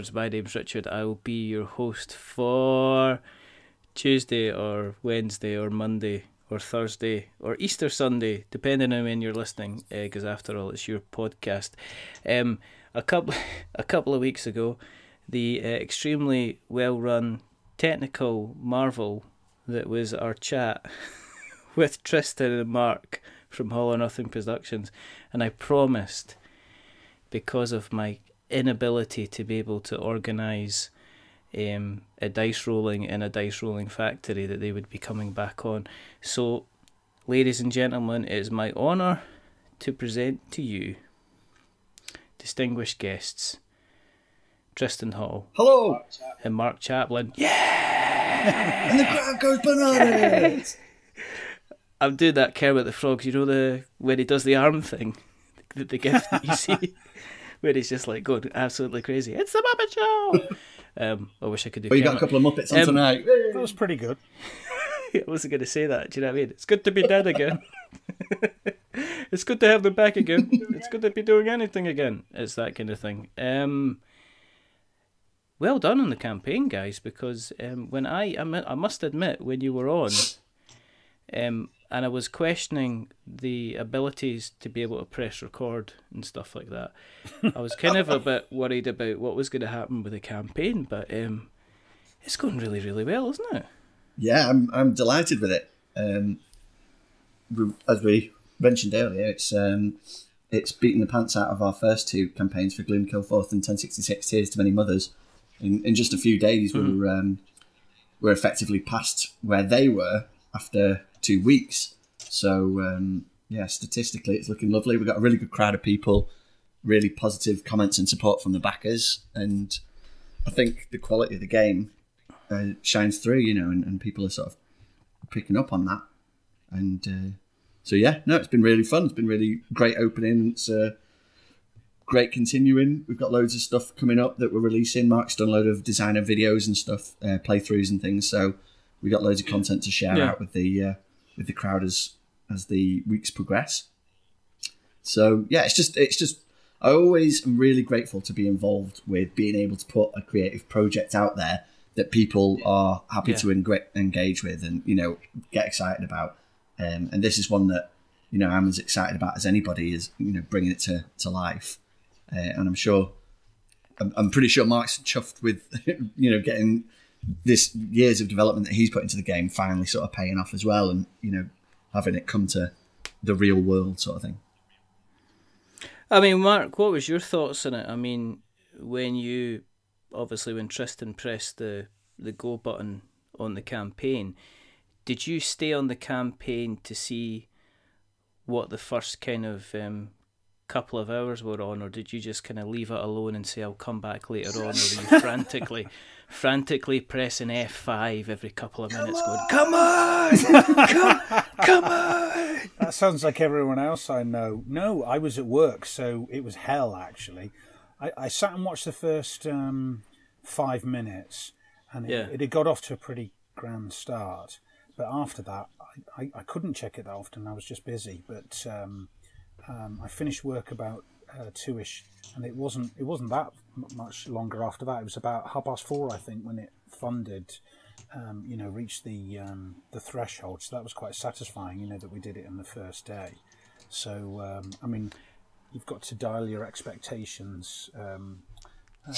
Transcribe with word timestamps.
Wizards. 0.00 0.14
My 0.14 0.30
name's 0.30 0.54
Richard. 0.54 0.86
I 0.86 1.04
will 1.04 1.20
be 1.24 1.48
your 1.48 1.66
host 1.66 2.16
for 2.16 3.20
Tuesday 3.94 4.50
or 4.50 4.94
Wednesday 5.02 5.58
or 5.58 5.68
Monday 5.68 6.24
or 6.48 6.58
Thursday 6.58 7.28
or 7.38 7.54
Easter 7.58 7.90
Sunday, 7.90 8.46
depending 8.50 8.94
on 8.94 9.04
when 9.04 9.20
you're 9.20 9.34
listening, 9.34 9.84
because 9.90 10.24
uh, 10.24 10.28
after 10.28 10.56
all, 10.56 10.70
it's 10.70 10.88
your 10.88 11.02
podcast. 11.12 11.72
Um, 12.26 12.60
a 12.94 13.02
couple, 13.02 13.34
a 13.74 13.84
couple 13.84 14.14
of 14.14 14.22
weeks 14.22 14.46
ago, 14.46 14.78
the 15.28 15.60
uh, 15.62 15.68
extremely 15.68 16.60
well-run 16.70 17.42
technical 17.76 18.56
marvel 18.58 19.24
that 19.68 19.86
was 19.86 20.14
our 20.14 20.32
chat 20.32 20.86
with 21.76 22.02
Tristan 22.02 22.52
and 22.52 22.70
Mark 22.70 23.20
from 23.50 23.68
Hall 23.68 23.92
or 23.92 23.98
Nothing 23.98 24.30
Productions, 24.30 24.90
and 25.30 25.42
I 25.42 25.50
promised 25.50 26.36
because 27.28 27.70
of 27.70 27.92
my 27.92 28.18
inability 28.50 29.26
to 29.26 29.44
be 29.44 29.58
able 29.58 29.80
to 29.80 29.96
organise 29.96 30.90
um, 31.56 32.02
a 32.20 32.28
dice 32.28 32.66
rolling 32.66 33.04
in 33.04 33.22
a 33.22 33.28
dice 33.28 33.62
rolling 33.62 33.88
factory 33.88 34.46
that 34.46 34.60
they 34.60 34.72
would 34.72 34.88
be 34.88 34.98
coming 34.98 35.32
back 35.32 35.64
on. 35.64 35.86
So, 36.20 36.66
ladies 37.26 37.60
and 37.60 37.72
gentlemen, 37.72 38.24
it 38.24 38.32
is 38.32 38.50
my 38.50 38.72
honour 38.72 39.22
to 39.80 39.92
present 39.92 40.50
to 40.52 40.62
you 40.62 40.96
distinguished 42.38 42.98
guests 42.98 43.58
Tristan 44.74 45.12
Hall. 45.12 45.46
Hello. 45.52 46.00
And 46.42 46.54
Mark 46.54 46.80
Chaplin. 46.80 47.32
Yeah! 47.36 48.90
and 48.90 48.98
the 48.98 49.04
crowd 49.04 49.40
goes 49.40 49.58
bananas. 49.58 50.76
I'm 52.00 52.16
doing 52.16 52.34
that 52.34 52.54
Kermit 52.54 52.86
the 52.86 52.92
Frog, 52.92 53.24
you 53.24 53.32
know 53.32 53.44
the 53.44 53.84
when 53.98 54.18
he 54.18 54.24
does 54.24 54.44
the 54.44 54.56
arm 54.56 54.80
thing, 54.80 55.16
the, 55.76 55.84
the 55.84 55.98
gift 55.98 56.30
that 56.30 56.44
you 56.44 56.54
see, 56.54 56.94
where 57.60 57.72
he's 57.72 57.88
just 57.88 58.08
like 58.08 58.24
going 58.24 58.50
absolutely 58.54 59.02
crazy. 59.02 59.34
It's 59.34 59.52
the 59.52 59.62
Muppet 59.62 59.94
Show. 59.94 60.56
Um, 60.96 61.30
I 61.40 61.46
wish 61.46 61.66
I 61.66 61.70
could 61.70 61.84
do. 61.84 61.88
Well, 61.88 61.98
you 61.98 62.04
got 62.04 62.16
a 62.16 62.18
couple 62.18 62.36
of 62.36 62.42
Muppets 62.42 62.72
on 62.72 62.80
um, 62.80 62.86
tonight. 62.86 63.24
That 63.24 63.60
was 63.60 63.72
pretty 63.72 63.94
good. 63.94 64.18
I 65.14 65.22
wasn't 65.26 65.52
going 65.52 65.60
to 65.60 65.66
say 65.66 65.86
that. 65.86 66.10
Do 66.10 66.20
you 66.20 66.26
know 66.26 66.32
what 66.32 66.38
I 66.38 66.42
mean? 66.42 66.50
It's 66.50 66.64
good 66.64 66.84
to 66.84 66.90
be 66.90 67.02
dead 67.02 67.26
again. 67.26 67.60
it's 69.30 69.44
good 69.44 69.60
to 69.60 69.68
have 69.68 69.82
them 69.82 69.94
back 69.94 70.16
again. 70.16 70.48
It's 70.52 70.88
good 70.88 71.02
to 71.02 71.10
be 71.10 71.22
doing 71.22 71.48
anything 71.48 71.86
again. 71.86 72.24
It's 72.34 72.56
that 72.56 72.74
kind 72.74 72.90
of 72.90 72.98
thing. 72.98 73.28
Um, 73.38 74.00
well 75.58 75.78
done 75.78 76.00
on 76.00 76.10
the 76.10 76.16
campaign, 76.16 76.68
guys. 76.68 76.98
Because 76.98 77.52
um, 77.60 77.88
when 77.90 78.06
I, 78.06 78.36
I, 78.36 78.74
must 78.74 79.02
admit, 79.02 79.40
when 79.40 79.60
you 79.60 79.72
were 79.72 79.88
on, 79.88 80.10
um, 81.32 81.70
and 81.90 82.04
I 82.04 82.08
was 82.08 82.28
questioning 82.28 83.10
the 83.26 83.74
abilities 83.74 84.52
to 84.60 84.68
be 84.68 84.82
able 84.82 84.98
to 84.98 85.04
press 85.04 85.42
record 85.42 85.94
and 86.14 86.24
stuff 86.24 86.54
like 86.54 86.70
that. 86.70 86.92
I 87.54 87.60
was 87.60 87.74
kind 87.74 87.96
of 87.96 88.08
a 88.08 88.18
bit 88.20 88.46
worried 88.50 88.86
about 88.86 89.18
what 89.18 89.34
was 89.34 89.48
going 89.48 89.62
to 89.62 89.66
happen 89.66 90.02
with 90.02 90.12
the 90.12 90.20
campaign, 90.20 90.84
but 90.88 91.12
um, 91.12 91.48
it's 92.22 92.36
going 92.36 92.58
really, 92.58 92.80
really 92.80 93.04
well, 93.04 93.30
isn't 93.30 93.54
it? 93.54 93.66
Yeah, 94.16 94.48
I'm 94.48 94.68
I'm 94.72 94.94
delighted 94.94 95.40
with 95.40 95.50
it. 95.50 95.70
Um, 95.96 96.38
as 97.88 98.02
we 98.02 98.32
mentioned 98.58 98.94
earlier, 98.94 99.26
it's 99.26 99.52
um, 99.52 99.94
it's 100.50 100.72
beaten 100.72 101.00
the 101.00 101.06
pants 101.06 101.36
out 101.36 101.48
of 101.48 101.62
our 101.62 101.72
first 101.72 102.08
two 102.08 102.28
campaigns 102.28 102.74
for 102.74 102.82
Gloom 102.82 103.06
Kilforth 103.06 103.50
and 103.52 103.60
1066 103.60 104.28
Tears 104.28 104.50
to 104.50 104.58
Many 104.58 104.70
Mothers. 104.70 105.10
In, 105.60 105.84
in 105.84 105.94
just 105.94 106.14
a 106.14 106.18
few 106.18 106.38
days, 106.38 106.72
mm-hmm. 106.72 106.92
we 106.92 106.98
were 106.98 107.08
um, 107.08 107.38
we're 108.20 108.32
effectively 108.32 108.78
past 108.78 109.32
where 109.42 109.62
they 109.62 109.88
were 109.88 110.26
after 110.54 111.02
two 111.22 111.42
weeks. 111.42 111.94
So 112.18 112.80
um, 112.80 113.26
yeah, 113.48 113.66
statistically, 113.66 114.36
it's 114.36 114.48
looking 114.48 114.70
lovely. 114.70 114.96
We've 114.96 115.06
got 115.06 115.16
a 115.16 115.20
really 115.20 115.36
good 115.36 115.50
crowd 115.50 115.74
of 115.74 115.82
people, 115.82 116.28
really 116.84 117.08
positive 117.08 117.64
comments 117.64 117.98
and 117.98 118.08
support 118.08 118.42
from 118.42 118.52
the 118.52 118.60
backers, 118.60 119.20
and 119.34 119.78
I 120.46 120.50
think 120.50 120.88
the 120.90 120.98
quality 120.98 121.34
of 121.34 121.40
the 121.40 121.46
game 121.46 121.90
uh, 122.50 122.74
shines 122.82 123.18
through. 123.18 123.38
You 123.38 123.54
know, 123.54 123.70
and, 123.70 123.84
and, 123.84 124.00
people 124.00 124.24
are 124.24 124.30
sort 124.30 124.48
of 124.48 124.56
picking 125.30 125.56
up 125.56 125.72
on 125.72 125.84
that. 125.86 126.02
And 126.70 127.06
uh, 127.08 127.36
so 127.82 127.96
yeah, 127.96 128.20
no, 128.26 128.36
it's 128.36 128.48
been 128.48 128.62
really 128.62 128.84
fun. 128.84 129.04
It's 129.04 129.12
been 129.12 129.26
really 129.26 129.62
great 129.72 129.96
opening. 129.96 130.50
It's 130.50 130.68
uh, 130.68 130.92
great 132.06 132.32
continuing. 132.32 133.04
We've 133.08 133.18
got 133.18 133.32
loads 133.32 133.54
of 133.54 133.60
stuff 133.60 133.94
coming 133.96 134.18
up 134.18 134.38
that 134.38 134.52
we're 134.52 134.60
releasing. 134.60 135.08
Mark's 135.08 135.34
done 135.34 135.48
a 135.48 135.52
load 135.52 135.66
of 135.66 135.82
designer 135.82 136.22
videos 136.22 136.66
and 136.66 136.76
stuff, 136.76 137.12
uh, 137.22 137.38
playthroughs 137.38 137.90
and 137.90 138.00
things. 138.00 138.28
So 138.28 138.54
we 139.02 139.10
got 139.10 139.22
loads 139.22 139.40
of 139.40 139.46
content 139.46 139.82
to 139.84 139.90
share 139.90 140.16
yeah. 140.16 140.30
out 140.30 140.40
with 140.40 140.52
the 140.52 140.84
uh, 140.84 140.94
with 141.40 141.46
the 141.46 141.54
crowd 141.54 141.82
as 141.82 142.10
as 142.52 142.66
the 142.66 143.02
weeks 143.08 143.30
progress. 143.30 143.84
So 145.02 145.46
yeah, 145.48 145.62
it's 145.62 145.74
just 145.74 145.96
it's 145.96 146.16
just 146.16 146.40
I 146.82 146.90
always 146.90 147.46
am 147.46 147.56
really 147.56 147.82
grateful 147.82 148.20
to 148.20 148.32
be 148.34 148.46
involved 148.46 149.00
with 149.06 149.34
being 149.34 149.56
able 149.56 149.76
to 149.76 149.86
put 149.86 150.10
a 150.14 150.20
creative 150.20 150.68
project 150.68 151.14
out 151.14 151.36
there 151.36 151.64
that 151.94 152.10
people 152.10 152.58
are 152.64 153.02
happy 153.10 153.32
yeah. 153.32 153.38
to 153.38 153.50
en- 153.50 153.66
engage 153.96 154.44
with 154.44 154.62
and 154.62 154.82
you 154.84 154.94
know 154.94 155.16
get 155.50 155.66
excited 155.66 156.04
about. 156.04 156.36
Um, 156.78 157.08
and 157.10 157.24
this 157.24 157.38
is 157.38 157.48
one 157.48 157.68
that 157.68 157.90
you 158.30 158.38
know 158.38 158.50
I'm 158.50 158.68
as 158.68 158.78
excited 158.78 159.16
about 159.16 159.36
as 159.36 159.46
anybody 159.46 159.94
is 159.94 160.10
you 160.18 160.32
know 160.32 160.42
bringing 160.50 160.70
it 160.70 160.80
to 160.80 161.06
to 161.20 161.30
life. 161.30 161.78
Uh, 162.30 162.52
and 162.56 162.68
I'm 162.68 162.74
sure 162.74 163.12
I'm, 163.98 164.12
I'm 164.14 164.30
pretty 164.30 164.48
sure 164.48 164.66
Mark's 164.66 164.98
chuffed 164.98 165.42
with 165.42 165.62
you 166.18 166.30
know 166.30 166.40
getting 166.40 166.84
this 167.44 167.74
years 167.74 168.20
of 168.20 168.28
development 168.28 168.66
that 168.66 168.74
he's 168.74 168.90
put 168.90 169.02
into 169.02 169.16
the 169.16 169.22
game 169.22 169.48
finally 169.48 169.86
sort 169.86 170.04
of 170.04 170.12
paying 170.12 170.38
off 170.38 170.54
as 170.54 170.64
well, 170.64 170.90
and 170.90 171.06
you 171.20 171.30
know 171.30 171.48
having 171.94 172.14
it 172.14 172.26
come 172.26 172.46
to 172.48 172.72
the 173.22 173.34
real 173.34 173.60
world 173.60 174.00
sort 174.00 174.16
of 174.16 174.22
thing. 174.22 174.38
I 176.10 176.20
mean, 176.20 176.40
Mark, 176.40 176.78
what 176.78 176.92
was 176.92 177.08
your 177.08 177.20
thoughts 177.20 177.64
on 177.66 177.74
it? 177.74 177.88
I 177.88 177.96
mean, 177.96 178.38
when 178.78 179.14
you 179.14 179.62
obviously 180.12 180.54
when 180.54 180.68
Tristan 180.68 181.14
pressed 181.14 181.58
the 181.58 181.86
the 182.18 182.32
go 182.32 182.56
button 182.56 183.02
on 183.38 183.54
the 183.54 183.62
campaign, 183.62 184.34
did 185.04 185.26
you 185.26 185.40
stay 185.40 185.72
on 185.72 185.88
the 185.88 185.96
campaign 185.96 186.78
to 186.84 186.94
see 186.94 187.48
what 188.46 188.70
the 188.70 188.78
first 188.78 189.20
kind 189.20 189.46
of 189.46 189.74
um, 189.74 190.10
couple 190.70 190.98
of 190.98 191.10
hours 191.10 191.42
were 191.42 191.60
on, 191.60 191.82
or 191.82 191.88
did 191.88 192.12
you 192.12 192.20
just 192.20 192.44
kind 192.44 192.58
of 192.58 192.68
leave 192.68 192.90
it 192.90 193.00
alone 193.00 193.34
and 193.34 193.46
say 193.46 193.62
I'll 193.62 193.74
come 193.74 194.00
back 194.00 194.30
later 194.30 194.60
on, 194.60 194.64
or 194.64 194.66
were 194.66 194.72
you 194.72 194.74
frantically 195.20 195.86
frantically 196.30 197.00
pressing 197.00 197.48
F5 197.48 198.28
every 198.28 198.50
couple 198.50 198.84
of 198.84 198.92
minutes, 198.92 199.20
going, 199.20 199.46
"Come 199.50 199.74
on, 199.74 200.36
come, 200.86 201.42
come 201.62 201.84
on." 201.84 202.70
That 202.78 202.94
sounds 202.94 203.22
like 203.24 203.40
everyone 203.40 203.78
else 203.78 204.08
I 204.08 204.22
know. 204.22 204.64
No, 204.66 205.02
I 205.02 205.18
was 205.18 205.38
at 205.38 205.46
work, 205.46 205.84
so 205.84 206.26
it 206.30 206.42
was 206.44 206.54
hell. 206.54 206.96
Actually, 206.96 207.50
I, 208.00 208.12
I 208.16 208.28
sat 208.28 208.54
and 208.54 208.64
watched 208.64 208.84
the 208.86 208.92
first 208.92 209.46
um, 209.46 210.02
five 210.42 210.84
minutes, 210.84 211.52
and 211.92 212.06
it, 212.06 212.10
yeah. 212.10 212.26
it, 212.32 212.40
had 212.40 212.50
got 212.50 212.66
off 212.66 212.80
to 212.82 212.94
a 212.94 212.96
pretty 212.96 213.32
grand 213.54 213.92
start. 213.92 214.60
But 214.96 215.08
after 215.10 215.42
that, 215.42 215.66
I, 215.80 216.22
I, 216.22 216.30
I 216.36 216.42
couldn't 216.42 216.74
check 216.74 216.98
it 216.98 217.04
that 217.04 217.12
often. 217.12 217.46
I 217.46 217.52
was 217.52 217.64
just 217.64 217.84
busy. 217.84 218.22
But 218.26 218.66
um, 218.70 219.08
um, 219.68 220.00
I 220.02 220.08
finished 220.08 220.44
work 220.44 220.70
about 220.70 221.04
uh, 221.38 221.50
two-ish, 221.54 222.04
and 222.34 222.44
it 222.44 222.54
wasn't 222.54 222.92
it 222.98 223.04
wasn't 223.04 223.30
that 223.30 223.52
much 223.94 224.28
longer 224.28 224.62
after 224.62 224.84
that. 224.84 225.00
It 225.00 225.04
was 225.04 225.16
about 225.16 225.50
half 225.50 225.64
past 225.64 225.84
four, 225.84 226.12
I 226.12 226.16
think, 226.16 226.42
when 226.42 226.58
it 226.58 226.70
funded. 226.88 227.58
Um, 228.14 228.44
you 228.46 228.56
know, 228.56 228.68
reached 228.68 229.04
the 229.04 229.38
um, 229.38 229.76
the 229.92 230.00
threshold. 230.00 230.62
So 230.62 230.76
that 230.76 230.82
was 230.82 230.92
quite 230.92 231.14
satisfying. 231.14 231.80
You 231.80 231.86
know 231.88 231.98
that 231.98 232.12
we 232.12 232.18
did 232.18 232.36
it 232.36 232.46
in 232.46 232.56
the 232.56 232.64
first 232.64 233.06
day. 233.06 233.34
So 233.88 234.40
um, 234.40 234.70
I 234.82 234.86
mean, 234.86 235.12
you've 235.72 235.86
got 235.86 236.02
to 236.02 236.14
dial 236.14 236.48
your 236.48 236.64
expectations 236.64 237.90
um, 237.94 238.42
uh, 239.08 239.14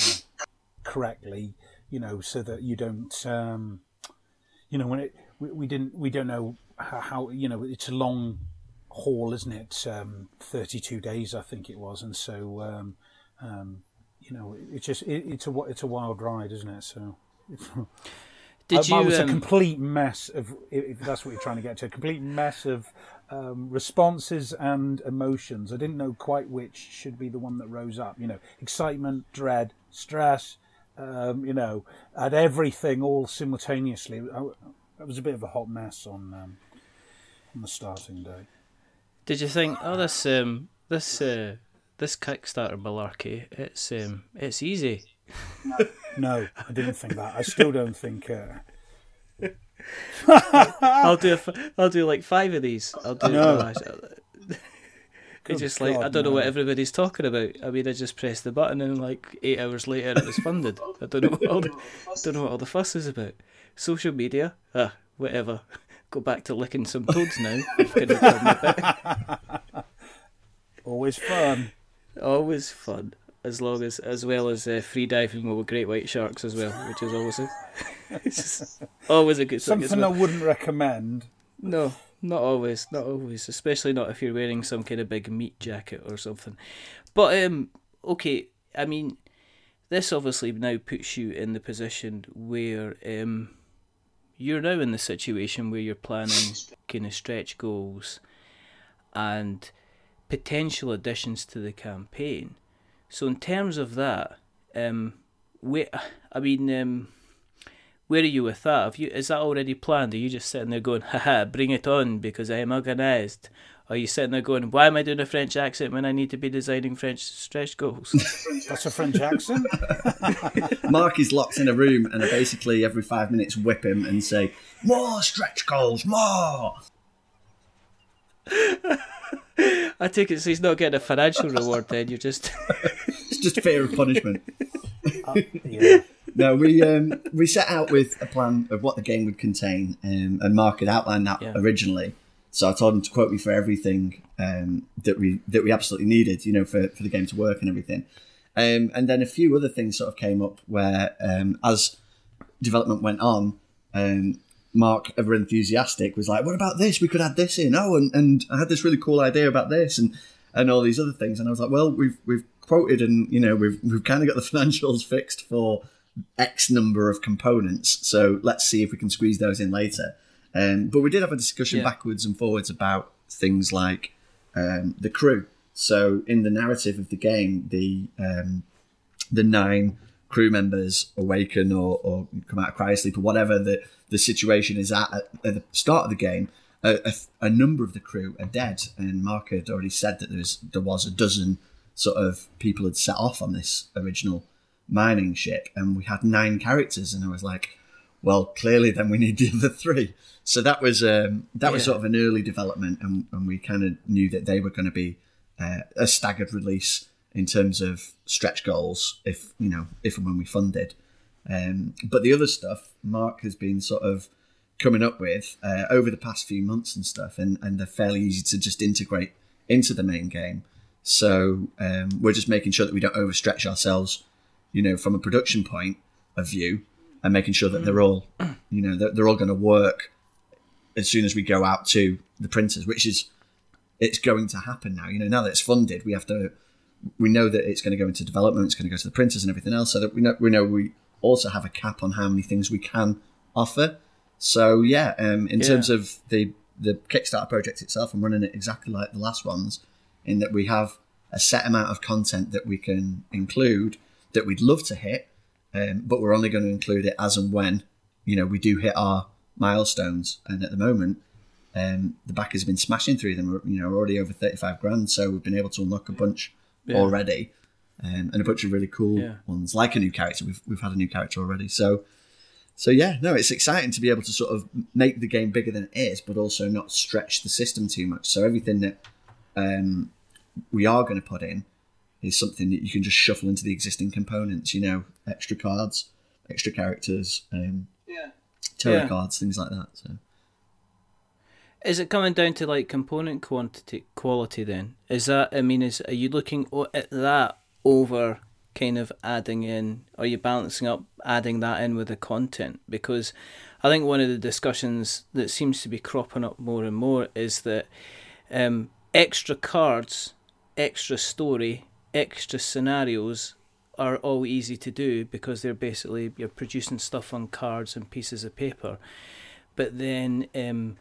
correctly. 0.82 1.54
You 1.90 2.00
know, 2.00 2.20
so 2.20 2.42
that 2.42 2.62
you 2.62 2.76
don't. 2.76 3.14
Um, 3.26 3.80
you 4.68 4.78
know, 4.78 4.86
when 4.86 5.00
it 5.00 5.14
we, 5.38 5.50
we 5.52 5.66
didn't 5.66 5.94
we 5.94 6.10
don't 6.10 6.26
know 6.26 6.56
how, 6.78 7.00
how 7.00 7.30
you 7.30 7.48
know 7.48 7.62
it's 7.62 7.88
a 7.88 7.94
long 7.94 8.38
haul, 8.92 9.32
isn't 9.32 9.52
it? 9.52 9.86
Um, 9.86 10.28
32 10.40 11.00
days, 11.00 11.34
I 11.34 11.42
think 11.42 11.70
it 11.70 11.78
was, 11.78 12.02
and 12.02 12.14
so 12.14 12.60
um, 12.60 12.96
um, 13.40 13.82
you 14.20 14.36
know, 14.36 14.56
it's 14.72 14.86
just 14.86 15.02
it, 15.02 15.24
it's 15.26 15.46
a 15.46 15.62
it's 15.62 15.82
a 15.82 15.86
wild 15.86 16.22
ride, 16.22 16.52
isn't 16.52 16.68
it? 16.68 16.84
So. 16.84 17.16
Did 18.68 18.88
you? 18.88 19.00
It 19.00 19.04
was 19.04 19.18
a 19.18 19.22
um, 19.22 19.28
complete 19.28 19.80
mess 19.80 20.28
of, 20.28 20.54
if 20.70 21.00
that's 21.00 21.26
what 21.26 21.32
you're 21.32 21.40
trying 21.40 21.56
to 21.56 21.62
get 21.62 21.76
to, 21.78 21.86
a 21.86 21.88
complete 21.88 22.22
mess 22.22 22.64
of 22.64 22.86
um, 23.28 23.68
responses 23.68 24.52
and 24.52 25.00
emotions. 25.00 25.72
I 25.72 25.76
didn't 25.76 25.96
know 25.96 26.14
quite 26.14 26.48
which 26.48 26.76
should 26.76 27.18
be 27.18 27.28
the 27.28 27.40
one 27.40 27.58
that 27.58 27.66
rose 27.66 27.98
up. 27.98 28.18
You 28.18 28.28
know, 28.28 28.38
excitement, 28.60 29.24
dread, 29.32 29.74
stress. 29.90 30.58
Um, 30.96 31.44
you 31.44 31.54
know, 31.54 31.84
at 32.16 32.34
everything 32.34 33.02
all 33.02 33.26
simultaneously. 33.26 34.18
It 34.18 35.06
was 35.06 35.18
a 35.18 35.22
bit 35.22 35.34
of 35.34 35.42
a 35.42 35.48
hot 35.48 35.68
mess 35.68 36.06
on 36.06 36.32
um, 36.34 36.56
on 37.54 37.62
the 37.62 37.68
starting 37.68 38.22
day. 38.22 38.46
Did 39.24 39.40
you 39.40 39.48
think, 39.48 39.78
oh, 39.82 39.96
this 39.96 40.26
um, 40.26 40.68
this 40.88 41.22
uh, 41.22 41.56
this 41.98 42.16
Kickstarter 42.16 42.80
malarkey, 42.80 43.46
it's 43.52 43.92
um, 43.92 44.24
it's 44.34 44.62
easy? 44.62 45.04
no, 46.18 46.48
I 46.68 46.72
didn't 46.72 46.94
think 46.94 47.14
that. 47.14 47.36
I 47.36 47.42
still 47.42 47.72
don't 47.72 47.96
think. 47.96 48.28
Uh... 48.28 49.48
I'll 50.82 51.16
do 51.16 51.34
a, 51.34 51.72
I'll 51.78 51.90
do 51.90 52.04
like 52.04 52.22
five 52.22 52.54
of 52.54 52.62
these. 52.62 52.94
I'll 53.04 53.14
do. 53.14 53.28
No. 53.28 53.72
it's 55.48 55.60
just 55.60 55.80
like 55.80 55.96
I 55.96 56.08
don't 56.08 56.24
know 56.24 56.30
what 56.30 56.46
everybody's 56.46 56.92
talking 56.92 57.26
about. 57.26 57.50
I 57.62 57.70
mean, 57.70 57.86
I 57.86 57.92
just 57.92 58.16
pressed 58.16 58.44
the 58.44 58.52
button 58.52 58.80
and 58.80 59.00
like 59.00 59.38
eight 59.42 59.58
hours 59.58 59.86
later 59.86 60.10
it 60.10 60.26
was 60.26 60.36
funded. 60.38 60.80
I 61.00 61.06
don't 61.06 61.22
know 61.22 61.30
what 61.30 61.46
all 61.46 61.60
the, 61.60 61.70
don't 62.22 62.34
know 62.34 62.42
what 62.42 62.52
all 62.52 62.58
the 62.58 62.66
fuss 62.66 62.96
is 62.96 63.06
about. 63.06 63.34
Social 63.74 64.12
media, 64.12 64.54
ah, 64.74 64.94
whatever. 65.16 65.60
Go 66.12 66.20
back 66.20 66.44
to 66.44 66.54
licking 66.54 66.84
some 66.84 67.06
toads 67.06 67.40
now. 67.40 67.58
Always 70.84 71.16
fun. 71.16 71.72
Always 72.22 72.70
fun 72.70 73.14
as 73.42 73.62
long 73.62 73.82
as 73.82 73.98
as 73.98 74.24
well 74.24 74.48
as 74.48 74.68
uh, 74.68 74.82
free 74.84 75.06
diving 75.06 75.56
with 75.56 75.66
great 75.66 75.88
white 75.88 76.10
sharks 76.10 76.44
as 76.44 76.54
well, 76.54 76.70
which 76.86 77.02
is 77.02 77.14
always 77.14 77.38
a 77.38 77.48
always 79.10 79.38
a 79.38 79.46
good 79.46 79.62
something 79.62 80.00
well. 80.00 80.12
I 80.12 80.18
wouldn't 80.18 80.42
recommend. 80.42 81.28
No, 81.60 81.94
not 82.20 82.42
always, 82.42 82.86
not 82.92 83.06
always, 83.06 83.48
especially 83.48 83.94
not 83.94 84.10
if 84.10 84.20
you're 84.20 84.34
wearing 84.34 84.62
some 84.62 84.82
kind 84.82 85.00
of 85.00 85.08
big 85.08 85.30
meat 85.30 85.58
jacket 85.58 86.02
or 86.08 86.18
something. 86.18 86.58
But 87.14 87.42
um, 87.42 87.70
okay, 88.04 88.48
I 88.76 88.84
mean, 88.84 89.16
this 89.88 90.12
obviously 90.12 90.52
now 90.52 90.76
puts 90.76 91.16
you 91.16 91.30
in 91.30 91.54
the 91.54 91.60
position 91.60 92.26
where 92.34 92.96
um, 93.06 93.48
you're 94.42 94.60
now 94.60 94.80
in 94.80 94.90
the 94.90 94.98
situation 94.98 95.70
where 95.70 95.80
you're 95.80 95.94
planning 95.94 96.54
kind 96.88 97.06
of 97.06 97.14
stretch 97.14 97.56
goals 97.58 98.20
and 99.14 99.70
potential 100.28 100.90
additions 100.90 101.44
to 101.46 101.60
the 101.60 101.72
campaign. 101.72 102.56
So 103.08 103.26
in 103.26 103.36
terms 103.36 103.78
of 103.78 103.94
that, 103.94 104.38
um, 104.74 105.14
where 105.60 105.88
I 106.32 106.40
mean, 106.40 106.70
um, 106.74 107.08
where 108.08 108.22
are 108.22 108.24
you 108.24 108.42
with 108.42 108.62
that? 108.64 108.84
Have 108.84 108.96
you 108.96 109.08
is 109.08 109.28
that 109.28 109.38
already 109.38 109.74
planned? 109.74 110.14
Are 110.14 110.18
you 110.18 110.28
just 110.28 110.48
sitting 110.48 110.70
there 110.70 110.80
going, 110.80 111.02
haha, 111.02 111.44
bring 111.44 111.70
it 111.70 111.86
on 111.86 112.18
because 112.18 112.50
I 112.50 112.58
am 112.58 112.72
organised? 112.72 113.48
Are 113.90 113.96
you 113.96 114.06
sitting 114.06 114.30
there 114.30 114.40
going, 114.40 114.70
why 114.70 114.86
am 114.86 114.96
I 114.96 115.02
doing 115.02 115.20
a 115.20 115.26
French 115.26 115.56
accent 115.56 115.92
when 115.92 116.04
I 116.04 116.12
need 116.12 116.30
to 116.30 116.36
be 116.36 116.48
designing 116.48 116.94
French 116.94 117.22
stretch 117.22 117.76
goals? 117.76 118.12
That's 118.68 118.86
a 118.86 118.90
French 118.90 119.20
accent. 119.20 119.66
Mark 120.90 121.18
is 121.18 121.32
locked 121.32 121.58
in 121.58 121.68
a 121.68 121.74
room 121.74 122.06
and 122.06 122.22
I 122.22 122.30
basically 122.30 122.84
every 122.84 123.02
five 123.02 123.30
minutes 123.30 123.56
whip 123.56 123.84
him 123.84 124.06
and 124.06 124.22
say, 124.22 124.52
more 124.84 125.20
stretch 125.22 125.66
goals, 125.66 126.06
more. 126.06 126.76
I 129.58 130.08
take 130.08 130.30
it 130.30 130.40
so 130.40 130.50
he's 130.50 130.60
not 130.60 130.76
getting 130.78 130.96
a 130.96 131.00
financial 131.00 131.50
reward. 131.50 131.88
Then 131.88 132.08
you're 132.08 132.18
just 132.18 132.52
it's 133.06 133.38
just 133.38 133.60
fear 133.60 133.84
of 133.84 133.94
punishment. 133.94 134.42
Uh, 135.24 135.34
yeah. 135.64 135.98
No, 136.34 136.56
we 136.56 136.82
um, 136.82 137.20
we 137.32 137.46
set 137.46 137.68
out 137.68 137.90
with 137.90 138.20
a 138.22 138.26
plan 138.26 138.66
of 138.70 138.82
what 138.82 138.96
the 138.96 139.02
game 139.02 139.26
would 139.26 139.38
contain, 139.38 139.96
um, 140.02 140.40
and 140.42 140.54
Mark 140.54 140.80
had 140.80 140.88
outlined 140.88 141.26
that 141.26 141.42
yeah. 141.42 141.52
originally. 141.54 142.14
So 142.52 142.68
I 142.68 142.74
told 142.74 142.94
him 142.94 143.00
to 143.00 143.10
quote 143.10 143.32
me 143.32 143.38
for 143.38 143.50
everything 143.50 144.22
um, 144.38 144.86
that 145.02 145.18
we 145.18 145.40
that 145.48 145.64
we 145.64 145.72
absolutely 145.72 146.06
needed, 146.06 146.44
you 146.44 146.52
know, 146.52 146.66
for, 146.66 146.88
for 146.88 147.02
the 147.02 147.08
game 147.08 147.26
to 147.26 147.36
work 147.36 147.58
and 147.60 147.68
everything. 147.68 148.04
Um, 148.54 148.90
and 148.94 149.08
then 149.08 149.22
a 149.22 149.26
few 149.26 149.56
other 149.56 149.70
things 149.70 149.96
sort 149.96 150.08
of 150.08 150.16
came 150.16 150.42
up 150.42 150.60
where, 150.66 151.16
um, 151.20 151.58
as 151.64 151.96
development 152.60 153.02
went 153.02 153.20
on, 153.20 153.58
um, 153.94 154.38
Mark, 154.74 155.12
ever 155.16 155.34
enthusiastic, 155.34 156.14
was 156.14 156.28
like, 156.28 156.44
"What 156.44 156.54
about 156.54 156.78
this? 156.78 157.00
We 157.00 157.08
could 157.08 157.22
add 157.22 157.36
this 157.36 157.58
in." 157.58 157.74
Oh, 157.74 157.96
and, 157.96 158.14
and 158.14 158.44
I 158.50 158.58
had 158.58 158.68
this 158.68 158.84
really 158.84 158.98
cool 158.98 159.20
idea 159.20 159.48
about 159.48 159.70
this, 159.70 159.96
and 159.96 160.14
and 160.54 160.70
all 160.70 160.82
these 160.82 161.00
other 161.00 161.12
things. 161.12 161.40
And 161.40 161.48
I 161.48 161.50
was 161.50 161.60
like, 161.60 161.70
"Well, 161.70 161.90
we've 161.90 162.18
we've 162.26 162.44
quoted, 162.60 163.00
and 163.00 163.32
you 163.32 163.40
know, 163.40 163.56
we've 163.56 163.80
we've 163.82 164.04
kind 164.04 164.22
of 164.22 164.28
got 164.28 164.36
the 164.36 164.42
financials 164.58 165.02
fixed 165.02 165.48
for 165.48 165.84
X 166.36 166.70
number 166.70 167.08
of 167.08 167.22
components. 167.22 168.06
So 168.06 168.40
let's 168.42 168.66
see 168.66 168.82
if 168.82 168.92
we 168.92 168.98
can 168.98 169.08
squeeze 169.08 169.38
those 169.38 169.58
in 169.58 169.70
later." 169.70 170.16
Um, 170.54 170.88
but 170.88 171.00
we 171.00 171.10
did 171.10 171.22
have 171.22 171.32
a 171.32 171.36
discussion 171.36 171.78
yeah. 171.78 171.84
backwards 171.84 172.24
and 172.24 172.36
forwards 172.36 172.68
about 172.70 173.12
things 173.30 173.72
like 173.72 174.12
um, 174.54 174.94
the 174.98 175.10
crew. 175.10 175.46
So 175.74 176.22
in 176.26 176.42
the 176.42 176.50
narrative 176.50 176.98
of 176.98 177.08
the 177.08 177.16
game, 177.16 177.68
the 177.70 178.08
um, 178.18 178.64
the 179.30 179.42
nine 179.42 179.96
crew 180.28 180.50
members 180.50 181.12
awaken 181.16 181.72
or, 181.72 182.00
or 182.02 182.26
come 182.46 182.58
out 182.58 182.70
of 182.70 182.76
cryosleep 182.76 183.16
or 183.16 183.20
whatever 183.20 183.58
the 183.58 183.82
the 184.10 184.18
situation 184.18 184.76
is 184.76 184.92
at 184.92 185.12
at, 185.12 185.30
at 185.44 185.54
the 185.54 185.62
start 185.72 186.04
of 186.04 186.10
the 186.10 186.16
game, 186.16 186.48
a, 186.82 186.98
a, 187.04 187.46
a, 187.46 187.50
number 187.50 187.84
of 187.84 187.94
the 187.94 188.00
crew 188.00 188.36
are 188.38 188.46
dead. 188.46 188.82
And 188.98 189.24
Mark 189.24 189.50
had 189.50 189.70
already 189.70 189.88
said 189.88 190.18
that 190.18 190.28
there 190.28 190.38
was 190.38 190.58
there 190.58 190.82
was 190.82 191.06
a 191.06 191.10
dozen 191.10 191.58
sort 191.94 192.16
of 192.16 192.48
people 192.58 192.84
had 192.84 192.96
set 192.96 193.16
off 193.16 193.40
on 193.40 193.52
this 193.52 193.88
original 193.96 194.44
mining 194.88 195.34
ship, 195.34 195.68
and 195.74 195.96
we 195.96 196.04
had 196.04 196.22
nine 196.22 196.58
characters, 196.58 197.14
and 197.14 197.24
I 197.24 197.28
was 197.28 197.42
like, 197.42 197.78
well, 198.22 198.46
clearly 198.46 198.90
then 198.90 199.08
we 199.08 199.18
need 199.18 199.38
the 199.38 199.50
other 199.54 199.68
three. 199.70 200.14
So 200.44 200.60
that 200.62 200.82
was 200.82 201.02
um, 201.02 201.46
that 201.54 201.68
yeah. 201.68 201.72
was 201.72 201.84
sort 201.84 201.96
of 201.96 202.04
an 202.04 202.16
early 202.16 202.42
development, 202.42 202.98
and, 203.00 203.26
and 203.32 203.46
we 203.46 203.58
kind 203.58 203.84
of 203.84 203.92
knew 204.08 204.28
that 204.30 204.46
they 204.46 204.60
were 204.60 204.70
going 204.70 204.86
to 204.86 204.90
be 204.90 205.18
uh, 205.60 205.80
a 205.96 206.06
staggered 206.06 206.52
release 206.52 207.06
in 207.34 207.46
terms 207.46 207.80
of 207.80 208.12
stretch 208.26 208.64
goals, 208.64 209.20
if 209.24 209.52
you 209.58 209.68
know, 209.68 209.86
if 210.02 210.16
and 210.16 210.26
when 210.26 210.38
we 210.38 210.44
funded. 210.44 210.94
Um, 211.48 211.94
but 212.04 212.22
the 212.22 212.32
other 212.32 212.46
stuff 212.46 212.88
Mark 213.02 213.40
has 213.42 213.54
been 213.54 213.80
sort 213.80 214.02
of 214.02 214.28
coming 214.78 215.02
up 215.02 215.20
with 215.20 215.56
uh, 215.62 215.84
over 215.90 216.10
the 216.10 216.16
past 216.16 216.46
few 216.46 216.62
months 216.62 216.96
and 216.96 217.06
stuff, 217.06 217.38
and, 217.38 217.58
and 217.62 217.78
they're 217.78 217.86
fairly 217.86 218.20
easy 218.20 218.42
to 218.42 218.58
just 218.58 218.82
integrate 218.82 219.32
into 219.68 219.94
the 219.94 220.02
main 220.02 220.28
game. 220.28 220.64
So 221.04 221.68
um, 221.78 222.10
we're 222.20 222.32
just 222.32 222.48
making 222.48 222.72
sure 222.72 222.86
that 222.86 222.94
we 222.94 223.00
don't 223.00 223.14
overstretch 223.14 223.64
ourselves, 223.66 224.24
you 224.72 224.82
know, 224.82 224.96
from 224.96 225.14
a 225.14 225.18
production 225.18 225.64
point 225.64 225.98
of 226.36 226.48
view, 226.48 226.82
and 227.22 227.32
making 227.32 227.54
sure 227.54 227.68
that 227.68 227.84
they're 227.84 228.00
all, 228.00 228.26
you 228.70 228.82
know, 228.82 228.96
they're, 228.96 229.12
they're 229.12 229.28
all 229.28 229.36
going 229.36 229.48
to 229.48 229.54
work 229.54 230.12
as 230.96 231.10
soon 231.10 231.24
as 231.24 231.34
we 231.34 231.42
go 231.42 231.64
out 231.64 231.86
to 231.86 232.18
the 232.40 232.48
printers, 232.48 232.86
which 232.86 233.06
is 233.06 233.30
it's 234.00 234.18
going 234.18 234.48
to 234.48 234.58
happen 234.58 234.96
now. 234.96 235.08
You 235.08 235.18
know, 235.18 235.28
now 235.28 235.42
that 235.42 235.50
it's 235.50 235.60
funded, 235.60 236.04
we 236.04 236.12
have 236.12 236.26
to 236.26 236.52
we 237.18 237.28
know 237.28 237.48
that 237.48 237.68
it's 237.68 237.80
going 237.80 237.92
to 237.92 237.96
go 237.96 238.06
into 238.06 238.24
development, 238.24 238.66
it's 238.66 238.74
going 238.74 238.84
to 238.84 238.90
go 238.90 238.96
to 238.96 239.06
the 239.06 239.12
printers 239.12 239.42
and 239.42 239.50
everything 239.50 239.72
else, 239.72 239.92
so 239.92 240.00
that 240.00 240.14
we 240.14 240.20
know 240.20 240.36
we 240.38 240.50
know 240.50 240.64
we 240.64 240.92
also 241.20 241.48
have 241.48 241.64
a 241.64 241.68
cap 241.68 242.02
on 242.02 242.12
how 242.12 242.28
many 242.28 242.42
things 242.42 242.70
we 242.70 242.78
can 242.78 243.20
offer. 243.54 243.98
So 244.38 244.82
yeah, 244.82 245.14
um, 245.18 245.46
in 245.48 245.60
yeah. 245.60 245.66
terms 245.66 245.90
of 245.90 246.16
the 246.28 246.52
the 246.78 246.94
Kickstarter 247.08 247.48
project 247.48 247.80
itself, 247.80 248.12
I'm 248.12 248.22
running 248.22 248.42
it 248.42 248.54
exactly 248.54 248.92
like 248.92 249.12
the 249.12 249.18
last 249.18 249.44
ones, 249.44 249.80
in 250.24 250.40
that 250.40 250.52
we 250.52 250.66
have 250.66 250.98
a 251.30 251.38
set 251.38 251.64
amount 251.64 251.90
of 251.90 252.00
content 252.00 252.50
that 252.52 252.66
we 252.66 252.76
can 252.76 253.24
include 253.32 253.96
that 254.32 254.46
we'd 254.46 254.60
love 254.60 254.84
to 254.84 254.94
hit, 254.94 255.28
um, 255.74 256.02
but 256.06 256.20
we're 256.20 256.34
only 256.34 256.48
going 256.48 256.64
to 256.64 256.70
include 256.70 257.06
it 257.06 257.14
as 257.18 257.36
and 257.36 257.52
when 257.52 257.82
you 258.24 258.36
know 258.36 258.46
we 258.46 258.58
do 258.58 258.78
hit 258.78 258.94
our 258.96 259.26
milestones. 259.56 260.40
And 260.46 260.62
at 260.62 260.70
the 260.70 260.76
moment, 260.76 261.18
um, 261.74 262.14
the 262.26 262.32
backers 262.32 262.62
have 262.62 262.66
been 262.66 262.76
smashing 262.76 263.16
through 263.16 263.34
them. 263.34 263.60
You 263.64 263.80
know, 263.80 263.94
already 263.94 264.18
over 264.18 264.32
thirty-five 264.32 264.80
grand, 264.80 265.10
so 265.10 265.30
we've 265.30 265.42
been 265.42 265.56
able 265.56 265.70
to 265.70 265.82
unlock 265.82 266.08
a 266.08 266.12
bunch 266.12 266.52
yeah. 266.86 266.96
already 266.96 267.52
um, 268.02 268.30
and 268.32 268.40
a 268.40 268.44
bunch 268.44 268.64
of 268.64 268.72
really 268.72 268.86
cool 268.86 269.18
yeah. 269.18 269.34
ones, 269.46 269.74
like 269.74 269.96
a 269.96 270.00
new 270.00 270.12
character. 270.12 270.44
We've 270.44 270.60
we've 270.66 270.80
had 270.80 270.92
a 270.92 270.96
new 270.96 271.08
character 271.08 271.40
already, 271.40 271.68
so 271.68 272.04
so 272.76 272.90
yeah, 272.90 273.18
no, 273.22 273.34
it's 273.34 273.50
exciting 273.50 273.90
to 273.92 274.00
be 274.00 274.10
able 274.10 274.22
to 274.22 274.32
sort 274.32 274.50
of 274.54 274.68
make 274.94 275.20
the 275.20 275.28
game 275.28 275.50
bigger 275.50 275.70
than 275.70 275.84
it 275.84 275.90
is, 275.94 276.20
but 276.20 276.36
also 276.36 276.68
not 276.68 276.90
stretch 276.90 277.42
the 277.42 277.48
system 277.48 277.88
too 277.88 278.06
much. 278.06 278.26
So 278.26 278.44
everything 278.44 278.80
that 278.80 279.06
um, 279.56 280.10
we 280.72 280.86
are 280.86 281.04
going 281.04 281.20
to 281.20 281.26
put 281.26 281.42
in 281.42 281.64
is 282.22 282.38
something 282.38 282.70
that 282.70 282.82
you 282.82 282.90
can 282.90 283.02
just 283.02 283.16
shuffle 283.16 283.48
into 283.48 283.64
the 283.64 283.72
existing 283.72 284.10
components. 284.10 284.74
You 284.74 284.80
know, 284.80 285.04
extra 285.26 285.56
cards, 285.56 286.10
extra 286.50 286.72
characters, 286.72 287.42
um, 287.52 287.86
yeah, 288.06 288.30
tarot 288.82 288.96
yeah. 288.96 289.08
cards, 289.08 289.38
things 289.38 289.58
like 289.58 289.70
that. 289.70 289.88
So. 289.94 290.10
Is 291.84 291.98
it 291.98 292.10
coming 292.10 292.32
down 292.32 292.54
to 292.54 292.66
like 292.66 292.88
component 292.88 293.42
quantity 293.42 294.04
quality 294.14 294.64
then? 294.64 294.94
Is 295.08 295.26
that 295.26 295.48
I 295.52 295.62
mean 295.62 295.82
is 295.82 296.00
are 296.02 296.14
you 296.14 296.28
looking 296.28 296.66
at 296.94 297.10
that 297.10 297.58
over 297.84 298.40
kind 298.74 298.96
of 298.96 299.12
adding 299.22 299.62
in 299.62 300.04
are 300.16 300.26
you 300.26 300.38
balancing 300.38 300.88
up 300.88 301.02
adding 301.24 301.60
that 301.60 301.82
in 301.82 301.94
with 301.94 302.08
the 302.08 302.16
content 302.16 302.80
because 302.88 303.32
i 303.82 303.88
think 303.88 304.04
one 304.04 304.20
of 304.20 304.28
the 304.28 304.38
discussions 304.38 305.24
that 305.34 305.50
seems 305.50 305.82
to 305.82 305.88
be 305.88 305.98
cropping 305.98 306.44
up 306.44 306.58
more 306.58 306.84
and 306.84 306.96
more 306.96 307.28
is 307.34 307.62
that 307.62 307.86
um, 308.50 308.88
extra 309.12 309.54
cards 309.54 310.32
extra 310.76 311.18
story 311.18 311.84
extra 312.14 312.58
scenarios 312.58 313.54
are 313.98 314.16
all 314.18 314.46
easy 314.46 314.76
to 314.76 314.90
do 314.90 315.24
because 315.24 315.62
they're 315.62 315.74
basically 315.74 316.32
you're 316.36 316.48
producing 316.48 316.98
stuff 316.98 317.34
on 317.34 317.46
cards 317.46 317.94
and 317.94 318.10
pieces 318.10 318.42
of 318.44 318.56
paper 318.56 318.98
but 319.76 319.98
then 319.98 320.46
um, 320.54 320.96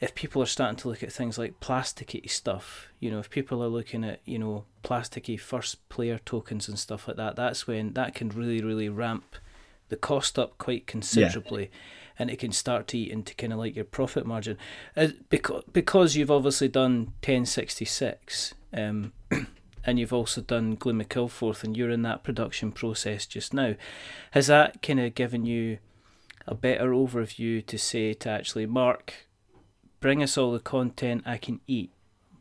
if 0.00 0.14
people 0.14 0.42
are 0.42 0.46
starting 0.46 0.76
to 0.76 0.88
look 0.88 1.02
at 1.02 1.12
things 1.12 1.38
like 1.38 1.60
plasticky 1.60 2.28
stuff, 2.28 2.88
you 3.00 3.10
know, 3.10 3.20
if 3.20 3.30
people 3.30 3.62
are 3.62 3.68
looking 3.68 4.04
at, 4.04 4.20
you 4.24 4.38
know, 4.38 4.64
plasticky 4.82 5.38
first 5.38 5.88
player 5.88 6.20
tokens 6.24 6.68
and 6.68 6.78
stuff 6.78 7.08
like 7.08 7.16
that, 7.16 7.36
that's 7.36 7.66
when 7.66 7.92
that 7.94 8.14
can 8.14 8.28
really, 8.28 8.62
really 8.62 8.88
ramp 8.88 9.36
the 9.88 9.96
cost 9.96 10.38
up 10.38 10.58
quite 10.58 10.86
considerably. 10.86 11.62
Yeah. 11.62 11.78
And 12.18 12.30
it 12.30 12.38
can 12.38 12.52
start 12.52 12.86
to 12.88 12.98
eat 12.98 13.10
into 13.10 13.34
kind 13.34 13.52
of 13.52 13.58
like 13.58 13.74
your 13.74 13.84
profit 13.84 14.24
margin, 14.24 14.56
uh, 14.96 15.08
because 15.30 15.64
because 15.72 16.14
you've 16.14 16.30
obviously 16.30 16.68
done 16.68 17.06
1066, 17.24 18.54
um, 18.72 19.12
and 19.86 19.98
you've 19.98 20.12
also 20.12 20.40
done 20.40 20.74
Gloom 20.74 21.00
of 21.00 21.08
Kilforth, 21.08 21.64
and 21.64 21.76
you're 21.76 21.90
in 21.90 22.02
that 22.02 22.24
production 22.24 22.72
process 22.72 23.26
just 23.26 23.52
now. 23.52 23.74
Has 24.32 24.46
that 24.48 24.82
kind 24.82 25.00
of 25.00 25.14
given 25.14 25.44
you 25.44 25.78
a 26.46 26.54
better 26.54 26.90
overview 26.90 27.64
to 27.66 27.78
say 27.78 28.12
to 28.12 28.28
actually 28.28 28.66
mark 28.66 29.26
bring 30.04 30.22
us 30.22 30.36
all 30.36 30.52
the 30.52 30.60
content 30.60 31.22
I 31.24 31.38
can 31.38 31.60
eat, 31.66 31.90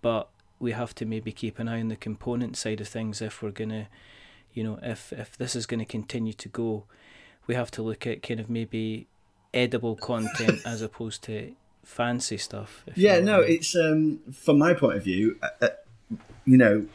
but 0.02 0.28
we 0.60 0.74
have 0.74 0.94
to 0.96 1.06
maybe 1.06 1.32
keep 1.32 1.60
an 1.60 1.70
eye 1.70 1.80
on 1.80 1.88
the 1.88 1.96
component 1.96 2.58
side 2.58 2.82
of 2.82 2.90
things 2.90 3.22
if 3.22 3.42
we're 3.42 3.52
gonna, 3.52 3.88
you 4.54 4.66
know, 4.66 4.80
if 4.84 5.14
if 5.14 5.38
this 5.38 5.56
is 5.56 5.66
going 5.66 5.80
to 5.80 5.86
continue 5.86 6.34
to 6.34 6.50
go, 6.50 6.84
we 7.48 7.56
have 7.56 7.72
to 7.72 7.82
look 7.82 8.06
at 8.06 8.22
kind 8.22 8.42
of 8.42 8.50
maybe 8.50 9.08
edible 9.54 9.96
content 9.96 10.60
as 10.66 10.82
opposed 10.82 11.24
to 11.24 11.56
fancy 11.86 12.38
stuff. 12.38 12.84
Yeah, 12.96 13.22
no, 13.22 13.38
I 13.38 13.46
mean. 13.46 13.52
it's 13.52 13.76
um, 13.78 14.20
from 14.34 14.58
my 14.58 14.74
point 14.74 14.98
of 14.98 15.04
view, 15.06 15.38
uh, 15.42 15.48
uh, 15.62 15.68
you 16.44 16.58
know, 16.58 16.86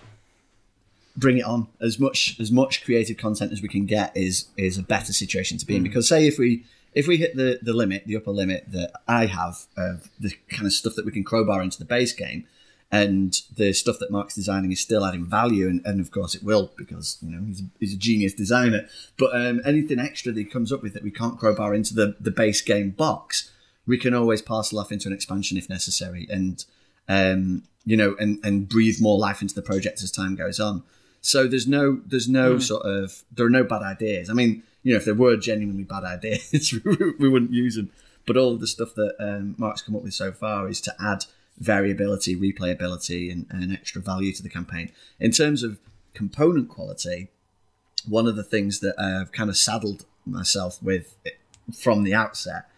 bring 1.19 1.39
it 1.39 1.45
on. 1.45 1.67
As 1.81 1.99
much 1.99 2.39
as 2.41 2.51
much 2.51 2.85
creative 2.85 3.17
content 3.17 3.53
as 3.53 3.61
we 3.61 3.69
can 3.69 3.87
get 3.87 4.17
is 4.17 4.47
is 4.57 4.79
a 4.79 4.83
better 4.83 5.13
situation 5.13 5.59
to 5.59 5.67
be 5.67 5.77
in. 5.77 5.83
Mm. 5.83 5.85
because 5.85 6.09
say 6.09 6.27
if 6.27 6.39
we 6.39 6.65
if 6.95 7.07
we 7.07 7.17
hit 7.17 7.37
the 7.37 7.59
the 7.63 7.73
limit 7.73 8.05
the 8.07 8.17
upper 8.17 8.31
limit 8.31 8.65
that 8.69 8.91
i 9.07 9.27
have 9.27 9.67
of 9.77 10.11
the 10.19 10.31
kind 10.49 10.67
of 10.67 10.73
stuff 10.73 10.95
that 10.97 11.05
we 11.05 11.13
can 11.13 11.23
crowbar 11.23 11.63
into 11.63 11.79
the 11.79 11.85
base 11.85 12.13
game 12.13 12.47
and 12.91 13.43
the 13.57 13.73
stuff 13.73 13.99
that 13.99 14.11
mark's 14.11 14.35
designing 14.35 14.73
is 14.73 14.81
still 14.81 15.05
adding 15.05 15.27
value 15.27 15.69
and, 15.69 15.85
and 15.85 16.01
of 16.01 16.11
course 16.11 16.35
it 16.35 16.43
will 16.43 16.73
because 16.77 17.19
you 17.21 17.31
know 17.31 17.45
he's 17.45 17.61
a, 17.61 17.65
he's 17.79 17.95
a 17.95 17.99
genius 17.99 18.33
designer. 18.33 18.89
But 19.19 19.37
um, 19.37 19.61
anything 19.65 19.99
extra 19.99 20.33
that 20.33 20.39
he 20.39 20.47
comes 20.47 20.73
up 20.73 20.83
with 20.83 20.95
that 20.95 21.03
we 21.03 21.11
can't 21.11 21.39
crowbar 21.39 21.75
into 21.75 21.95
the 21.95 22.17
the 22.19 22.31
base 22.31 22.63
game 22.63 22.91
box 22.91 23.51
we 23.87 23.99
can 23.99 24.15
always 24.15 24.43
parcel 24.43 24.79
off 24.79 24.93
into 24.93 25.09
an 25.09 25.15
expansion 25.15 25.59
if 25.59 25.69
necessary 25.69 26.27
and 26.31 26.65
um, 27.09 27.63
you 27.85 27.97
know 27.97 28.17
and 28.19 28.39
and 28.43 28.69
breathe 28.69 29.01
more 29.01 29.19
life 29.19 29.43
into 29.43 29.55
the 29.55 29.63
project 29.63 30.03
as 30.03 30.11
time 30.11 30.35
goes 30.35 30.59
on 30.59 30.83
so 31.21 31.47
there's 31.47 31.67
no 31.67 32.01
there's 32.07 32.29
no 32.29 32.57
mm. 32.57 32.63
sort 32.63 32.85
of 32.85 33.23
there 33.33 33.47
are 33.47 33.51
no 33.51 33.65
bad 33.65 33.83
ideas. 33.83 34.31
I 34.31 34.33
mean, 34.33 34.63
you 34.83 34.93
know, 34.93 34.99
if 34.99 35.05
there 35.05 35.15
were 35.15 35.37
genuinely 35.37 35.85
bad 35.85 36.05
ideas, 36.05 36.75
we 37.19 37.29
wouldn't 37.29 37.53
use 37.53 37.77
them. 37.77 37.91
But 38.27 38.37
all 38.37 38.53
of 38.53 38.61
the 38.61 38.67
stuff 38.67 38.95
that 38.95 39.17
um, 39.19 39.55
Mark's 39.59 39.83
come 39.83 39.97
up 39.97 40.03
with 40.03 40.15
so 40.15 40.33
far 40.33 40.69
is 40.69 40.81
to 40.83 40.95
add 41.01 41.25
variability, 41.59 42.37
replayability, 42.37 43.33
and, 43.33 43.47
and 43.51 43.73
extra 43.73 44.03
value 44.03 44.33
to 44.33 44.43
the 44.43 44.51
campaign. 44.51 44.93
In 45.19 45.31
terms 45.31 45.63
of 45.63 45.79
component 46.15 46.69
quality, 46.69 47.29
one 48.07 48.27
of 48.27 48.37
the 48.37 48.45
things 48.45 48.81
that 48.81 48.99
I've 49.01 49.33
kind 49.33 49.51
of 49.51 49.57
saddled 49.57 50.05
myself 50.27 50.83
with 50.83 51.17
from 51.75 52.05
the 52.05 52.15
outset 52.15 52.69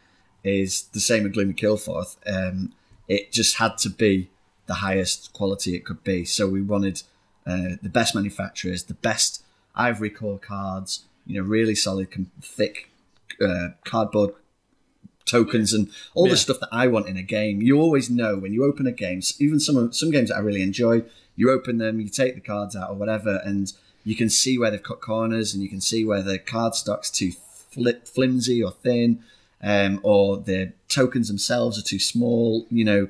is 0.44 0.84
the 0.92 1.00
same 1.00 1.24
with 1.24 1.34
Gloom 1.34 1.50
of 1.50 1.56
Kilforth. 1.56 2.16
Um, 2.26 2.72
it 3.08 3.32
just 3.32 3.56
had 3.56 3.76
to 3.78 3.90
be 3.90 4.30
the 4.66 4.74
highest 4.74 5.32
quality 5.32 5.74
it 5.74 5.84
could 5.84 6.02
be. 6.04 6.24
So 6.24 6.48
we 6.48 6.62
wanted 6.62 7.02
uh, 7.50 7.76
the 7.82 7.88
best 7.88 8.14
manufacturers, 8.14 8.84
the 8.84 8.94
best 8.94 9.42
ivory 9.74 10.10
core 10.10 10.38
cards, 10.38 11.04
you 11.26 11.40
know, 11.40 11.46
really 11.46 11.74
solid, 11.74 12.08
thick 12.42 12.90
uh, 13.40 13.68
cardboard 13.84 14.34
tokens 15.30 15.72
and 15.72 15.88
all 16.14 16.26
yeah. 16.26 16.32
the 16.32 16.36
stuff 16.36 16.60
that 16.60 16.68
I 16.72 16.86
want 16.86 17.08
in 17.08 17.16
a 17.16 17.22
game. 17.22 17.62
You 17.62 17.78
always 17.80 18.10
know 18.10 18.36
when 18.38 18.52
you 18.52 18.64
open 18.64 18.86
a 18.86 18.92
game, 18.92 19.20
even 19.38 19.60
some 19.60 19.92
some 19.92 20.10
games 20.10 20.28
that 20.28 20.36
I 20.36 20.40
really 20.40 20.62
enjoy, 20.62 21.02
you 21.36 21.50
open 21.50 21.78
them, 21.78 22.00
you 22.00 22.08
take 22.08 22.34
the 22.34 22.40
cards 22.40 22.76
out 22.76 22.90
or 22.90 22.96
whatever, 22.96 23.40
and 23.44 23.72
you 24.04 24.16
can 24.16 24.28
see 24.28 24.58
where 24.58 24.70
they've 24.70 24.82
cut 24.82 25.00
corners 25.00 25.54
and 25.54 25.62
you 25.62 25.68
can 25.68 25.80
see 25.80 26.04
where 26.04 26.22
the 26.22 26.38
card 26.38 26.74
stock's 26.74 27.10
too 27.10 27.32
flip, 27.70 28.06
flimsy 28.06 28.62
or 28.62 28.72
thin, 28.72 29.22
um, 29.62 30.00
or 30.02 30.38
the 30.38 30.72
tokens 30.88 31.28
themselves 31.28 31.78
are 31.78 31.82
too 31.82 31.98
small. 31.98 32.66
You 32.70 32.84
know, 32.84 33.08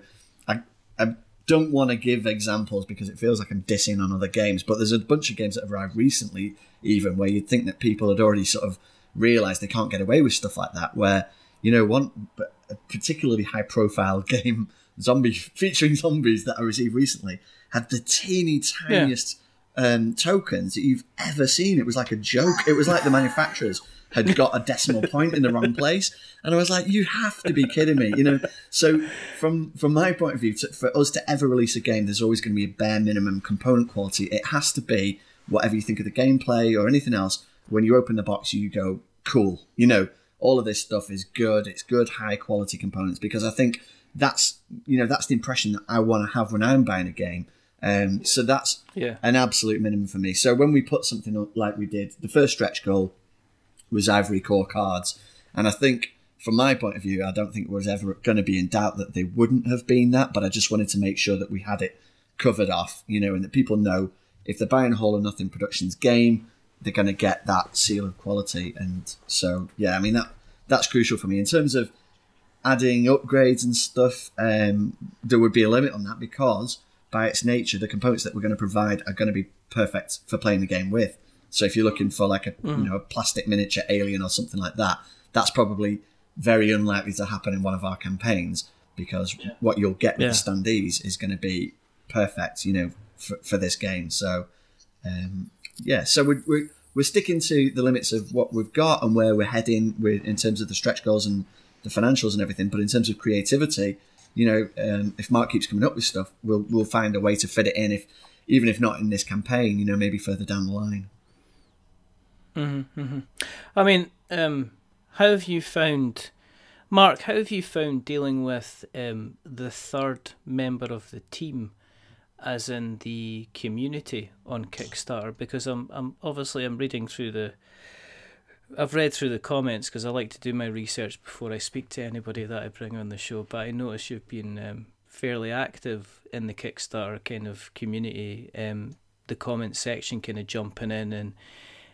don't 1.50 1.73
want 1.73 1.90
to 1.90 1.97
give 1.97 2.26
examples 2.26 2.87
because 2.87 3.09
it 3.09 3.19
feels 3.19 3.40
like 3.40 3.50
I'm 3.50 3.62
dissing 3.62 4.00
on 4.00 4.12
other 4.12 4.28
games, 4.28 4.62
but 4.62 4.76
there's 4.76 4.92
a 4.92 5.00
bunch 5.00 5.30
of 5.30 5.37
games 5.37 5.57
that 5.57 5.62
have 5.62 5.73
arrived 5.73 5.97
recently, 5.97 6.54
even 6.80 7.16
where 7.16 7.28
you'd 7.28 7.49
think 7.49 7.66
that 7.66 7.80
people 7.80 8.09
had 8.09 8.21
already 8.21 8.45
sort 8.45 8.64
of 8.64 8.78
realised 9.16 9.61
they 9.61 9.66
can't 9.66 9.90
get 9.90 10.00
away 10.00 10.23
with 10.23 10.33
stuff 10.33 10.57
like 10.57 10.73
that. 10.75 10.97
Where 10.97 11.28
you 11.61 11.73
know, 11.73 11.85
one 11.85 12.28
a 12.38 12.76
particularly 12.88 13.42
high-profile 13.42 14.21
game, 14.28 14.69
zombie 15.00 15.33
featuring 15.33 15.97
zombies 15.97 16.45
that 16.45 16.57
I 16.57 16.62
received 16.62 16.95
recently, 16.95 17.40
had 17.71 17.90
the 17.90 17.99
teeny 17.99 18.61
tiniest 18.61 19.40
yeah. 19.76 19.95
um, 19.95 20.14
tokens 20.14 20.75
that 20.75 20.83
you've 20.83 21.04
ever 21.19 21.49
seen. 21.49 21.80
It 21.80 21.87
was 21.87 21.97
like 21.97 22.12
a 22.12 22.16
joke. 22.16 22.69
It 22.69 22.75
was 22.75 22.87
like 22.87 23.02
the 23.02 23.11
manufacturers 23.11 23.83
had 24.12 24.34
got 24.34 24.54
a 24.54 24.60
decimal 24.60 25.02
point 25.02 25.34
in 25.34 25.42
the 25.42 25.52
wrong 25.52 25.74
place. 25.74 26.14
And 26.42 26.54
I 26.54 26.56
was 26.56 26.70
like, 26.70 26.86
you 26.88 27.04
have 27.04 27.42
to 27.44 27.52
be 27.52 27.64
kidding 27.64 27.96
me, 27.96 28.12
you 28.16 28.24
know? 28.24 28.40
So 28.70 29.00
from 29.38 29.72
from 29.72 29.92
my 29.92 30.12
point 30.12 30.34
of 30.34 30.40
view, 30.40 30.54
to, 30.54 30.68
for 30.68 30.96
us 30.96 31.10
to 31.12 31.30
ever 31.30 31.46
release 31.46 31.76
a 31.76 31.80
game, 31.80 32.06
there's 32.06 32.22
always 32.22 32.40
going 32.40 32.52
to 32.52 32.56
be 32.56 32.64
a 32.64 32.74
bare 32.74 33.00
minimum 33.00 33.40
component 33.40 33.90
quality. 33.90 34.24
It 34.24 34.46
has 34.46 34.72
to 34.72 34.80
be 34.80 35.20
whatever 35.48 35.74
you 35.74 35.82
think 35.82 35.98
of 36.00 36.04
the 36.04 36.10
gameplay 36.10 36.80
or 36.80 36.88
anything 36.88 37.14
else. 37.14 37.44
When 37.68 37.84
you 37.84 37.96
open 37.96 38.16
the 38.16 38.22
box, 38.22 38.52
you 38.52 38.68
go, 38.68 39.00
cool. 39.24 39.60
You 39.76 39.86
know, 39.86 40.08
all 40.40 40.58
of 40.58 40.64
this 40.64 40.80
stuff 40.80 41.10
is 41.10 41.24
good. 41.24 41.66
It's 41.66 41.82
good, 41.82 42.08
high 42.08 42.36
quality 42.36 42.78
components 42.78 43.18
because 43.18 43.44
I 43.44 43.50
think 43.50 43.80
that's 44.14 44.58
you 44.86 44.98
know 44.98 45.06
that's 45.06 45.26
the 45.26 45.34
impression 45.34 45.72
that 45.72 45.82
I 45.88 46.00
want 46.00 46.28
to 46.28 46.38
have 46.38 46.52
when 46.52 46.62
I'm 46.62 46.84
buying 46.84 47.06
a 47.06 47.12
game. 47.12 47.46
Um, 47.82 48.24
so 48.24 48.42
that's 48.42 48.82
yeah. 48.94 49.16
an 49.22 49.36
absolute 49.36 49.80
minimum 49.80 50.06
for 50.06 50.18
me. 50.18 50.34
So 50.34 50.54
when 50.54 50.72
we 50.72 50.82
put 50.82 51.04
something 51.04 51.48
like 51.54 51.78
we 51.78 51.86
did, 51.86 52.14
the 52.20 52.28
first 52.28 52.52
stretch 52.52 52.84
goal 52.84 53.14
was 53.90 54.09
Ivory 54.09 54.40
Core 54.40 54.66
cards. 54.66 55.18
And 55.54 55.66
I 55.66 55.70
think, 55.70 56.14
from 56.38 56.56
my 56.56 56.75
point 56.75 56.97
of 56.97 57.02
view, 57.02 57.25
I 57.25 57.32
don't 57.32 57.52
think 57.52 57.66
it 57.66 57.73
was 57.73 57.87
ever 57.87 58.14
going 58.14 58.37
to 58.37 58.42
be 58.42 58.59
in 58.59 58.68
doubt 58.68 58.97
that 58.97 59.14
they 59.14 59.25
wouldn't 59.25 59.66
have 59.66 59.87
been 59.87 60.11
that, 60.12 60.32
but 60.32 60.44
I 60.44 60.49
just 60.49 60.70
wanted 60.70 60.88
to 60.90 60.99
make 60.99 61.18
sure 61.18 61.37
that 61.37 61.50
we 61.50 61.61
had 61.61 61.82
it 61.82 62.00
covered 62.38 62.70
off, 62.70 63.04
you 63.06 63.20
know, 63.20 63.35
and 63.35 63.44
that 63.44 63.52
people 63.52 63.76
know 63.76 64.11
if 64.44 64.59
they're 64.59 64.66
buying 64.66 64.92
Hall 64.92 65.14
or 65.14 65.20
Nothing 65.20 65.49
Productions 65.49 65.94
game, 65.94 66.50
they're 66.80 66.92
going 66.92 67.06
to 67.06 67.12
get 67.12 67.47
that 67.47 67.76
seal 67.76 68.06
of 68.06 68.16
quality. 68.18 68.75
And 68.76 69.14
so, 69.26 69.68
yeah, 69.76 69.97
I 69.97 69.99
mean, 69.99 70.14
that 70.14 70.32
that's 70.66 70.87
crucial 70.87 71.18
for 71.18 71.26
me. 71.26 71.38
In 71.38 71.44
terms 71.44 71.75
of 71.75 71.90
adding 72.64 73.04
upgrades 73.04 73.64
and 73.64 73.76
stuff, 73.76 74.30
um, 74.38 74.97
there 75.23 75.38
would 75.38 75.52
be 75.52 75.62
a 75.62 75.68
limit 75.68 75.92
on 75.92 76.04
that 76.04 76.18
because 76.18 76.78
by 77.11 77.26
its 77.26 77.44
nature, 77.44 77.78
the 77.78 77.88
components 77.88 78.25
that 78.25 78.35
we're 78.35 78.40
going 78.40 78.50
to 78.50 78.56
provide 78.56 79.02
are 79.06 79.12
going 79.12 79.26
to 79.26 79.32
be 79.32 79.49
perfect 79.70 80.20
for 80.26 80.38
playing 80.38 80.61
the 80.61 80.66
game 80.66 80.90
with. 80.90 81.18
So 81.50 81.64
if 81.64 81.76
you're 81.76 81.85
looking 81.85 82.11
for 82.11 82.26
like 82.26 82.47
a 82.47 82.52
mm. 82.52 82.78
you 82.78 82.88
know 82.88 82.97
a 82.97 83.00
plastic 83.00 83.47
miniature 83.47 83.85
alien 83.88 84.23
or 84.23 84.30
something 84.30 84.61
like 84.61 84.76
that, 84.76 84.99
that's 85.33 85.50
probably 85.50 86.00
very 86.37 86.71
unlikely 86.71 87.12
to 87.14 87.26
happen 87.26 87.52
in 87.52 87.62
one 87.62 87.75
of 87.75 87.85
our 87.85 87.97
campaigns 87.97 88.71
because 88.97 89.37
yeah. 89.38 89.52
what 89.61 89.78
you'll 89.78 89.92
get 89.92 90.16
with 90.16 90.26
yeah. 90.26 90.28
the 90.28 90.35
standees 90.35 91.04
is 91.04 91.16
going 91.16 91.30
to 91.30 91.37
be 91.37 91.75
perfect, 92.09 92.64
you 92.64 92.73
know, 92.73 92.90
for, 93.16 93.37
for 93.42 93.57
this 93.57 93.76
game. 93.76 94.11
So 94.11 94.47
um, 95.04 95.50
yeah, 95.83 96.04
so 96.04 96.25
we're, 96.25 96.42
we're 96.47 96.71
we're 96.95 97.02
sticking 97.02 97.40
to 97.40 97.71
the 97.71 97.83
limits 97.83 98.12
of 98.12 98.35
what 98.35 98.52
we've 98.52 98.73
got 98.73 99.02
and 99.02 99.14
where 99.14 99.35
we're 99.35 99.47
heading 99.47 99.95
with 99.99 100.25
in 100.25 100.37
terms 100.37 100.61
of 100.61 100.69
the 100.69 100.75
stretch 100.75 101.04
goals 101.04 101.25
and 101.25 101.45
the 101.83 101.88
financials 101.88 102.33
and 102.33 102.42
everything. 102.42 102.69
But 102.69 102.80
in 102.80 102.88
terms 102.88 103.09
of 103.09 103.19
creativity, 103.19 103.97
you 104.35 104.47
know, 104.47 104.69
um, 104.78 105.14
if 105.16 105.30
Mark 105.30 105.50
keeps 105.50 105.66
coming 105.66 105.85
up 105.85 105.95
with 105.95 106.04
stuff, 106.04 106.30
we'll 106.42 106.64
we'll 106.69 106.85
find 106.85 107.16
a 107.16 107.21
way 107.21 107.37
to 107.37 107.49
fit 107.49 107.66
it 107.66 107.76
in. 107.76 107.92
If 107.92 108.07
even 108.47 108.69
if 108.69 108.80
not 108.80 109.00
in 109.00 109.11
this 109.11 109.25
campaign, 109.25 109.78
you 109.78 109.85
know, 109.85 109.97
maybe 109.97 110.19
further 110.19 110.45
down 110.45 110.66
the 110.66 110.73
line. 110.73 111.09
Mm-hmm, 112.57 113.00
mm-hmm. 113.00 113.19
I 113.76 113.85
mean, 113.85 114.11
um, 114.30 114.73
how 115.12 115.30
have 115.30 115.45
you 115.45 115.61
found, 115.61 116.30
Mark? 116.88 117.23
How 117.23 117.35
have 117.35 117.50
you 117.50 117.62
found 117.62 118.04
dealing 118.04 118.42
with 118.45 118.85
um, 118.95 119.37
the 119.45 119.71
third 119.71 120.33
member 120.45 120.87
of 120.87 121.11
the 121.11 121.21
team, 121.30 121.73
as 122.42 122.69
in 122.69 122.99
the 122.99 123.49
community 123.54 124.30
on 124.47 124.66
Kickstarter? 124.66 125.37
Because 125.37 125.66
I'm, 125.66 125.88
I'm 125.92 126.16
obviously 126.23 126.64
I'm 126.64 126.78
reading 126.78 127.07
through 127.07 127.33
the, 127.33 127.54
I've 128.76 128.95
read 128.95 129.12
through 129.12 129.30
the 129.30 129.38
comments 129.38 129.88
because 129.88 130.04
I 130.04 130.11
like 130.11 130.30
to 130.30 130.40
do 130.40 130.52
my 130.52 130.66
research 130.66 131.23
before 131.23 131.52
I 131.52 131.59
speak 131.59 131.88
to 131.90 132.02
anybody 132.02 132.45
that 132.45 132.62
I 132.62 132.69
bring 132.69 132.97
on 132.97 133.09
the 133.09 133.19
show. 133.19 133.42
But 133.42 133.59
I 133.59 133.71
notice 133.71 134.11
you've 134.11 134.28
been 134.28 134.59
um, 134.59 134.87
fairly 135.07 135.50
active 135.52 136.21
in 136.33 136.47
the 136.47 136.54
Kickstarter 136.54 137.23
kind 137.25 137.47
of 137.47 137.73
community, 137.75 138.50
um, 138.57 138.97
the 139.26 139.35
comment 139.35 139.76
section, 139.76 140.21
kind 140.21 140.38
of 140.38 140.47
jumping 140.47 140.90
in 140.90 141.12
and 141.12 141.35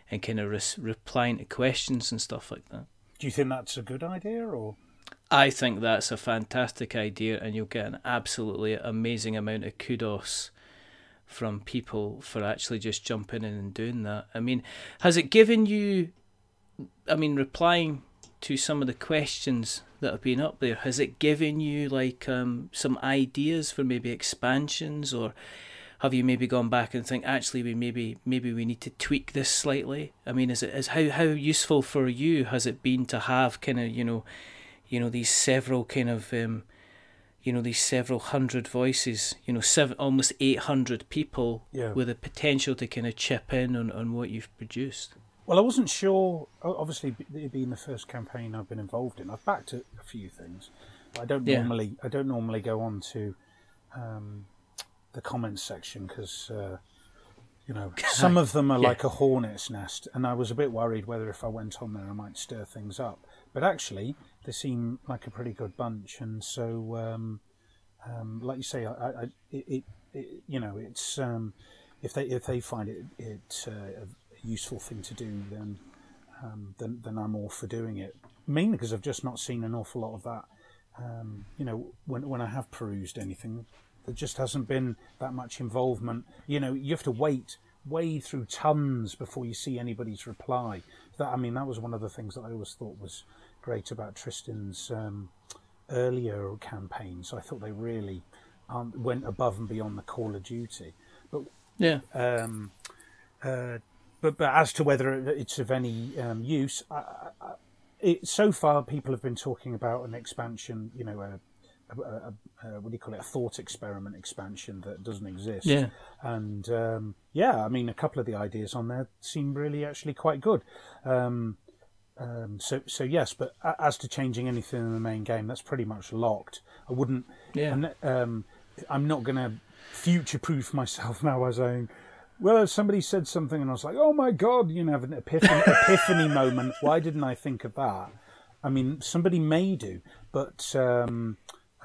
and 0.09 0.21
kind 0.21 0.39
of 0.39 0.49
res- 0.49 0.77
replying 0.79 1.37
to 1.37 1.45
questions 1.45 2.11
and 2.11 2.21
stuff 2.21 2.51
like 2.51 2.67
that. 2.69 2.85
Do 3.19 3.27
you 3.27 3.31
think 3.31 3.49
that's 3.49 3.77
a 3.77 3.81
good 3.81 4.03
idea 4.03 4.47
or? 4.47 4.75
I 5.29 5.49
think 5.49 5.81
that's 5.81 6.11
a 6.11 6.17
fantastic 6.17 6.95
idea, 6.95 7.39
and 7.41 7.53
you'll 7.53 7.65
get 7.65 7.85
an 7.85 7.99
absolutely 8.05 8.73
amazing 8.73 9.35
amount 9.35 9.65
of 9.65 9.77
kudos 9.77 10.51
from 11.25 11.59
people 11.59 12.21
for 12.21 12.43
actually 12.43 12.79
just 12.79 13.03
jumping 13.03 13.43
in 13.43 13.53
and 13.53 13.73
doing 13.73 14.03
that. 14.03 14.27
I 14.33 14.39
mean, 14.39 14.63
has 15.01 15.17
it 15.17 15.29
given 15.29 15.65
you, 15.65 16.09
I 17.09 17.15
mean, 17.15 17.35
replying 17.35 18.03
to 18.41 18.55
some 18.55 18.81
of 18.81 18.87
the 18.87 18.93
questions 18.93 19.81
that 19.99 20.11
have 20.11 20.21
been 20.21 20.39
up 20.39 20.59
there, 20.59 20.75
has 20.75 20.99
it 20.99 21.19
given 21.19 21.59
you 21.59 21.89
like 21.89 22.29
um, 22.29 22.69
some 22.71 22.97
ideas 23.03 23.71
for 23.71 23.83
maybe 23.83 24.11
expansions 24.11 25.13
or 25.13 25.33
have 25.99 26.13
you 26.13 26.23
maybe 26.23 26.45
gone 26.45 26.69
back 26.69 26.93
and 26.93 27.05
think 27.05 27.25
actually 27.25 27.63
we 27.63 27.73
maybe 27.73 28.17
maybe 28.25 28.53
we 28.53 28.65
need 28.65 28.81
to 28.81 28.91
tweak 28.91 29.33
this 29.33 29.49
slightly? 29.49 30.13
I 30.25 30.31
mean, 30.31 30.51
is 30.51 30.61
it 30.61 30.73
is 30.73 30.87
how 30.87 31.09
how 31.09 31.23
useful 31.23 31.81
for 31.81 32.07
you 32.07 32.45
has 32.45 32.65
it 32.65 32.83
been 32.83 33.05
to 33.07 33.19
have 33.19 33.61
kind 33.61 33.79
of 33.79 33.89
you 33.89 34.03
know, 34.03 34.23
you 34.87 34.99
know 34.99 35.09
these 35.09 35.29
several 35.29 35.85
kind 35.85 36.09
of 36.09 36.31
um, 36.33 36.63
you 37.41 37.51
know 37.51 37.61
these 37.61 37.79
several 37.79 38.19
hundred 38.19 38.67
voices, 38.67 39.35
you 39.45 39.53
know 39.53 39.59
seven 39.59 39.95
almost 39.97 40.33
eight 40.39 40.59
hundred 40.59 41.09
people 41.09 41.65
yeah. 41.71 41.93
with 41.93 42.09
a 42.09 42.15
potential 42.15 42.75
to 42.75 42.85
kind 42.85 43.07
of 43.07 43.15
chip 43.15 43.51
in 43.51 43.75
on 43.75 43.91
on 43.91 44.13
what 44.13 44.29
you've 44.29 44.55
produced. 44.57 45.15
Well, 45.47 45.57
I 45.57 45.61
wasn't 45.61 45.89
sure. 45.89 46.47
Obviously, 46.61 47.15
it 47.33 47.51
being 47.51 47.69
the 47.69 47.77
first 47.77 48.07
campaign 48.07 48.53
I've 48.53 48.69
been 48.69 48.79
involved 48.79 49.19
in, 49.19 49.29
I've 49.29 49.45
backed 49.45 49.73
a, 49.73 49.77
a 49.99 50.03
few 50.03 50.29
things. 50.29 50.69
I 51.19 51.25
don't 51.25 51.47
yeah. 51.47 51.59
normally 51.59 51.95
I 52.03 52.07
don't 52.07 52.27
normally 52.27 52.61
go 52.61 52.81
on 52.81 53.01
to. 53.13 53.33
Um, 53.95 54.45
the 55.13 55.21
comments 55.21 55.63
section 55.63 56.05
because 56.05 56.51
uh, 56.51 56.77
you 57.67 57.73
know 57.73 57.93
some 58.09 58.37
of 58.37 58.51
them 58.51 58.71
are 58.71 58.79
yeah. 58.79 58.87
like 58.87 59.03
a 59.03 59.09
hornet's 59.09 59.69
nest, 59.69 60.07
and 60.13 60.25
I 60.25 60.33
was 60.33 60.51
a 60.51 60.55
bit 60.55 60.71
worried 60.71 61.05
whether 61.05 61.29
if 61.29 61.43
I 61.43 61.47
went 61.47 61.81
on 61.81 61.93
there 61.93 62.09
I 62.09 62.13
might 62.13 62.37
stir 62.37 62.65
things 62.65 62.99
up. 62.99 63.25
But 63.53 63.63
actually, 63.63 64.15
they 64.45 64.51
seem 64.51 64.99
like 65.07 65.27
a 65.27 65.31
pretty 65.31 65.53
good 65.53 65.75
bunch, 65.75 66.21
and 66.21 66.43
so 66.43 66.95
um, 66.95 67.39
um, 68.05 68.39
like 68.41 68.57
you 68.57 68.63
say, 68.63 68.85
I, 68.85 68.91
I 68.91 69.23
it, 69.51 69.65
it, 69.67 69.83
it, 70.13 70.43
you 70.47 70.59
know 70.59 70.77
it's 70.77 71.17
um, 71.17 71.53
if 72.01 72.13
they 72.13 72.25
if 72.25 72.45
they 72.45 72.59
find 72.59 72.89
it 72.89 73.05
it 73.17 73.65
uh, 73.67 74.03
a 74.03 74.47
useful 74.47 74.79
thing 74.79 75.01
to 75.01 75.13
do, 75.13 75.43
then 75.51 75.79
um, 76.43 76.75
then 76.77 76.99
then 77.03 77.17
I'm 77.17 77.35
all 77.35 77.49
for 77.49 77.67
doing 77.67 77.97
it. 77.97 78.15
Mainly 78.45 78.77
because 78.77 78.93
I've 78.93 79.01
just 79.01 79.23
not 79.23 79.39
seen 79.39 79.63
an 79.63 79.75
awful 79.75 80.01
lot 80.01 80.15
of 80.15 80.23
that. 80.23 80.45
Um, 80.99 81.45
you 81.57 81.65
know, 81.65 81.93
when 82.05 82.27
when 82.27 82.41
I 82.41 82.47
have 82.47 82.69
perused 82.71 83.17
anything, 83.17 83.65
there 84.07 84.15
just 84.15 84.37
hasn't 84.37 84.67
been 84.67 84.95
that 85.19 85.33
much 85.33 85.59
involvement. 85.59 86.25
You 86.47 86.61
know, 86.61 86.73
you 86.73 86.91
have 86.91 87.03
to 87.03 87.11
wait, 87.11 87.57
wade 87.85 88.23
through 88.23 88.45
tons 88.45 89.15
before 89.15 89.45
you 89.45 89.53
see 89.53 89.77
anybody's 89.77 90.25
reply. 90.25 90.81
That 91.17 91.27
I 91.27 91.35
mean, 91.35 91.53
that 91.55 91.67
was 91.67 91.77
one 91.77 91.93
of 91.93 91.99
the 91.99 92.09
things 92.09 92.33
that 92.35 92.41
I 92.41 92.51
always 92.51 92.73
thought 92.73 92.97
was 92.99 93.25
great 93.61 93.91
about 93.91 94.15
Tristan's 94.15 94.89
um, 94.91 95.29
earlier 95.89 96.55
campaigns. 96.61 97.33
I 97.33 97.41
thought 97.41 97.59
they 97.59 97.73
really 97.73 98.23
um, 98.69 98.93
went 98.95 99.27
above 99.27 99.59
and 99.59 99.67
beyond 99.67 99.97
the 99.97 100.03
Call 100.03 100.35
of 100.35 100.43
Duty. 100.43 100.93
But 101.29 101.41
yeah. 101.77 101.99
Um, 102.13 102.71
uh, 103.43 103.79
but 104.21 104.37
but 104.37 104.53
as 104.53 104.71
to 104.73 104.85
whether 104.85 105.13
it's 105.13 105.59
of 105.59 105.69
any 105.69 106.17
um, 106.17 106.43
use, 106.43 106.81
I, 106.89 107.03
I, 107.41 107.51
it, 107.99 108.25
so 108.25 108.53
far 108.53 108.83
people 108.83 109.11
have 109.11 109.21
been 109.21 109.35
talking 109.35 109.75
about 109.75 110.07
an 110.07 110.15
expansion. 110.15 110.91
You 110.95 111.03
know, 111.03 111.19
a, 111.19 111.39
a, 111.89 112.01
a, 112.01 112.33
a, 112.63 112.81
what 112.81 112.89
do 112.89 112.93
you 112.93 112.99
call 112.99 113.13
it? 113.13 113.19
A 113.19 113.23
thought 113.23 113.59
experiment 113.59 114.15
expansion 114.15 114.81
that 114.81 115.03
doesn't 115.03 115.27
exist. 115.27 115.65
Yeah. 115.65 115.87
And 116.21 116.69
um, 116.69 117.15
yeah, 117.33 117.63
I 117.63 117.69
mean, 117.69 117.89
a 117.89 117.93
couple 117.93 118.19
of 118.19 118.25
the 118.25 118.35
ideas 118.35 118.73
on 118.73 118.87
there 118.87 119.07
seem 119.21 119.53
really 119.53 119.85
actually 119.85 120.13
quite 120.13 120.41
good. 120.41 120.63
Um, 121.05 121.57
um, 122.19 122.59
so 122.59 122.81
so 122.87 123.03
yes, 123.03 123.33
but 123.33 123.55
as 123.79 123.97
to 123.99 124.07
changing 124.07 124.47
anything 124.47 124.81
in 124.81 124.93
the 124.93 124.99
main 124.99 125.23
game, 125.23 125.47
that's 125.47 125.61
pretty 125.61 125.85
much 125.85 126.11
locked. 126.11 126.61
I 126.89 126.93
wouldn't. 126.93 127.25
Yeah. 127.53 127.73
I'm, 127.73 127.87
um, 128.03 128.45
I'm 128.89 129.07
not 129.07 129.23
going 129.23 129.35
to 129.35 129.53
future 129.91 130.39
proof 130.39 130.73
myself 130.73 131.23
now 131.23 131.39
by 131.39 131.51
saying. 131.51 131.89
Well, 132.39 132.61
if 132.61 132.69
somebody 132.69 133.01
said 133.01 133.27
something, 133.27 133.59
and 133.59 133.69
I 133.69 133.73
was 133.73 133.83
like, 133.83 133.95
"Oh 133.97 134.13
my 134.13 134.29
god!" 134.29 134.69
You 134.69 134.83
know, 134.83 134.91
have 134.91 135.03
an 135.03 135.13
epiphany, 135.13 135.59
epiphany 135.67 136.27
moment. 136.27 136.75
Why 136.81 136.99
didn't 136.99 137.23
I 137.23 137.33
think 137.33 137.63
of 137.63 137.73
that? 137.73 138.11
I 138.63 138.69
mean, 138.69 139.01
somebody 139.01 139.39
may 139.39 139.75
do, 139.75 140.01
but 140.31 140.75
um, 140.75 141.37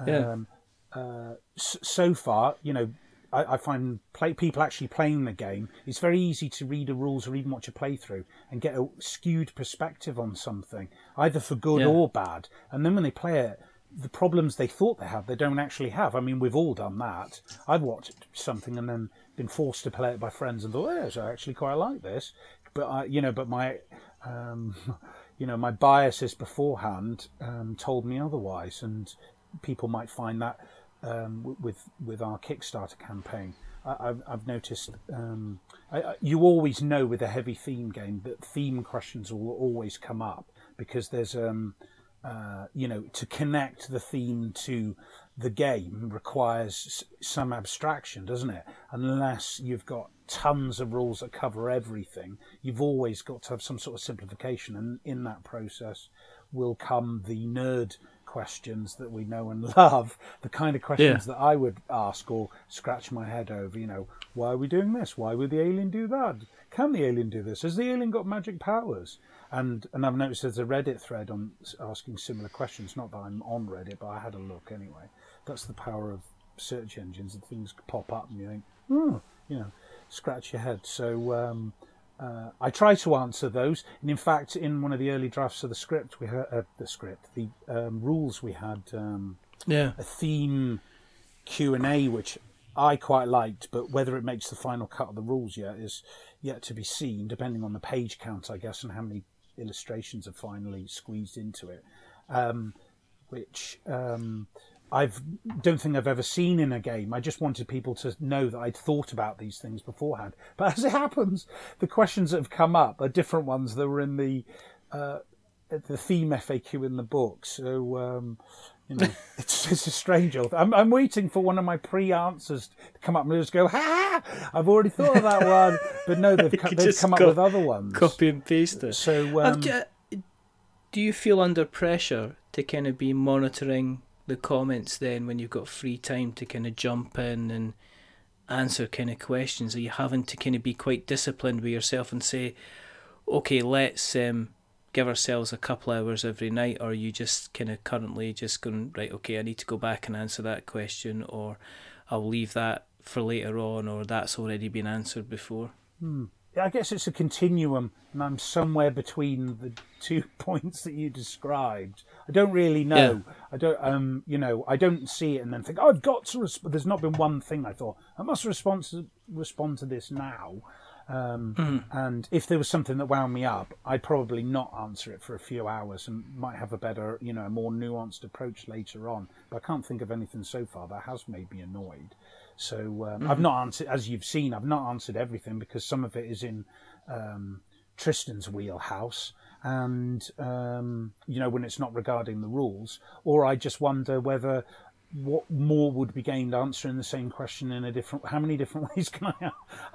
yeah. 0.07 0.33
Um, 0.33 0.47
uh, 0.93 1.35
so 1.57 2.15
far, 2.15 2.57
you 2.63 2.73
know, 2.73 2.91
I, 3.33 3.55
I 3.55 3.57
find 3.57 4.01
play, 4.13 4.35
people 4.35 4.63
actually 4.63 4.89
playing 4.89 5.25
the 5.25 5.33
game. 5.33 5.69
It's 5.87 5.99
very 5.99 6.21
easy 6.21 6.49
to 6.51 6.67
read 6.67 6.89
the 6.89 6.95
rules 6.95 7.27
or 7.27 7.35
even 7.35 7.51
watch 7.51 7.69
a 7.69 7.73
playthrough 7.73 8.25
and 8.51 8.61
get 8.61 8.75
a 8.75 8.89
skewed 8.99 9.55
perspective 9.55 10.19
on 10.19 10.37
something, 10.37 10.89
either 11.17 11.41
for 11.41 11.55
good 11.55 11.81
yeah. 11.81 11.87
or 11.87 12.09
bad. 12.09 12.49
And 12.71 12.85
then 12.85 12.95
when 12.95 13.05
they 13.05 13.11
play 13.11 13.41
it, 13.41 13.61
the 13.95 14.09
problems 14.09 14.57
they 14.57 14.67
thought 14.67 14.99
they 14.99 15.07
had, 15.07 15.27
they 15.27 15.35
don't 15.35 15.59
actually 15.59 15.91
have. 15.91 16.15
I 16.15 16.21
mean, 16.21 16.39
we've 16.39 16.57
all 16.57 16.75
done 16.75 16.99
that. 16.99 17.41
I've 17.69 17.83
watched 17.83 18.27
something 18.33 18.79
and 18.79 18.89
then 18.89 19.11
been 19.37 19.49
forced 19.49 19.85
to 19.85 19.91
play 19.91 20.13
it 20.13 20.21
by 20.21 20.31
friends 20.31 20.65
and 20.65 20.73
thought, 20.73 20.91
oh, 20.91 21.03
yes, 21.05 21.17
I 21.17 21.31
actually 21.31 21.55
quite 21.55 21.75
like 21.75 22.03
this. 22.03 22.33
But 22.75 22.85
I, 22.85 23.05
you 23.05 23.21
know, 23.21 23.33
but 23.33 23.49
my, 23.49 23.79
um, 24.25 24.75
you 25.39 25.47
know, 25.47 25.57
my 25.57 25.71
biases 25.71 26.35
beforehand 26.35 27.29
um, 27.41 27.77
told 27.79 28.07
me 28.07 28.19
otherwise, 28.19 28.83
and 28.83 29.13
people 29.61 29.89
might 29.89 30.09
find 30.09 30.41
that 30.41 30.61
um, 31.03 31.57
with 31.61 31.89
with 32.05 32.23
our 32.23 32.39
Kickstarter 32.39 32.99
campaign. 32.99 33.55
I, 33.85 34.07
have 34.07 34.23
I've 34.29 34.47
noticed 34.47 34.91
um, 35.13 35.61
I, 35.91 36.15
you 36.21 36.41
always 36.41 36.81
know 36.83 37.05
with 37.05 37.21
a 37.23 37.27
heavy 37.27 37.55
theme 37.55 37.91
game 37.91 38.21
that 38.25 38.45
theme 38.45 38.83
questions 38.85 39.33
will 39.33 39.51
always 39.51 39.99
come 39.99 40.23
up 40.23 40.51
because 40.77 41.09
there's 41.09 41.35
um, 41.35 41.75
uh, 42.25 42.67
you 42.75 42.87
know 42.87 43.03
to 43.13 43.27
connect 43.27 43.91
the 43.91 44.01
theme 44.01 44.53
to 44.55 44.95
the 45.37 45.51
game 45.51 46.11
requires 46.13 47.05
some 47.23 47.53
abstraction, 47.53 48.25
doesn't 48.25 48.51
it? 48.51 48.65
Unless 48.91 49.61
you've 49.61 49.87
got 49.87 50.11
tons 50.29 50.79
of 50.79 50.93
rules 50.93 51.21
that 51.21 51.33
cover 51.33 51.71
everything, 51.71 52.39
you've 52.61 52.83
always 52.83 53.23
got 53.23 53.43
to 53.43 53.51
have 53.51 53.63
some 53.63 53.79
sort 53.79 53.95
of 53.95 54.01
simplification, 54.01 54.77
and 54.77 55.01
in 55.05 55.25
that 55.25 55.43
process 55.43 56.09
will 56.53 56.75
come 56.75 57.23
the 57.27 57.47
nerd 57.47 57.97
questions 58.27 58.95
that 58.97 59.11
we 59.11 59.25
know 59.25 59.51
and 59.51 59.63
love, 59.77 60.19
the 60.43 60.49
kind 60.49 60.77
of 60.77 60.83
questions 60.83 61.27
yeah. 61.27 61.35
that 61.35 61.41
I 61.41 61.57
would 61.57 61.79
ask 61.91 62.31
or 62.31 62.49
scratch 62.69 63.13
my 63.13 63.27
head 63.29 63.51
over. 63.51 63.79
You 63.79 63.87
know, 63.87 64.07
why 64.35 64.53
are 64.53 64.57
we 64.57 64.69
doing 64.69 64.93
this? 64.93 65.17
Why 65.19 65.35
would 65.35 65.51
the 65.51 65.61
alien 65.61 65.91
do 65.91 66.07
that? 66.09 66.37
Can 66.71 66.93
the 66.93 67.05
alien 67.05 67.29
do 67.31 67.43
this? 67.43 67.63
Has 67.63 67.77
the 67.77 67.91
alien 67.91 68.11
got 68.11 68.27
magic 68.27 68.59
powers? 68.59 69.19
And 69.51 69.87
and 69.93 70.07
I've 70.07 70.17
noticed 70.17 70.43
there's 70.43 70.59
a 70.59 70.65
Reddit 70.65 71.01
thread 71.01 71.31
on 71.31 71.51
asking 71.79 72.17
similar 72.17 72.49
questions. 72.49 72.97
Not 72.97 73.11
that 73.11 73.19
I'm 73.19 73.43
on 73.43 73.67
Reddit, 73.67 73.99
but 73.99 74.09
I 74.09 74.19
had 74.19 74.35
a 74.35 74.39
look 74.39 74.71
anyway. 74.73 75.11
That's 75.45 75.65
the 75.65 75.75
power 75.75 76.11
of 76.11 76.21
search 76.57 76.99
engines 76.99 77.35
and 77.35 77.45
things 77.45 77.75
pop 77.87 78.13
up 78.13 78.31
and 78.31 78.39
you 78.39 78.49
think, 78.49 78.63
oh, 78.91 79.21
you 79.49 79.59
know, 79.59 79.73
scratch 80.09 80.53
your 80.53 80.63
head. 80.63 80.81
So 80.85 81.35
um, 81.35 81.73
uh, 82.21 82.51
I 82.61 82.71
try 82.71 82.95
to 82.97 83.17
answer 83.17 83.49
those, 83.49 83.85
and 84.01 84.11
in 84.11 84.17
fact, 84.17 84.57
in 84.57 84.83
one 84.83 84.93
of 84.93 84.99
the 84.99 85.11
early 85.11 85.29
drafts 85.29 85.63
of 85.63 85.69
the 85.69 85.75
script, 85.75 86.21
we 86.21 86.27
had 86.27 86.47
uh, 86.53 86.63
the 86.79 86.87
script, 86.87 87.35
the 87.35 87.49
um, 87.69 88.01
rules 88.01 88.43
we 88.43 88.53
had 88.53 88.83
um, 88.93 89.39
yeah. 89.67 89.93
a 89.99 90.03
theme 90.03 90.81
Q 91.45 91.75
and 91.75 91.85
A, 91.85 92.09
which 92.09 92.39
I 92.77 92.97
quite 92.97 93.29
liked, 93.29 93.69
but 93.71 93.91
whether 93.91 94.17
it 94.17 94.25
makes 94.25 94.49
the 94.49 94.57
final 94.57 94.87
cut 94.87 95.09
of 95.09 95.15
the 95.15 95.23
rules 95.23 95.57
yet 95.57 95.77
is 95.77 96.03
yet 96.41 96.63
to 96.63 96.75
be 96.75 96.85
seen, 96.85 97.29
depending 97.29 97.65
on 97.65 97.73
the 97.73 97.81
page 97.81 98.19
count, 98.19 98.51
I 98.51 98.57
guess, 98.57 98.83
and 98.83 98.93
how 98.93 99.03
many 99.03 99.25
illustrations 99.59 100.27
are 100.27 100.33
finally 100.33 100.87
squeezed 100.87 101.37
into 101.37 101.69
it. 101.71 101.85
Um, 102.29 102.75
which 103.33 103.81
um, 103.87 104.47
I 104.93 105.09
don't 105.63 105.81
think 105.81 105.97
I've 105.97 106.07
ever 106.07 106.23
seen 106.23 106.61
in 106.61 106.71
a 106.71 106.79
game. 106.79 107.15
I 107.15 107.21
just 107.21 107.41
wanted 107.41 107.67
people 107.67 107.95
to 107.97 108.15
know 108.21 108.49
that 108.51 108.59
I'd 108.59 108.77
thought 108.77 109.13
about 109.13 109.39
these 109.39 109.59
things 109.59 109.81
beforehand. 109.81 110.35
But 110.59 110.73
as 110.79 110.85
it 110.85 110.93
happens, 110.93 111.47
the 111.79 111.87
questions 111.87 112.31
that 112.31 112.37
have 112.37 112.51
come 112.51 112.77
up 112.77 113.01
are 113.01 113.09
different 113.09 113.47
ones 113.47 113.75
that 113.75 113.89
were 113.89 114.01
in 114.01 114.17
the 114.17 114.45
uh, 114.93 115.21
the 115.71 115.97
theme 115.97 116.29
FAQ 116.29 116.85
in 116.85 116.97
the 116.97 117.03
book. 117.03 117.47
So 117.47 117.97
um, 117.97 118.39
you 118.89 118.97
know, 118.97 119.09
it's, 119.39 119.73
it's 119.73 119.87
a 119.87 119.91
strange 119.91 120.37
old. 120.37 120.53
I'm, 120.53 120.75
I'm 120.75 120.91
waiting 120.91 121.31
for 121.31 121.43
one 121.43 121.59
of 121.59 121.65
my 121.65 121.79
pre-answers 121.79 122.69
to 122.69 123.01
come 123.01 123.17
up 123.17 123.25
and 123.25 123.33
just 123.33 123.53
go, 123.53 123.69
ha! 123.69 124.23
I've 124.53 124.69
already 124.69 124.91
thought 124.91 125.17
of 125.17 125.23
that 125.23 125.47
one, 125.47 125.79
but 126.07 126.19
no, 126.19 126.37
they've, 126.37 126.61
co- 126.61 126.69
they've 126.69 126.97
come 126.99 127.13
co- 127.13 127.25
up 127.25 127.29
with 127.29 127.39
other 127.39 127.61
ones. 127.61 127.95
Copy 127.95 128.29
and 128.29 128.45
paste 128.45 128.85
it. 128.85 128.95
So, 128.95 129.41
um, 129.41 129.61
do 129.61 131.01
you 131.01 131.15
feel 131.15 131.41
under 131.41 131.65
pressure 131.65 132.37
to 132.53 132.63
kind 132.63 132.87
of 132.87 132.99
be 132.99 133.15
monitoring 133.15 134.03
the 134.27 134.37
comments 134.37 134.99
then 134.99 135.27
when 135.27 135.39
you've 135.39 135.51
got 135.51 135.69
free 135.69 135.99
time 135.99 136.33
to 136.33 136.47
kind 136.47 136.67
of 136.67 136.77
jump 136.77 137.19
in 137.19 137.51
and 137.51 137.75
answer 138.49 138.87
kind 138.87 139.11
of 139.11 139.19
questions? 139.19 139.75
Are 139.75 139.81
you 139.81 139.91
having 139.91 140.25
to 140.25 140.37
kind 140.37 140.57
of 140.57 140.63
be 140.63 140.75
quite 140.75 141.07
disciplined 141.07 141.61
with 141.61 141.73
yourself 141.73 142.13
and 142.13 142.23
say, 142.23 142.55
okay, 143.29 143.63
let's 143.63 144.15
um, 144.17 144.51
give 144.93 145.09
ourselves 145.09 145.53
a 145.53 145.57
couple 145.57 145.93
hours 145.93 146.25
every 146.25 146.51
night, 146.51 146.79
or 146.81 146.89
are 146.89 146.95
you 146.95 147.13
just 147.13 147.53
kind 147.53 147.71
of 147.71 147.83
currently 147.85 148.33
just 148.33 148.61
going, 148.61 148.93
right, 148.97 149.13
okay, 149.13 149.39
I 149.39 149.43
need 149.43 149.59
to 149.59 149.67
go 149.67 149.79
back 149.79 150.07
and 150.07 150.17
answer 150.17 150.43
that 150.43 150.67
question, 150.67 151.25
or 151.29 151.59
I'll 152.11 152.27
leave 152.27 152.53
that 152.53 152.87
for 153.01 153.23
later 153.23 153.59
on, 153.59 153.89
or 153.89 154.05
that's 154.05 154.39
already 154.39 154.69
been 154.69 154.87
answered 154.87 155.29
before? 155.29 155.71
Hmm. 156.01 156.27
I 156.57 156.69
guess 156.69 156.93
it's 156.93 157.07
a 157.07 157.13
continuum, 157.13 157.93
and 158.13 158.23
I'm 158.23 158.39
somewhere 158.39 158.91
between 158.91 159.59
the 159.59 159.73
two 160.01 160.25
points 160.39 160.83
that 160.83 160.93
you 160.93 161.11
described. 161.11 162.03
I 162.29 162.33
don't 162.33 162.53
really 162.53 162.85
know. 162.85 163.23
Yeah. 163.27 163.33
I 163.51 163.57
don't, 163.57 163.79
um, 163.81 164.23
you 164.27 164.39
know, 164.39 164.65
I 164.69 164.77
don't 164.77 165.09
see 165.09 165.37
it 165.37 165.43
and 165.43 165.53
then 165.53 165.63
think, 165.63 165.79
oh, 165.81 165.89
I've 165.89 166.03
got 166.03 166.27
to. 166.27 166.39
Resp-. 166.39 166.71
There's 166.71 166.87
not 166.87 167.01
been 167.01 167.13
one 167.13 167.41
thing 167.41 167.65
I 167.65 167.73
thought 167.73 167.97
I 168.19 168.23
must 168.23 168.45
respond 168.45 168.85
to 168.85 169.07
respond 169.29 169.79
to 169.79 169.87
this 169.87 170.11
now. 170.11 170.63
Um, 171.09 171.55
mm-hmm. 171.59 171.99
And 171.99 172.29
if 172.31 172.47
there 172.47 172.59
was 172.59 172.69
something 172.69 172.97
that 172.99 173.07
wound 173.07 173.33
me 173.33 173.45
up, 173.45 173.75
I'd 173.85 174.03
probably 174.03 174.43
not 174.43 174.73
answer 174.81 175.13
it 175.13 175.23
for 175.23 175.35
a 175.35 175.39
few 175.39 175.69
hours 175.69 176.09
and 176.09 176.25
might 176.37 176.57
have 176.57 176.73
a 176.73 176.79
better, 176.79 177.19
you 177.21 177.33
know, 177.33 177.43
a 177.43 177.51
more 177.51 177.71
nuanced 177.71 178.25
approach 178.25 178.69
later 178.69 179.09
on. 179.09 179.29
But 179.51 179.63
I 179.63 179.67
can't 179.67 179.85
think 179.85 180.01
of 180.01 180.11
anything 180.11 180.45
so 180.45 180.65
far 180.65 180.89
that 180.89 181.03
has 181.03 181.29
made 181.29 181.51
me 181.51 181.61
annoyed. 181.61 182.15
So 182.63 182.79
um, 182.79 183.21
mm-hmm. 183.21 183.31
I've 183.31 183.41
not 183.41 183.61
answered, 183.63 183.89
as 183.89 184.09
you've 184.09 184.25
seen, 184.25 184.55
I've 184.55 184.65
not 184.65 184.89
answered 184.89 185.17
everything 185.17 185.59
because 185.59 185.85
some 185.85 186.05
of 186.05 186.17
it 186.17 186.31
is 186.31 186.43
in 186.43 186.65
um, 187.09 187.61
Tristan's 187.97 188.49
wheelhouse, 188.49 189.33
and 189.65 190.27
um, 190.39 191.13
you 191.27 191.41
know 191.41 191.49
when 191.49 191.65
it's 191.65 191.79
not 191.79 191.93
regarding 191.95 192.41
the 192.41 192.49
rules, 192.49 193.01
or 193.25 193.45
I 193.45 193.57
just 193.57 193.81
wonder 193.81 194.21
whether 194.21 194.65
what 195.13 195.51
more 195.51 195.91
would 195.93 196.15
be 196.15 196.23
gained 196.23 196.55
answering 196.55 196.97
the 196.97 197.05
same 197.05 197.31
question 197.31 197.73
in 197.73 197.85
a 197.85 197.93
different. 197.93 198.27
How 198.27 198.39
many 198.39 198.57
different 198.57 198.91
ways 198.97 199.09
can 199.09 199.27
I 199.41 199.51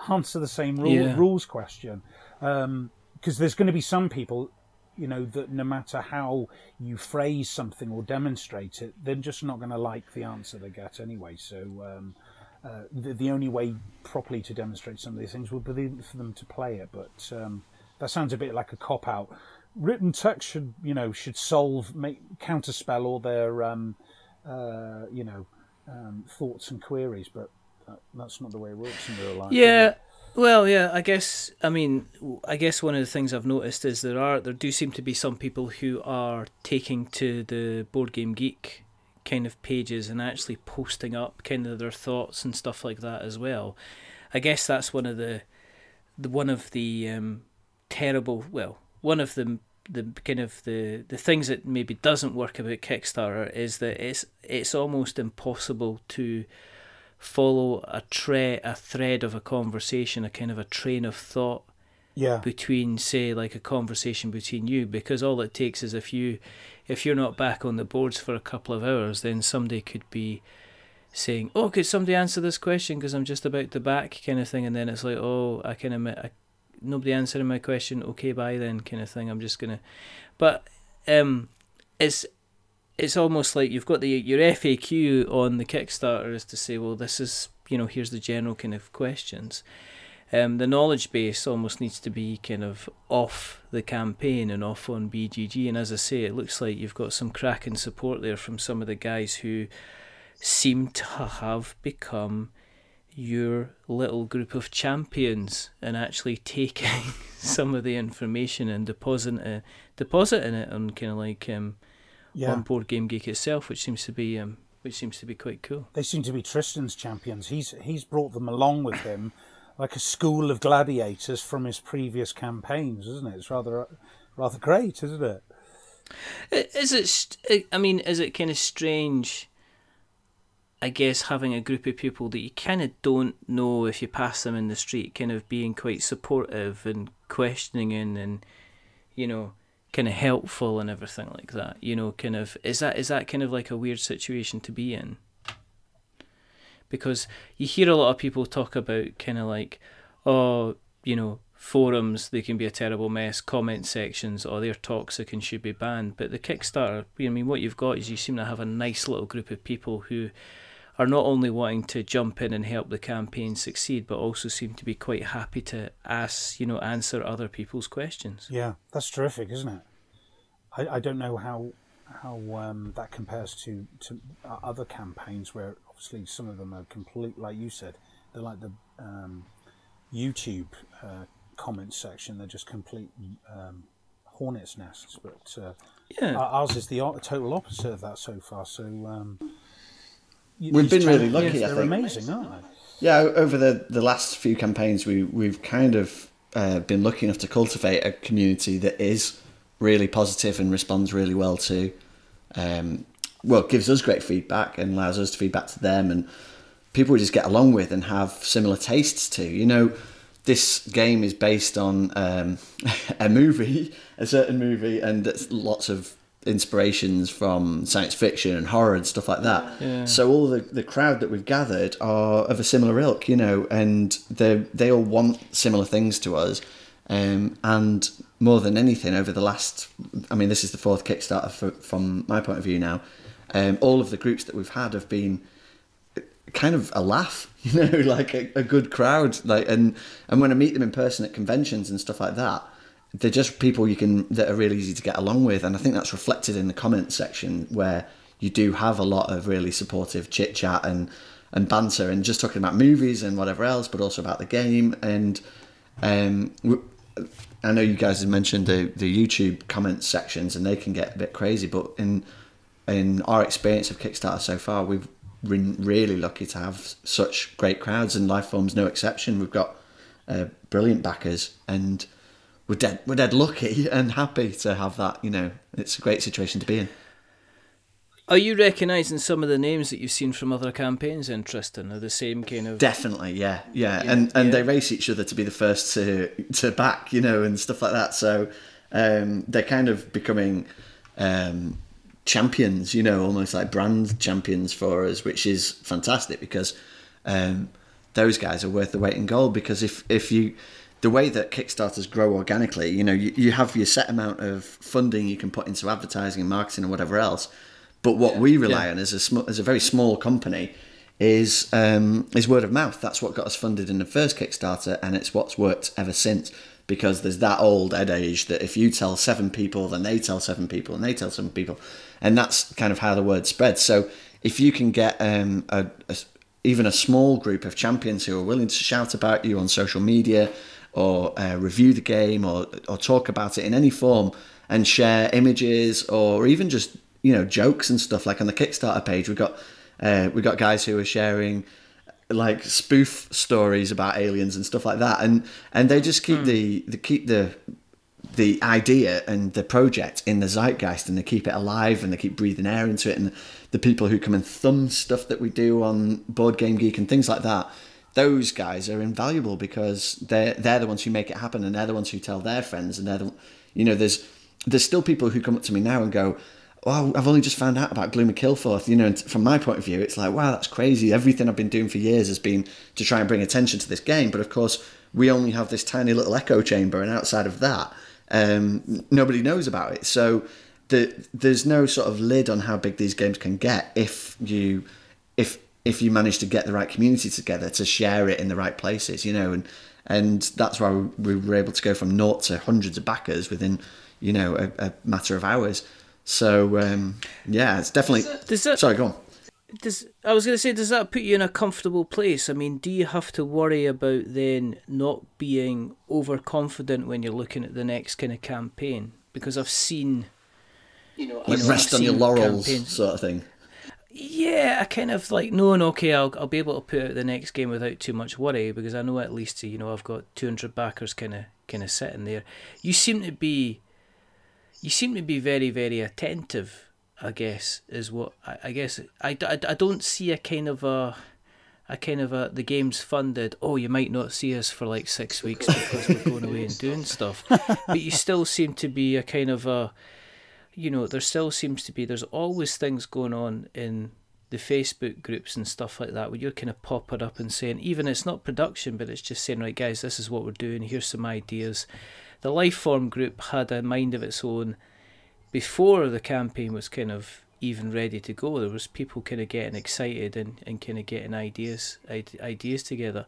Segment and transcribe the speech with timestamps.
[0.09, 1.15] answer the same rule, yeah.
[1.15, 2.01] rules question?
[2.39, 2.91] Because um,
[3.23, 4.51] there's going to be some people
[4.97, 6.47] you know that no matter how
[6.79, 10.69] you phrase something or demonstrate it, they're just not going to like the answer they
[10.69, 11.35] get anyway.
[11.37, 12.15] So um,
[12.63, 16.17] uh, the, the only way properly to demonstrate some of these things would be for
[16.17, 16.89] them to play it.
[16.91, 17.63] But um,
[17.99, 19.29] that sounds a bit like a cop out.
[19.75, 23.95] Written text should, you know, should solve, make counterspell all their, um,
[24.47, 25.45] uh, you know,
[25.87, 27.29] um, thoughts and queries.
[27.31, 27.49] But
[27.87, 29.51] that, that's not the way it works in real life.
[29.51, 29.95] Yeah.
[30.35, 31.49] Well, yeah, I guess.
[31.63, 32.07] I mean,
[32.47, 35.01] I guess one of the things I've noticed is there are there do seem to
[35.01, 38.83] be some people who are taking to the board game geek
[39.27, 43.21] kind of pages and actually posting up kind of their thoughts and stuff like that
[43.21, 43.75] as well.
[44.33, 45.41] I guess that's one of the,
[46.17, 47.43] the one of the um,
[47.89, 49.59] terrible well one of the
[49.89, 54.25] the kind of the the things that maybe doesn't work about Kickstarter is that it's
[54.43, 56.45] it's almost impossible to
[57.17, 61.63] follow a tre- a thread of a conversation, a kind of a train of thought
[62.15, 62.37] yeah.
[62.37, 66.39] between say like a conversation between you because all it takes is if you
[66.87, 70.07] if you're not back on the boards for a couple of hours then somebody could
[70.09, 70.41] be
[71.11, 72.99] saying oh could somebody answer this question?
[72.99, 75.73] Because i'm just about to back kind of thing and then it's like oh i
[75.73, 76.31] can admit I,
[76.81, 79.29] nobody answering my question okay bye then kind of thing.
[79.29, 79.79] I'm just gonna
[80.37, 80.67] but
[81.07, 81.49] um
[81.99, 82.25] it's
[82.97, 86.95] it's almost like you've got the your faq on the kickstarter is to say well
[86.95, 89.63] this is you know here's the general kind of questions
[90.33, 94.89] um, the knowledge base almost needs to be kind of off the campaign and off
[94.89, 95.69] on BGG.
[95.69, 98.81] And as I say, it looks like you've got some cracking support there from some
[98.81, 99.67] of the guys who
[100.35, 102.51] seem to have become
[103.15, 109.63] your little group of champions and actually taking some of the information and depositing it,
[109.95, 111.77] depositing it on kind of like um,
[112.33, 112.51] yeah.
[112.51, 115.63] on Board Game Geek itself, which seems to be um, which seems to be quite
[115.63, 115.87] cool.
[115.93, 117.47] They seem to be Tristan's champions.
[117.47, 119.31] He's he's brought them along with him
[119.77, 123.35] like a school of gladiators from his previous campaigns, isn't it?
[123.35, 123.87] It's rather
[124.35, 125.43] rather great, isn't it?
[126.51, 127.65] Is it?
[127.71, 129.49] I mean, is it kind of strange?
[130.81, 134.07] I guess having a group of people that you kind of don't know if you
[134.07, 138.45] pass them in the street, kind of being quite supportive and questioning and,
[139.15, 139.53] you know,
[139.91, 141.77] kind of helpful and everything like that.
[141.81, 144.71] You know, kind of is that is that kind of like a weird situation to
[144.71, 145.17] be in?
[146.89, 149.79] Because you hear a lot of people talk about kind of like,
[150.25, 155.33] oh, you know, forums they can be a terrible mess, comment sections, or they're toxic
[155.33, 156.17] and should be banned.
[156.17, 159.07] But the Kickstarter, I mean, what you've got is you seem to have a nice
[159.07, 160.29] little group of people who
[160.99, 164.73] are not only wanting to jump in and help the campaign succeed, but also seem
[164.73, 168.47] to be quite happy to ask, you know, answer other people's questions.
[168.49, 169.81] Yeah, that's terrific, isn't it?
[170.75, 171.73] I, I don't know how
[172.21, 177.37] how um, that compares to to other campaigns where obviously some of them are complete,
[177.39, 177.97] like you said,
[178.31, 179.43] they're like the um,
[180.13, 180.67] YouTube
[181.01, 182.37] uh, comment section.
[182.37, 183.09] They're just complete
[183.51, 183.83] um,
[184.25, 185.17] hornets' nests.
[185.21, 185.73] But uh,
[186.21, 186.35] yeah.
[186.35, 188.65] ours is the total opposite of that so far.
[188.67, 189.39] So um,
[190.59, 191.59] we've been really lucky.
[191.59, 192.67] They're amazing, aren't they?
[192.99, 197.39] Yeah, over the, the last few campaigns, we we've kind of uh, been lucky enough
[197.39, 199.41] to cultivate a community that is
[199.79, 201.91] really positive and responds really well to
[202.55, 203.05] um,
[203.47, 206.27] well, gives us great feedback and allows us to feedback to them, and
[206.93, 209.43] people we just get along with and have similar tastes to.
[209.43, 209.91] You know,
[210.43, 212.57] this game is based on um,
[213.19, 216.13] a movie, a certain movie, and lots of
[216.45, 219.81] inspirations from science fiction and horror and stuff like that.
[219.81, 220.05] Yeah.
[220.05, 223.65] So all the, the crowd that we've gathered are of a similar ilk, you know,
[223.71, 226.61] and they they all want similar things to us.
[227.09, 228.09] Um, and
[228.41, 229.87] more than anything, over the last,
[230.29, 232.99] I mean, this is the fourth Kickstarter for, from my point of view now
[233.53, 235.41] um, all of the groups that we've had have been
[236.53, 239.43] kind of a laugh, you know, like a, a, good crowd.
[239.45, 239.95] Like, and
[240.27, 242.63] and when I meet them in person at conventions and stuff like that,
[243.13, 245.79] they're just people you can that are really easy to get along with, and I
[245.79, 248.07] think that's reflected in the comment section where
[248.39, 251.09] you do have a lot of really supportive chit chat and
[251.53, 254.95] and banter and just talking about movies and whatever else, but also about the game.
[255.01, 255.39] And
[256.01, 256.53] um,
[257.63, 261.15] I know you guys have mentioned the the YouTube comment sections, and they can get
[261.15, 262.23] a bit crazy, but in
[262.87, 265.07] in our experience of Kickstarter so far, we've
[265.43, 269.39] been really lucky to have such great crowds, and Lifeform's no exception.
[269.39, 269.75] We've got
[270.27, 272.05] uh, brilliant backers, and
[272.67, 275.23] we're dead we're dead lucky and happy to have that.
[275.23, 276.89] You know, it's a great situation to be in.
[278.29, 281.93] Are you recognising some of the names that you've seen from other campaigns in Tristan?
[281.93, 284.51] Are the same kind of definitely, yeah, yeah, yeah and and yeah.
[284.51, 287.81] they race each other to be the first to to back, you know, and stuff
[287.81, 288.13] like that.
[288.13, 288.49] So
[288.91, 290.65] um, they're kind of becoming
[291.17, 291.77] um,
[292.27, 296.77] champions, you know, almost like brand champions for us, which is fantastic because
[297.25, 297.69] um,
[298.13, 299.53] those guys are worth the weight in gold.
[299.53, 300.53] Because if if you
[301.01, 304.63] the way that Kickstarters grow organically, you know, you, you have your set amount of
[304.63, 307.47] funding you can put into advertising and marketing and whatever else.
[308.01, 308.91] But what yeah, we rely yeah.
[308.91, 310.73] on as a sm- as a very small company
[311.19, 313.01] is um, is word of mouth.
[313.01, 316.51] That's what got us funded in the first Kickstarter, and it's what's worked ever since.
[316.87, 320.67] Because there's that old adage that if you tell seven people, then they tell seven
[320.67, 321.77] people, and they tell seven people,
[322.21, 323.81] and that's kind of how the word spreads.
[323.81, 324.09] So
[324.41, 326.17] if you can get um, a, a,
[326.63, 329.99] even a small group of champions who are willing to shout about you on social
[329.99, 330.49] media,
[330.93, 334.31] or uh, review the game, or or talk about it in any form,
[334.69, 339.03] and share images, or even just you know jokes and stuff, like on the Kickstarter
[339.03, 339.57] page, we've got
[339.99, 341.65] uh, we got guys who are sharing
[342.29, 346.45] like spoof stories about aliens and stuff like that, and and they just keep mm.
[346.45, 347.55] the, the keep the
[348.35, 352.17] the idea and the project in the zeitgeist and they keep it alive and they
[352.17, 353.31] keep breathing air into it and
[353.71, 357.09] the people who come and thumb stuff that we do on board game geek and
[357.09, 357.69] things like that
[358.13, 361.85] those guys are invaluable because they're they're the ones who make it happen and they're
[361.85, 363.33] the ones who tell their friends and they're the,
[363.73, 364.27] you know there's
[364.65, 366.37] there's still people who come up to me now and go
[366.87, 368.87] well, I've only just found out about Gloom of Kilforth.
[368.87, 371.11] You know, from my point of view, it's like, wow, that's crazy.
[371.11, 373.99] Everything I've been doing for years has been to try and bring attention to this
[373.99, 374.31] game.
[374.31, 377.91] But of course, we only have this tiny little echo chamber, and outside of that,
[378.31, 380.05] um, nobody knows about it.
[380.05, 380.45] So
[380.87, 384.85] the, there's no sort of lid on how big these games can get if you
[385.35, 388.55] if if you manage to get the right community together to share it in the
[388.55, 389.25] right places.
[389.25, 389.67] You know, and
[390.05, 393.81] and that's why we were able to go from naught to hundreds of backers within
[394.21, 395.85] you know a, a matter of hours.
[396.29, 397.15] So um,
[397.47, 398.29] yeah, it's definitely.
[398.47, 399.15] Does that, sorry, go on.
[399.81, 402.49] Does I was going to say, does that put you in a comfortable place?
[402.49, 407.63] I mean, do you have to worry about then not being overconfident when you're looking
[407.63, 409.13] at the next kind of campaign?
[409.31, 410.25] Because I've seen,
[411.15, 412.89] you know, like rest on your laurels campaigns.
[412.89, 413.45] sort of thing.
[414.11, 417.23] Yeah, I kind of like knowing okay, I'll I'll be able to put out the
[417.23, 420.25] next game without too much worry because I know at least you know I've got
[420.35, 422.43] two hundred backers kind of kind of sitting there.
[422.81, 423.79] You seem to be
[424.81, 426.83] you seem to be very, very attentive.
[427.19, 430.83] I guess is what I, I guess I, I, I don't see a kind of
[430.83, 431.15] a
[431.89, 433.55] a kind of a the game's funded.
[433.61, 436.77] Oh, you might not see us for like six weeks because we're going away and
[436.79, 437.43] doing stuff,
[437.87, 439.93] but you still seem to be a kind of a
[440.75, 444.11] you know there still seems to be there's always things going on in
[444.49, 447.79] the Facebook groups and stuff like that where you're kind of popping up and saying
[447.79, 450.83] even it's not production but it's just saying right guys this is what we're doing
[450.83, 451.85] here's some ideas
[452.47, 454.77] the Lifeform group had a mind of its own
[455.51, 458.61] before the campaign was kind of even ready to go.
[458.61, 463.25] There was people kind of getting excited and, and kind of getting ideas ideas together.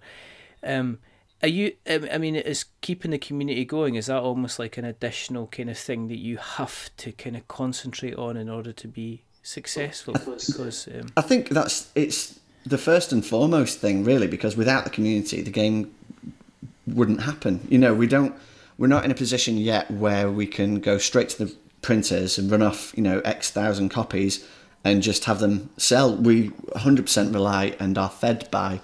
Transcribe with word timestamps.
Um, 0.63 0.99
are 1.43 1.49
you? 1.49 1.73
I 1.85 2.17
mean, 2.17 2.37
is 2.37 2.63
keeping 2.79 3.11
the 3.11 3.17
community 3.17 3.65
going? 3.65 3.95
Is 3.95 4.05
that 4.05 4.21
almost 4.21 4.57
like 4.57 4.77
an 4.77 4.85
additional 4.85 5.47
kind 5.47 5.69
of 5.69 5.77
thing 5.77 6.07
that 6.07 6.19
you 6.19 6.37
have 6.37 6.89
to 6.97 7.11
kind 7.11 7.35
of 7.35 7.45
concentrate 7.49 8.15
on 8.15 8.37
in 8.37 8.47
order 8.47 8.71
to 8.71 8.87
be 8.87 9.23
successful? 9.43 10.13
Because 10.13 10.87
um, 10.87 11.09
I 11.17 11.21
think 11.23 11.49
that's 11.49 11.91
it's 11.93 12.39
the 12.65 12.77
first 12.77 13.11
and 13.11 13.25
foremost 13.25 13.79
thing, 13.79 14.05
really, 14.05 14.27
because 14.27 14.55
without 14.55 14.85
the 14.85 14.89
community, 14.89 15.41
the 15.41 15.51
game 15.51 15.93
wouldn't 16.87 17.23
happen. 17.23 17.67
You 17.69 17.79
know, 17.79 17.93
we 17.93 18.07
don't 18.07 18.33
we're 18.79 18.87
not 18.87 19.03
in 19.03 19.11
a 19.11 19.15
position 19.15 19.57
yet 19.57 19.91
where 19.91 20.31
we 20.31 20.47
can 20.47 20.79
go 20.79 20.97
straight 20.97 21.27
to 21.29 21.45
the 21.45 21.55
printers 21.81 22.37
and 22.37 22.49
run 22.49 22.61
off, 22.61 22.93
you 22.95 23.03
know, 23.03 23.19
X 23.19 23.51
thousand 23.51 23.89
copies 23.89 24.47
and 24.85 25.03
just 25.03 25.25
have 25.25 25.39
them 25.39 25.69
sell. 25.75 26.15
We 26.15 26.49
100% 26.49 27.33
rely 27.33 27.75
and 27.77 27.97
are 27.97 28.09
fed 28.09 28.49
by 28.49 28.79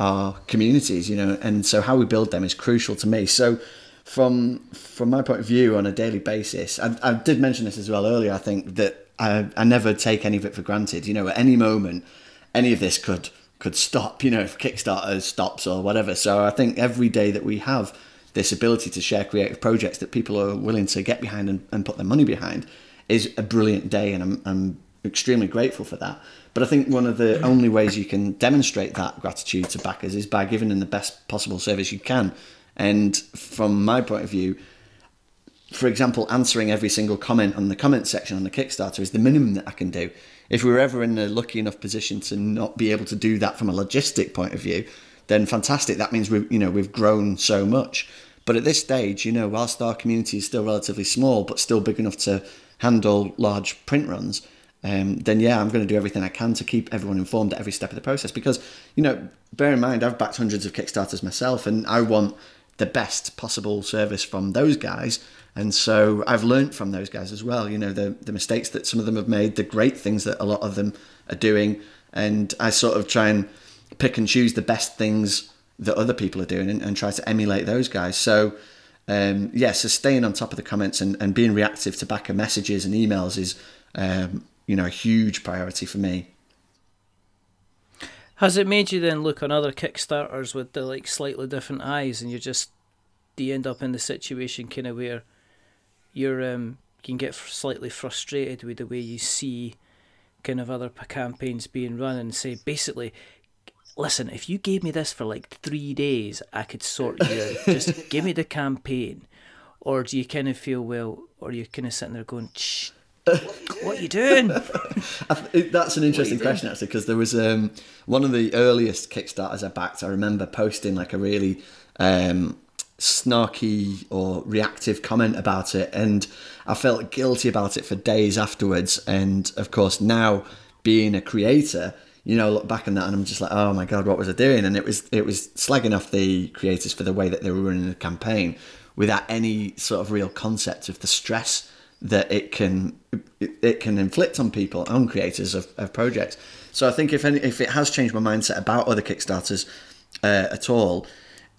our 0.00 0.34
communities, 0.48 1.08
you 1.08 1.16
know, 1.16 1.38
and 1.40 1.64
so 1.64 1.80
how 1.80 1.96
we 1.96 2.04
build 2.04 2.32
them 2.32 2.42
is 2.42 2.54
crucial 2.54 2.96
to 2.96 3.08
me. 3.08 3.24
So, 3.24 3.58
from 4.04 4.60
from 4.72 5.10
my 5.10 5.22
point 5.22 5.40
of 5.40 5.46
view, 5.46 5.76
on 5.76 5.86
a 5.86 5.92
daily 5.92 6.18
basis, 6.18 6.78
I, 6.78 6.96
I 7.02 7.14
did 7.14 7.40
mention 7.40 7.64
this 7.64 7.78
as 7.78 7.88
well 7.88 8.04
earlier. 8.04 8.32
I 8.32 8.38
think 8.38 8.74
that 8.74 9.08
I, 9.18 9.48
I 9.56 9.64
never 9.64 9.94
take 9.94 10.24
any 10.24 10.36
of 10.36 10.44
it 10.44 10.54
for 10.54 10.62
granted. 10.62 11.06
You 11.06 11.14
know, 11.14 11.28
at 11.28 11.38
any 11.38 11.56
moment, 11.56 12.04
any 12.52 12.72
of 12.72 12.80
this 12.80 12.98
could 12.98 13.30
could 13.58 13.74
stop. 13.74 14.22
You 14.22 14.32
know, 14.32 14.40
if 14.40 14.58
Kickstarter 14.58 15.22
stops 15.22 15.66
or 15.66 15.82
whatever. 15.82 16.14
So 16.14 16.44
I 16.44 16.50
think 16.50 16.78
every 16.78 17.08
day 17.08 17.30
that 17.30 17.44
we 17.44 17.58
have 17.58 17.96
this 18.36 18.52
ability 18.52 18.90
to 18.90 19.00
share 19.00 19.24
creative 19.24 19.62
projects 19.62 19.96
that 19.98 20.12
people 20.12 20.38
are 20.38 20.54
willing 20.54 20.84
to 20.84 21.02
get 21.02 21.22
behind 21.22 21.48
and, 21.48 21.66
and 21.72 21.86
put 21.86 21.96
their 21.96 22.04
money 22.04 22.22
behind 22.22 22.66
is 23.08 23.32
a 23.38 23.42
brilliant 23.42 23.88
day, 23.88 24.12
and 24.12 24.22
I'm, 24.22 24.42
I'm 24.44 24.78
extremely 25.06 25.46
grateful 25.46 25.86
for 25.86 25.96
that. 25.96 26.20
But 26.52 26.62
I 26.62 26.66
think 26.66 26.88
one 26.88 27.06
of 27.06 27.16
the 27.16 27.40
only 27.40 27.70
ways 27.70 27.96
you 27.96 28.04
can 28.04 28.32
demonstrate 28.32 28.92
that 28.94 29.20
gratitude 29.20 29.70
to 29.70 29.78
backers 29.78 30.14
is 30.14 30.26
by 30.26 30.44
giving 30.44 30.68
them 30.68 30.80
the 30.80 30.86
best 30.86 31.26
possible 31.28 31.58
service 31.58 31.92
you 31.92 31.98
can. 31.98 32.34
And 32.76 33.16
from 33.16 33.86
my 33.86 34.02
point 34.02 34.24
of 34.24 34.30
view, 34.30 34.58
for 35.72 35.86
example, 35.86 36.30
answering 36.30 36.70
every 36.70 36.90
single 36.90 37.16
comment 37.16 37.56
on 37.56 37.70
the 37.70 37.76
comment 37.76 38.06
section 38.06 38.36
on 38.36 38.44
the 38.44 38.50
Kickstarter 38.50 39.00
is 39.00 39.12
the 39.12 39.18
minimum 39.18 39.54
that 39.54 39.66
I 39.66 39.72
can 39.72 39.90
do. 39.90 40.10
If 40.50 40.62
we 40.62 40.72
are 40.72 40.78
ever 40.78 41.02
in 41.02 41.16
a 41.16 41.26
lucky 41.26 41.58
enough 41.58 41.80
position 41.80 42.20
to 42.20 42.36
not 42.36 42.76
be 42.76 42.92
able 42.92 43.06
to 43.06 43.16
do 43.16 43.38
that 43.38 43.58
from 43.58 43.70
a 43.70 43.72
logistic 43.72 44.34
point 44.34 44.52
of 44.52 44.60
view, 44.60 44.86
then 45.28 45.46
fantastic. 45.46 45.96
That 45.96 46.12
means 46.12 46.30
we 46.30 46.46
you 46.50 46.58
know 46.58 46.70
we've 46.70 46.92
grown 46.92 47.38
so 47.38 47.64
much. 47.64 48.08
But 48.46 48.56
at 48.56 48.64
this 48.64 48.80
stage, 48.80 49.26
you 49.26 49.32
know, 49.32 49.48
whilst 49.48 49.82
our 49.82 49.94
community 49.94 50.38
is 50.38 50.46
still 50.46 50.64
relatively 50.64 51.04
small, 51.04 51.44
but 51.44 51.60
still 51.60 51.80
big 51.80 51.98
enough 51.98 52.16
to 52.18 52.42
handle 52.78 53.34
large 53.36 53.84
print 53.86 54.08
runs, 54.08 54.46
um, 54.84 55.16
then 55.16 55.40
yeah, 55.40 55.60
I'm 55.60 55.68
going 55.68 55.86
to 55.86 55.88
do 55.88 55.96
everything 55.96 56.22
I 56.22 56.28
can 56.28 56.54
to 56.54 56.64
keep 56.64 56.92
everyone 56.94 57.18
informed 57.18 57.52
at 57.52 57.58
every 57.58 57.72
step 57.72 57.90
of 57.90 57.96
the 57.96 58.00
process. 58.00 58.30
Because, 58.30 58.64
you 58.94 59.02
know, 59.02 59.28
bear 59.52 59.72
in 59.72 59.80
mind, 59.80 60.04
I've 60.04 60.16
backed 60.16 60.36
hundreds 60.36 60.64
of 60.64 60.72
Kickstarters 60.72 61.22
myself, 61.22 61.66
and 61.66 61.86
I 61.86 62.00
want 62.00 62.36
the 62.76 62.86
best 62.86 63.36
possible 63.36 63.82
service 63.82 64.22
from 64.22 64.52
those 64.52 64.76
guys. 64.76 65.18
And 65.56 65.74
so 65.74 66.22
I've 66.26 66.44
learned 66.44 66.74
from 66.74 66.92
those 66.92 67.08
guys 67.08 67.32
as 67.32 67.42
well, 67.42 67.68
you 67.68 67.78
know, 67.78 67.92
the, 67.92 68.10
the 68.20 68.32
mistakes 68.32 68.68
that 68.70 68.86
some 68.86 69.00
of 69.00 69.06
them 69.06 69.16
have 69.16 69.28
made, 69.28 69.56
the 69.56 69.62
great 69.62 69.96
things 69.96 70.24
that 70.24 70.36
a 70.38 70.44
lot 70.44 70.60
of 70.60 70.74
them 70.74 70.92
are 71.30 71.36
doing. 71.36 71.80
And 72.12 72.54
I 72.60 72.70
sort 72.70 72.96
of 72.96 73.08
try 73.08 73.28
and 73.28 73.48
pick 73.98 74.18
and 74.18 74.28
choose 74.28 74.52
the 74.52 74.62
best 74.62 74.98
things 74.98 75.50
that 75.78 75.96
other 75.96 76.14
people 76.14 76.40
are 76.40 76.46
doing 76.46 76.70
and, 76.70 76.82
and 76.82 76.96
try 76.96 77.10
to 77.10 77.28
emulate 77.28 77.66
those 77.66 77.88
guys. 77.88 78.16
So, 78.16 78.54
um, 79.08 79.50
yeah, 79.52 79.72
so 79.72 79.88
staying 79.88 80.24
on 80.24 80.32
top 80.32 80.52
of 80.52 80.56
the 80.56 80.62
comments 80.62 81.00
and, 81.00 81.16
and 81.20 81.34
being 81.34 81.54
reactive 81.54 81.96
to 81.98 82.06
backer 82.06 82.34
messages 82.34 82.84
and 82.84 82.94
emails 82.94 83.36
is, 83.38 83.60
um, 83.94 84.44
you 84.66 84.74
know, 84.76 84.86
a 84.86 84.90
huge 84.90 85.44
priority 85.44 85.86
for 85.86 85.98
me. 85.98 86.28
Has 88.36 88.56
it 88.58 88.66
made 88.66 88.92
you 88.92 89.00
then 89.00 89.22
look 89.22 89.42
on 89.42 89.50
other 89.50 89.72
Kickstarters 89.72 90.54
with 90.54 90.72
the 90.72 90.82
like 90.82 91.06
slightly 91.06 91.46
different 91.46 91.82
eyes, 91.82 92.20
and 92.20 92.30
you 92.30 92.38
just 92.38 92.70
do 93.34 93.44
you 93.44 93.54
end 93.54 93.66
up 93.66 93.82
in 93.82 93.92
the 93.92 93.98
situation 93.98 94.68
kind 94.68 94.86
of 94.86 94.96
where 94.96 95.22
you're 96.12 96.42
um 96.54 96.78
you 97.02 97.12
can 97.12 97.16
get 97.16 97.34
slightly 97.34 97.88
frustrated 97.88 98.64
with 98.64 98.78
the 98.78 98.86
way 98.86 98.98
you 98.98 99.18
see 99.18 99.76
kind 100.42 100.60
of 100.60 100.70
other 100.70 100.88
campaigns 100.88 101.66
being 101.66 101.98
run 101.98 102.16
and 102.16 102.34
say 102.34 102.56
basically 102.64 103.12
listen, 103.96 104.28
if 104.30 104.48
you 104.48 104.58
gave 104.58 104.82
me 104.82 104.90
this 104.90 105.12
for 105.12 105.24
like 105.24 105.48
three 105.62 105.94
days, 105.94 106.42
I 106.52 106.62
could 106.62 106.82
sort 106.82 107.22
you 107.28 107.42
out. 107.42 107.64
Just 107.64 108.08
give 108.10 108.24
me 108.24 108.32
the 108.32 108.44
campaign. 108.44 109.26
Or 109.80 110.02
do 110.02 110.18
you 110.18 110.24
kind 110.24 110.48
of 110.48 110.58
feel, 110.58 110.82
well, 110.82 111.22
or 111.40 111.52
you 111.52 111.66
kind 111.66 111.86
of 111.86 111.94
sitting 111.94 112.14
there 112.14 112.24
going, 112.24 112.50
Shh, 112.54 112.90
what 113.82 113.98
are 113.98 114.02
you 114.02 114.08
doing? 114.08 114.48
That's 115.28 115.96
an 115.96 116.04
interesting 116.04 116.38
question, 116.38 116.68
actually, 116.68 116.88
because 116.88 117.06
there 117.06 117.16
was 117.16 117.34
um, 117.34 117.70
one 118.04 118.24
of 118.24 118.32
the 118.32 118.54
earliest 118.54 119.10
Kickstarters 119.10 119.64
I 119.64 119.68
backed. 119.68 120.02
I 120.02 120.08
remember 120.08 120.46
posting 120.46 120.94
like 120.94 121.12
a 121.12 121.18
really 121.18 121.62
um, 121.98 122.58
snarky 122.98 124.06
or 124.10 124.42
reactive 124.44 125.02
comment 125.02 125.36
about 125.36 125.74
it, 125.74 125.90
and 125.92 126.26
I 126.66 126.74
felt 126.74 127.10
guilty 127.10 127.48
about 127.48 127.76
it 127.76 127.84
for 127.84 127.96
days 127.96 128.38
afterwards. 128.38 128.98
And 129.06 129.50
of 129.56 129.70
course, 129.70 130.00
now 130.00 130.44
being 130.82 131.14
a 131.14 131.20
creator, 131.20 131.94
you 132.26 132.36
know, 132.36 132.50
look 132.50 132.66
back 132.66 132.88
on 132.88 132.94
that 132.94 133.06
and 133.06 133.14
I'm 133.14 133.24
just 133.24 133.40
like, 133.40 133.52
oh 133.52 133.72
my 133.72 133.84
god, 133.84 134.04
what 134.04 134.18
was 134.18 134.28
I 134.28 134.32
doing? 134.32 134.64
And 134.64 134.76
it 134.76 134.84
was 134.84 135.08
it 135.12 135.24
was 135.24 135.46
slagging 135.50 135.94
off 135.94 136.10
the 136.10 136.48
creators 136.48 136.92
for 136.92 137.04
the 137.04 137.12
way 137.12 137.28
that 137.28 137.42
they 137.42 137.52
were 137.52 137.60
running 137.60 137.88
the 137.88 137.94
campaign 137.94 138.56
without 138.96 139.22
any 139.28 139.74
sort 139.76 140.00
of 140.00 140.10
real 140.10 140.28
concept 140.28 140.88
of 140.88 140.98
the 140.98 141.06
stress 141.06 141.70
that 142.02 142.30
it 142.32 142.50
can 142.50 142.98
it 143.40 143.78
can 143.78 143.96
inflict 143.96 144.40
on 144.40 144.50
people, 144.50 144.84
on 144.88 145.06
creators 145.06 145.54
of, 145.54 145.68
of 145.76 145.92
projects. 145.92 146.36
So 146.72 146.88
I 146.88 146.90
think 146.90 147.12
if 147.12 147.24
any, 147.24 147.38
if 147.38 147.60
it 147.60 147.70
has 147.70 147.90
changed 147.90 148.12
my 148.12 148.20
mindset 148.20 148.58
about 148.58 148.88
other 148.88 149.02
Kickstarters 149.02 149.68
uh, 150.24 150.48
at 150.50 150.68
all, 150.68 151.06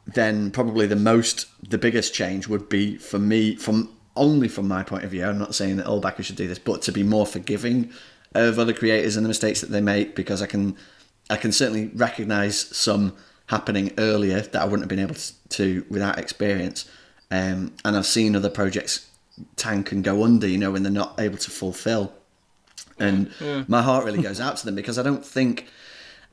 then 0.06 0.51
probably 0.51 0.86
the 0.86 0.97
most 0.97 1.45
the 1.63 1.77
biggest 1.77 2.13
change 2.13 2.49
would 2.49 2.67
be 2.67 2.97
for 2.97 3.19
me 3.19 3.56
from 3.56 3.95
only 4.17 4.49
from 4.49 4.67
my 4.67 4.84
point 4.84 5.06
of 5.06 5.12
view. 5.12 5.23
I'm 5.23 5.39
not 5.39 5.56
saying 5.56 5.77
that 5.77 5.86
all 5.86 6.01
backers 6.01 6.25
should 6.25 6.36
do 6.36 6.47
this, 6.49 6.60
but 6.60 6.82
to 6.82 6.91
be 6.91 7.03
more 7.03 7.25
forgiving 7.25 7.93
of 8.39 8.60
other 8.60 8.73
creators 8.73 9.15
and 9.15 9.26
the 9.26 9.28
mistakes 9.28 9.62
that 9.62 9.69
they 9.69 9.82
make 9.82 10.15
because 10.15 10.41
I 10.41 10.47
can 10.47 10.76
I 11.30 11.38
can 11.38 11.52
certainly 11.52 11.88
recognise 11.93 12.60
some 12.60 13.13
happening 13.47 13.93
earlier 13.97 14.41
that 14.41 14.62
I 14.62 14.65
wouldn't 14.65 14.84
have 14.84 14.89
been 14.89 15.00
able 15.00 15.15
to, 15.15 15.34
to 15.50 15.86
without 15.89 16.19
experience. 16.19 16.89
Um, 17.32 17.73
and 17.84 17.97
I've 17.97 18.06
seen 18.06 18.36
other 18.36 18.50
projects 18.50 19.10
tank 19.56 19.91
and 19.91 20.04
go 20.04 20.23
under, 20.23 20.47
you 20.47 20.58
know, 20.58 20.71
when 20.71 20.84
they're 20.84 20.91
not 20.91 21.19
able 21.19 21.38
to 21.38 21.52
fulfil. 21.52 22.13
And 23.00 23.32
yeah. 23.39 23.63
my 23.67 23.82
heart 23.82 24.06
really 24.06 24.21
goes 24.21 24.39
out 24.39 24.58
to 24.58 24.65
them 24.65 24.76
because 24.76 24.97
I 24.97 25.04
don't 25.04 25.26
think 25.26 25.67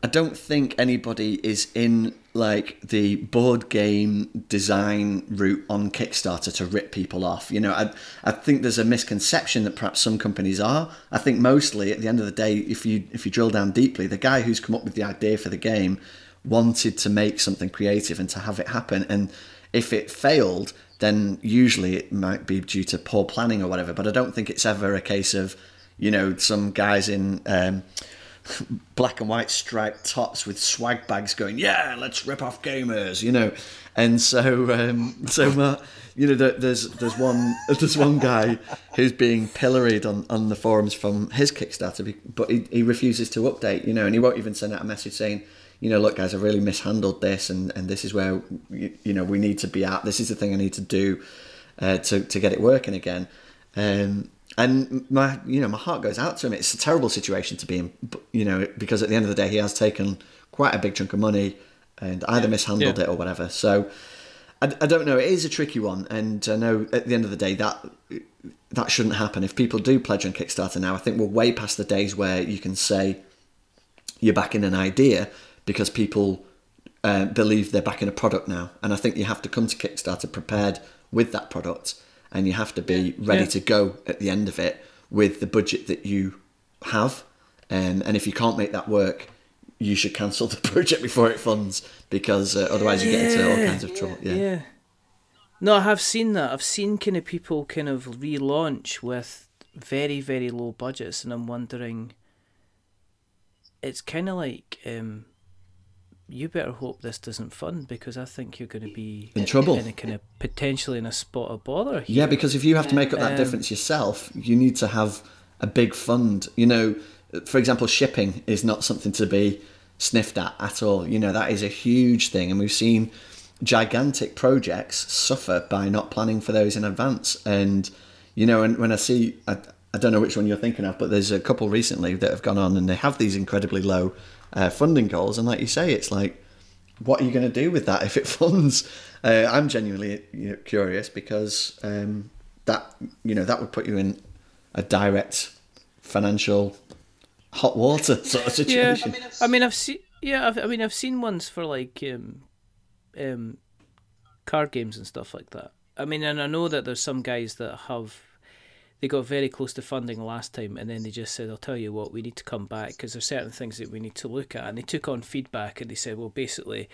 I 0.05 0.07
don't 0.07 0.37
think 0.37 0.75
anybody 0.77 1.41
is 1.43 1.69
in 1.75 2.15
like 2.35 2.79
the 2.83 3.17
board 3.17 3.71
game 3.71 4.45
design 4.51 5.25
route 5.31 5.65
on 5.71 5.91
Kickstarter 5.91 6.55
to 6.57 6.67
rip 6.67 6.93
people 6.93 7.25
off. 7.25 7.51
You 7.51 7.61
know, 7.61 7.73
I 7.73 7.91
I 8.23 8.33
think 8.33 8.61
there's 8.61 8.79
a 8.79 8.85
misconception 8.85 9.65
that 9.65 9.77
perhaps 9.77 10.01
some 10.01 10.19
companies 10.19 10.61
are. 10.61 10.91
I 11.11 11.17
think 11.17 11.41
mostly 11.41 11.91
at 11.91 12.03
the 12.03 12.09
end 12.09 12.21
of 12.21 12.27
the 12.27 12.33
day, 12.33 12.59
if 12.59 12.85
you 12.85 13.05
if 13.13 13.25
you 13.25 13.33
drill 13.33 13.49
down 13.49 13.71
deeply, 13.71 14.07
the 14.07 14.19
guy 14.19 14.43
who's 14.43 14.61
come 14.61 14.77
up 14.77 14.85
with 14.85 14.93
the 14.93 15.03
idea 15.03 15.39
for 15.39 15.49
the 15.49 15.57
game 15.57 15.99
wanted 16.45 16.99
to 16.99 17.09
make 17.09 17.41
something 17.41 17.71
creative 17.71 18.21
and 18.21 18.29
to 18.29 18.41
have 18.41 18.61
it 18.61 18.69
happen. 18.69 19.07
And 19.09 19.31
if 19.73 19.91
it 19.91 20.11
failed, 20.11 20.75
then 20.99 21.39
usually 21.41 21.97
it 21.97 22.13
might 22.13 22.47
be 22.47 22.61
due 22.61 22.85
to 22.85 22.99
poor 22.99 23.25
planning 23.25 23.63
or 23.63 23.69
whatever. 23.69 23.95
But 23.95 24.07
I 24.07 24.11
don't 24.11 24.35
think 24.35 24.51
it's 24.51 24.67
ever 24.67 24.95
a 24.95 25.01
case 25.01 25.33
of, 25.33 25.57
you 25.97 26.11
know, 26.11 26.37
some 26.37 26.73
guys 26.73 27.09
in. 27.09 27.41
Um, 27.47 27.85
black 28.97 29.21
and 29.21 29.29
white 29.29 29.51
striped 29.51 30.05
tops 30.05 30.47
with 30.47 30.59
swag 30.59 31.07
bags 31.07 31.35
going, 31.35 31.59
yeah, 31.59 31.97
let's 31.99 32.27
rip 32.27 32.43
off 32.43 32.63
gamers, 32.63 33.23
you 33.23 33.33
know. 33.33 33.53
And 33.97 34.21
so, 34.21 34.73
um, 34.73 35.27
so 35.27 35.49
uh, 35.61 35.83
you 36.17 36.27
know, 36.27 36.35
there's 36.35 36.89
there's 36.91 37.17
one 37.19 37.55
there's 37.69 37.97
one 37.97 38.19
guy 38.19 38.59
who's 38.97 39.13
being 39.13 39.49
pilloried 39.49 40.07
on, 40.07 40.27
on 40.31 40.49
the 40.49 40.57
forums 40.57 40.95
from 40.95 41.31
his 41.31 41.51
Kickstarter, 41.53 42.15
but 42.35 42.51
he, 42.51 42.67
he 42.71 42.83
refuses 42.83 43.31
to 43.31 43.41
update, 43.41 43.87
you 43.87 43.95
know, 43.95 44.07
and 44.07 44.15
he 44.15 44.19
won't 44.19 44.39
even 44.39 44.55
send 44.55 44.73
out 44.73 44.81
a 44.81 44.85
message 44.85 45.13
saying, 45.13 45.43
you 45.81 45.91
know, 45.91 45.99
look, 45.99 46.17
guys, 46.17 46.35
I 46.35 46.39
really 46.39 46.61
mishandled 46.61 47.21
this, 47.21 47.51
and, 47.51 47.73
and 47.77 47.89
this 47.89 48.05
is 48.05 48.15
where 48.15 48.43
you, 48.71 48.97
you 49.03 49.13
know 49.13 49.25
we 49.25 49.39
need 49.39 49.59
to 49.61 49.69
be 49.69 49.85
at. 49.85 50.05
This 50.05 50.21
is 50.21 50.29
the 50.29 50.35
thing 50.35 50.53
I 50.53 50.57
need 50.57 50.75
to 50.75 50.81
do 50.81 51.23
uh, 51.79 51.99
to 51.99 52.21
to 52.21 52.41
get 52.41 52.53
it 52.53 52.61
working 52.61 52.95
again. 52.95 53.29
Um, 53.77 54.31
and 54.57 55.11
my 55.11 55.41
you 55.47 55.61
know 55.61 55.69
my 55.69 55.79
heart 55.79 56.03
goes 56.03 56.19
out 56.19 56.37
to 56.39 56.47
him. 56.47 56.53
It's 56.53 56.75
a 56.75 56.79
terrible 56.79 57.09
situation 57.09 57.57
to 57.59 57.67
be 57.67 57.79
in, 57.79 57.93
you 58.33 58.45
know, 58.45 58.67
because 58.79 59.03
at 59.03 59.09
the 59.09 59.17
end 59.17 59.25
of 59.25 59.29
the 59.29 59.35
day 59.35 59.49
he 59.49 59.57
has 59.57 59.75
taken 59.75 60.19
quite 60.53 60.75
a 60.75 60.79
big 60.79 60.95
chunk 60.95 61.13
of 61.13 61.19
money 61.19 61.57
and 61.99 62.25
either 62.29 62.47
yeah. 62.47 62.51
mishandled 62.51 62.99
yeah. 62.99 63.05
it 63.05 63.09
or 63.09 63.17
whatever. 63.17 63.49
So 63.49 63.91
I, 64.63 64.67
I 64.81 64.87
don't 64.87 65.07
know. 65.07 65.19
It 65.19 65.27
is 65.27 65.45
a 65.45 65.49
tricky 65.49 65.81
one, 65.81 66.07
and 66.11 66.47
I 66.49 66.57
know 66.57 66.87
at 66.93 67.07
the 67.07 67.15
end 67.15 67.25
of 67.25 67.31
the 67.31 67.37
day 67.37 67.55
that 67.55 67.85
that 68.71 68.91
shouldn't 68.91 69.17
happen. 69.17 69.43
If 69.45 69.57
people 69.57 69.79
do 69.79 69.99
pledge 69.99 70.25
on 70.25 70.33
Kickstarter 70.33 70.81
now, 70.81 70.95
I 70.95 70.99
think 70.99 71.19
we're 71.19 71.27
way 71.27 71.53
past 71.53 71.77
the 71.77 71.85
days 71.85 72.15
where 72.15 72.43
you 72.43 72.59
can 72.59 72.77
say 72.77 73.19
you're 74.21 74.35
backing 74.35 74.65
an 74.65 74.75
idea 74.75 75.29
because 75.67 75.91
people 75.91 76.45
uh, 77.03 77.27
believe 77.27 77.73
they're 77.73 77.83
backing 77.83 78.09
a 78.09 78.13
product 78.13 78.47
now, 78.47 78.71
and 78.83 78.93
I 78.93 78.97
think 78.97 79.17
you 79.17 79.25
have 79.25 79.43
to 79.43 79.49
come 79.49 79.67
to 79.67 79.77
Kickstarter 79.77 80.31
prepared 80.31 80.79
with 81.11 81.33
that 81.33 81.51
product 81.51 81.95
and 82.35 82.47
you 82.47 82.53
have 82.53 82.75
to 82.75 82.83
be 82.83 83.15
ready 83.17 83.45
yeah. 83.45 83.49
to 83.49 83.61
go 83.61 83.97
at 84.07 84.19
the 84.19 84.29
end 84.29 84.49
of 84.49 84.59
it 84.59 84.85
with 85.09 85.41
the 85.41 85.47
budget 85.47 85.87
that 85.87 86.05
you 86.05 86.41
have. 86.87 87.23
Um, 87.71 88.03
and 88.05 88.17
if 88.17 88.27
you 88.27 88.33
can't 88.33 88.59
make 88.59 88.73
that 88.73 88.89
work, 88.89 89.29
you 89.79 89.95
should 89.95 90.13
cancel 90.13 90.47
the 90.55 90.57
project 90.57 91.01
before 91.01 91.31
it 91.31 91.39
funds 91.39 91.89
because 92.11 92.57
uh, 92.57 92.69
otherwise 92.71 93.05
you 93.05 93.13
get 93.13 93.33
into 93.33 93.49
all 93.49 93.67
kinds 93.67 93.85
of 93.85 93.95
trouble. 93.95 94.19
Yeah. 94.21 94.35
yeah. 94.35 94.61
No, 95.61 95.77
I 95.77 95.81
have 95.81 96.01
seen 96.01 96.33
that. 96.33 96.53
I've 96.53 96.63
seen 96.63 96.99
kind 96.99 97.17
of 97.17 97.25
people 97.25 97.65
kind 97.65 97.89
of 97.89 98.07
relaunch 98.07 99.03
with 99.03 99.49
very, 99.75 100.21
very 100.21 100.51
low 100.51 100.73
budgets, 100.73 101.25
and 101.25 101.33
I'm 101.33 101.47
wondering. 101.47 102.13
It's 103.83 104.01
kind 104.01 104.29
of 104.29 104.37
like 104.37 104.79
um, 104.87 105.27
you 106.29 106.49
better 106.49 106.73
hope 106.73 107.03
this 107.03 107.19
doesn't 107.19 107.53
fund 107.53 107.87
because 107.87 108.17
I 108.17 108.25
think 108.25 108.59
you're 108.59 108.67
going 108.67 108.87
to 108.87 108.95
be 108.95 109.33
in 109.37 109.45
trouble, 109.45 109.79
in 109.79 109.87
a 109.87 109.93
kind 109.93 110.15
of 110.15 110.21
potentially 110.39 110.99
in 110.99 111.07
a 111.07 111.13
spot 111.13 111.51
of 111.51 111.65
bother. 111.65 112.01
Here. 112.01 112.19
Yeah, 112.19 112.27
because 112.27 112.55
if 112.55 112.65
you 112.65 112.77
have 112.77 112.89
to 112.89 112.95
make 112.95 113.13
up 113.13 113.19
that 113.19 113.33
um, 113.33 113.37
difference 113.37 113.71
yourself, 113.71 114.31
you 114.35 114.57
need 114.57 114.77
to 114.77 114.89
have 114.89 115.23
a 115.61 115.67
big 115.67 115.95
fund. 115.95 116.49
You 116.57 116.67
know, 116.67 116.95
for 117.47 117.59
example, 117.59 117.87
shipping 117.87 118.43
is 118.47 118.65
not 118.65 118.85
something 118.85 119.13
to 119.13 119.27
be 119.27 119.61
sniffed 119.99 120.39
at 120.39 120.55
at 120.59 120.83
all. 120.83 121.07
You 121.07 121.19
know, 121.19 121.33
that 121.33 121.51
is 121.51 121.63
a 121.63 121.69
huge 121.69 122.31
thing, 122.31 122.51
and 122.51 122.59
we've 122.59 122.73
seen 122.73 123.11
gigantic 123.63 124.35
projects 124.35 125.11
suffer 125.13 125.67
by 125.71 125.89
not 125.89 126.11
planning 126.11 126.41
for 126.41 126.53
those 126.53 126.77
in 126.77 126.85
advance. 126.85 127.45
And 127.47 127.91
you 128.35 128.47
know, 128.47 128.63
and 128.63 128.79
when 128.79 128.93
I 128.93 128.97
see, 128.97 129.37
I, 129.47 129.59
I 129.93 129.99
don't 129.99 130.13
know 130.13 130.21
which 130.21 130.37
one 130.37 130.47
you're 130.47 130.57
thinking 130.57 130.85
of, 130.85 130.99
but 130.99 131.11
there's 131.11 131.31
a 131.31 131.39
couple 131.39 131.69
recently 131.69 132.15
that 132.15 132.31
have 132.31 132.43
gone 132.43 132.59
on 132.59 132.77
and 132.77 132.89
they 132.89 132.97
have 132.97 133.19
these 133.19 133.37
incredibly 133.37 133.81
low 133.81 134.13
uh, 134.55 134.71
funding 134.71 135.09
goals. 135.09 135.39
And 135.39 135.47
like 135.47 135.61
you 135.61 135.67
say, 135.67 135.93
it's 135.93 136.11
like, 136.11 136.43
what 137.01 137.21
are 137.21 137.25
you 137.25 137.33
going 137.33 137.47
to 137.47 137.53
do 137.53 137.71
with 137.71 137.87
that 137.87 138.03
if 138.03 138.17
it 138.17 138.27
funds? 138.41 138.89
Uh, 139.23 139.49
I'm 139.51 139.69
genuinely 139.69 140.23
you 140.33 140.51
know, 140.51 140.57
curious 140.65 141.09
because 141.09 141.79
um, 141.83 142.31
that 142.67 142.95
you 143.23 143.35
know 143.35 143.45
that 143.45 143.61
would 143.61 143.73
put 143.73 143.87
you 143.87 143.97
in 143.97 144.23
a 144.75 144.83
direct 144.83 145.53
financial 146.01 146.77
hot 147.53 147.77
water 147.77 148.17
sort 148.25 148.47
of 148.47 148.53
situation. 148.53 149.15
Yeah, 149.19 149.29
I 149.41 149.47
mean, 149.47 149.63
I've 149.63 149.75
seen 149.75 149.99
yeah, 150.23 150.47
I've, 150.47 150.59
I 150.59 150.67
mean, 150.67 150.81
I've 150.81 150.95
seen 150.95 151.21
ones 151.21 151.49
for 151.49 151.65
like 151.65 152.03
um, 152.03 152.43
um, 153.19 153.59
card 154.47 154.71
games 154.71 154.97
and 154.97 155.07
stuff 155.07 155.35
like 155.35 155.51
that. 155.51 155.73
I 155.97 156.07
mean, 156.07 156.23
and 156.23 156.41
I 156.41 156.47
know 156.47 156.69
that 156.69 156.85
there's 156.85 157.03
some 157.03 157.23
guys 157.23 157.57
that 157.57 157.77
have 157.89 158.21
they 159.01 159.09
got 159.09 159.27
very 159.27 159.49
close 159.49 159.73
to 159.75 159.83
funding 159.83 160.21
last 160.21 160.55
time, 160.55 160.77
and 160.77 160.89
then 160.89 161.03
they 161.03 161.11
just 161.11 161.35
said, 161.35 161.51
"I'll 161.51 161.57
tell 161.57 161.77
you 161.77 161.93
what, 161.93 162.13
we 162.13 162.23
need 162.23 162.37
to 162.37 162.45
come 162.45 162.67
back 162.67 162.91
because 162.91 163.13
there's 163.13 163.27
certain 163.27 163.51
things 163.51 163.79
that 163.79 163.91
we 163.91 164.01
need 164.01 164.15
to 164.17 164.29
look 164.29 164.55
at." 164.55 164.65
And 164.65 164.79
they 164.79 164.83
took 164.83 165.09
on 165.09 165.23
feedback, 165.23 165.81
and 165.81 165.91
they 165.91 165.95
said, 165.95 166.19
"Well, 166.19 166.31
basically, 166.31 166.89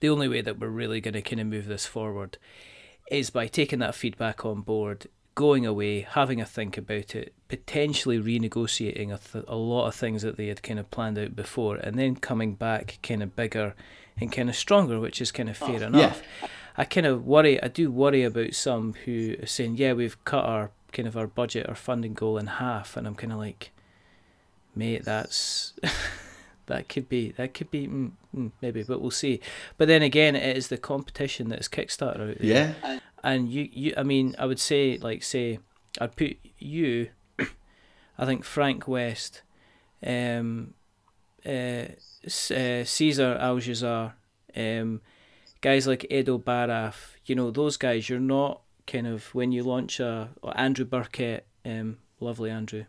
the 0.00 0.08
only 0.08 0.28
way 0.28 0.40
that 0.40 0.58
we're 0.58 0.68
really 0.68 1.00
going 1.00 1.14
to 1.14 1.22
kind 1.22 1.40
of 1.40 1.46
move 1.46 1.66
this 1.66 1.86
forward 1.86 2.38
is 3.10 3.30
by 3.30 3.46
taking 3.46 3.78
that 3.80 3.94
feedback 3.94 4.44
on 4.44 4.60
board." 4.60 5.06
Going 5.36 5.66
away, 5.66 6.02
having 6.02 6.40
a 6.40 6.44
think 6.44 6.78
about 6.78 7.16
it, 7.16 7.34
potentially 7.48 8.20
renegotiating 8.20 9.12
a, 9.12 9.18
th- 9.18 9.44
a 9.48 9.56
lot 9.56 9.88
of 9.88 9.96
things 9.96 10.22
that 10.22 10.36
they 10.36 10.46
had 10.46 10.62
kind 10.62 10.78
of 10.78 10.92
planned 10.92 11.18
out 11.18 11.34
before, 11.34 11.74
and 11.74 11.98
then 11.98 12.14
coming 12.14 12.54
back 12.54 13.00
kind 13.02 13.20
of 13.20 13.34
bigger 13.34 13.74
and 14.20 14.30
kind 14.30 14.48
of 14.48 14.54
stronger, 14.54 15.00
which 15.00 15.20
is 15.20 15.32
kind 15.32 15.48
of 15.48 15.56
fair 15.56 15.82
oh, 15.82 15.86
enough. 15.86 16.22
Yeah. 16.40 16.48
I 16.76 16.84
kind 16.84 17.06
of 17.06 17.26
worry, 17.26 17.60
I 17.60 17.66
do 17.66 17.90
worry 17.90 18.22
about 18.22 18.54
some 18.54 18.94
who 19.04 19.34
are 19.42 19.46
saying, 19.46 19.76
yeah, 19.76 19.92
we've 19.92 20.22
cut 20.24 20.44
our 20.44 20.70
kind 20.94 21.06
of 21.06 21.16
our 21.16 21.26
budget 21.26 21.68
or 21.68 21.74
funding 21.74 22.14
goal 22.14 22.38
in 22.38 22.46
half, 22.46 22.96
and 22.96 23.06
I'm 23.06 23.14
kind 23.14 23.32
of 23.32 23.38
like, 23.38 23.72
mate, 24.74 25.04
that's 25.04 25.74
that 26.66 26.88
could 26.88 27.08
be 27.08 27.32
that 27.32 27.52
could 27.52 27.70
be 27.70 27.86
mm, 27.86 28.12
mm, 28.34 28.52
maybe, 28.62 28.82
but 28.82 29.00
we'll 29.00 29.10
see. 29.10 29.40
But 29.76 29.88
then 29.88 30.02
again, 30.02 30.34
it 30.34 30.56
is 30.56 30.68
the 30.68 30.78
competition 30.78 31.48
that 31.50 31.60
is 31.60 31.68
Kickstarter 31.68 32.30
out 32.30 32.38
there. 32.38 32.74
Yeah. 32.84 32.98
And 33.22 33.48
you, 33.48 33.68
you, 33.72 33.94
I 33.96 34.02
mean, 34.02 34.34
I 34.38 34.46
would 34.46 34.60
say 34.60 34.98
like 34.98 35.22
say 35.22 35.58
I'd 36.00 36.16
put 36.16 36.36
you, 36.58 37.10
I 38.18 38.24
think 38.24 38.44
Frank 38.44 38.88
West, 38.88 39.42
um, 40.04 40.74
uh, 41.44 41.48
uh, 41.50 42.84
Caesar 42.84 43.38
Aljazar, 43.40 44.12
um, 44.56 45.00
guys 45.60 45.86
like 45.86 46.06
Edo 46.10 46.38
Baraf, 46.38 47.16
you 47.26 47.34
know, 47.34 47.50
those 47.50 47.76
guys, 47.76 48.08
you're 48.08 48.20
not 48.20 48.60
kind 48.86 49.06
of 49.06 49.34
when 49.34 49.52
you 49.52 49.62
launch 49.62 50.00
a 50.00 50.30
Andrew 50.54 50.84
Burkett, 50.84 51.46
um, 51.64 51.98
lovely 52.20 52.50
Andrew, 52.50 52.84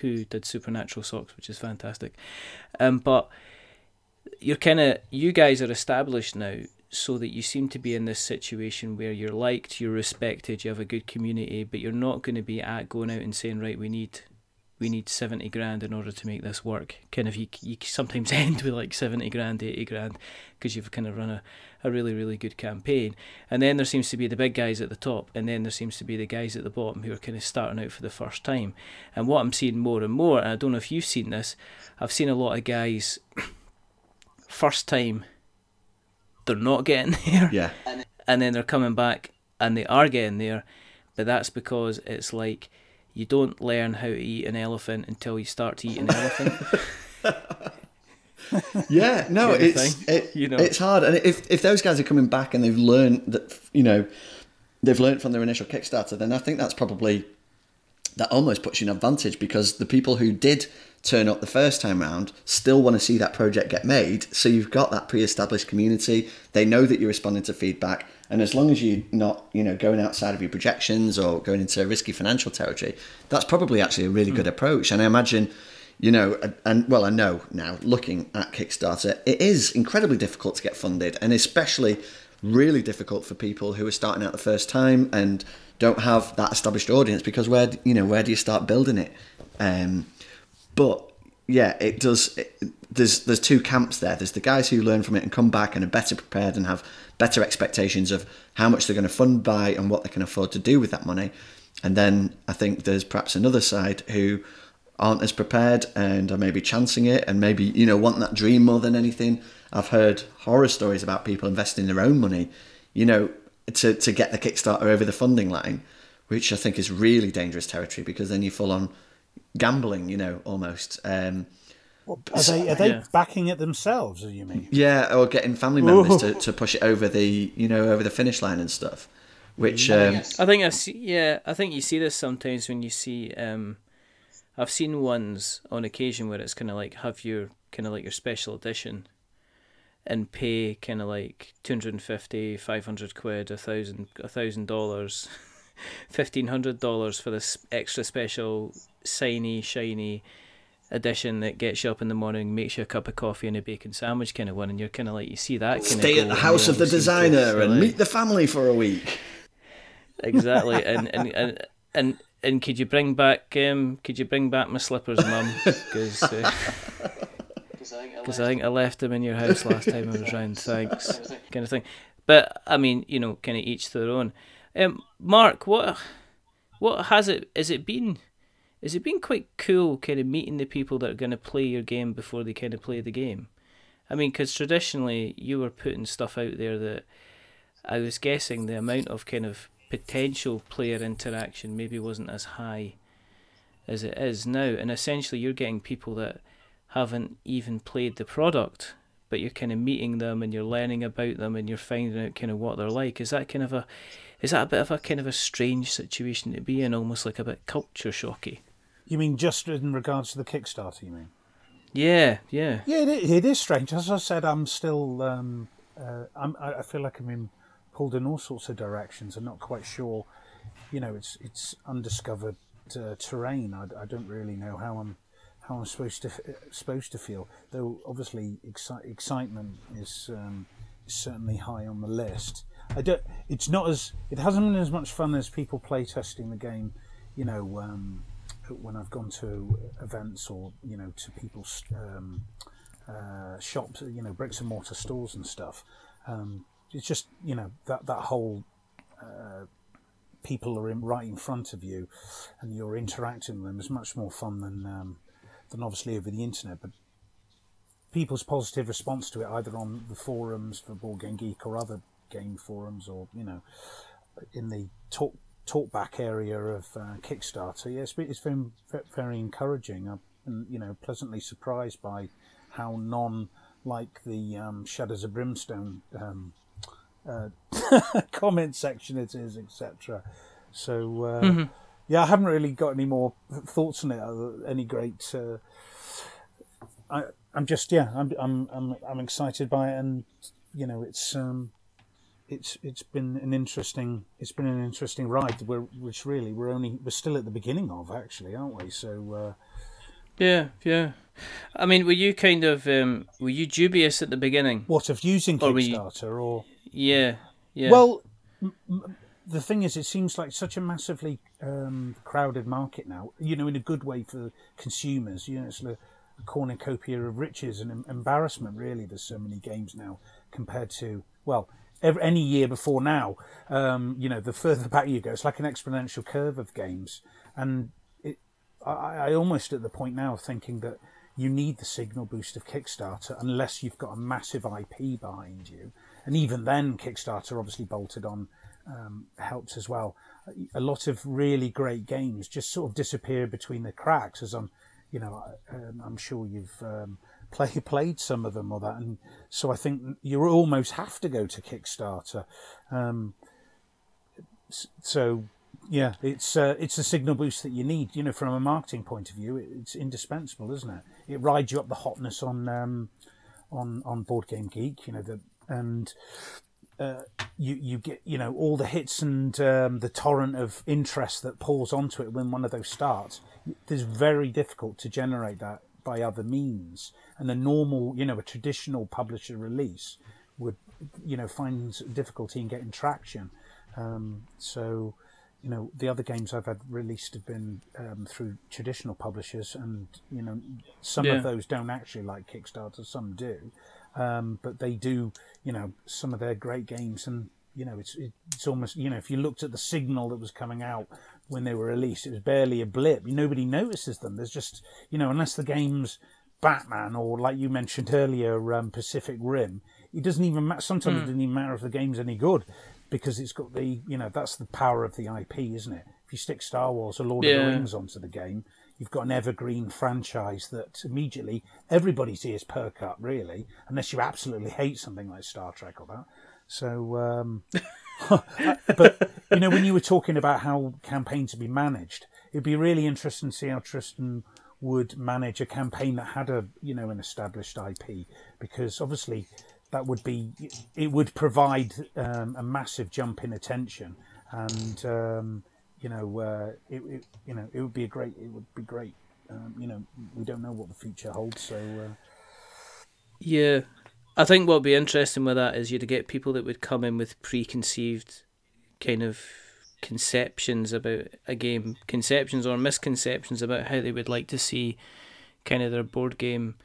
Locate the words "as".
68.40-68.54, 68.70-68.82, 105.22-105.32, 124.24-124.32, 192.30-192.44, 193.86-194.02, 213.92-214.10, 233.88-234.12, 234.80-234.90, 235.34-235.48, 339.76-339.88, 344.42-344.52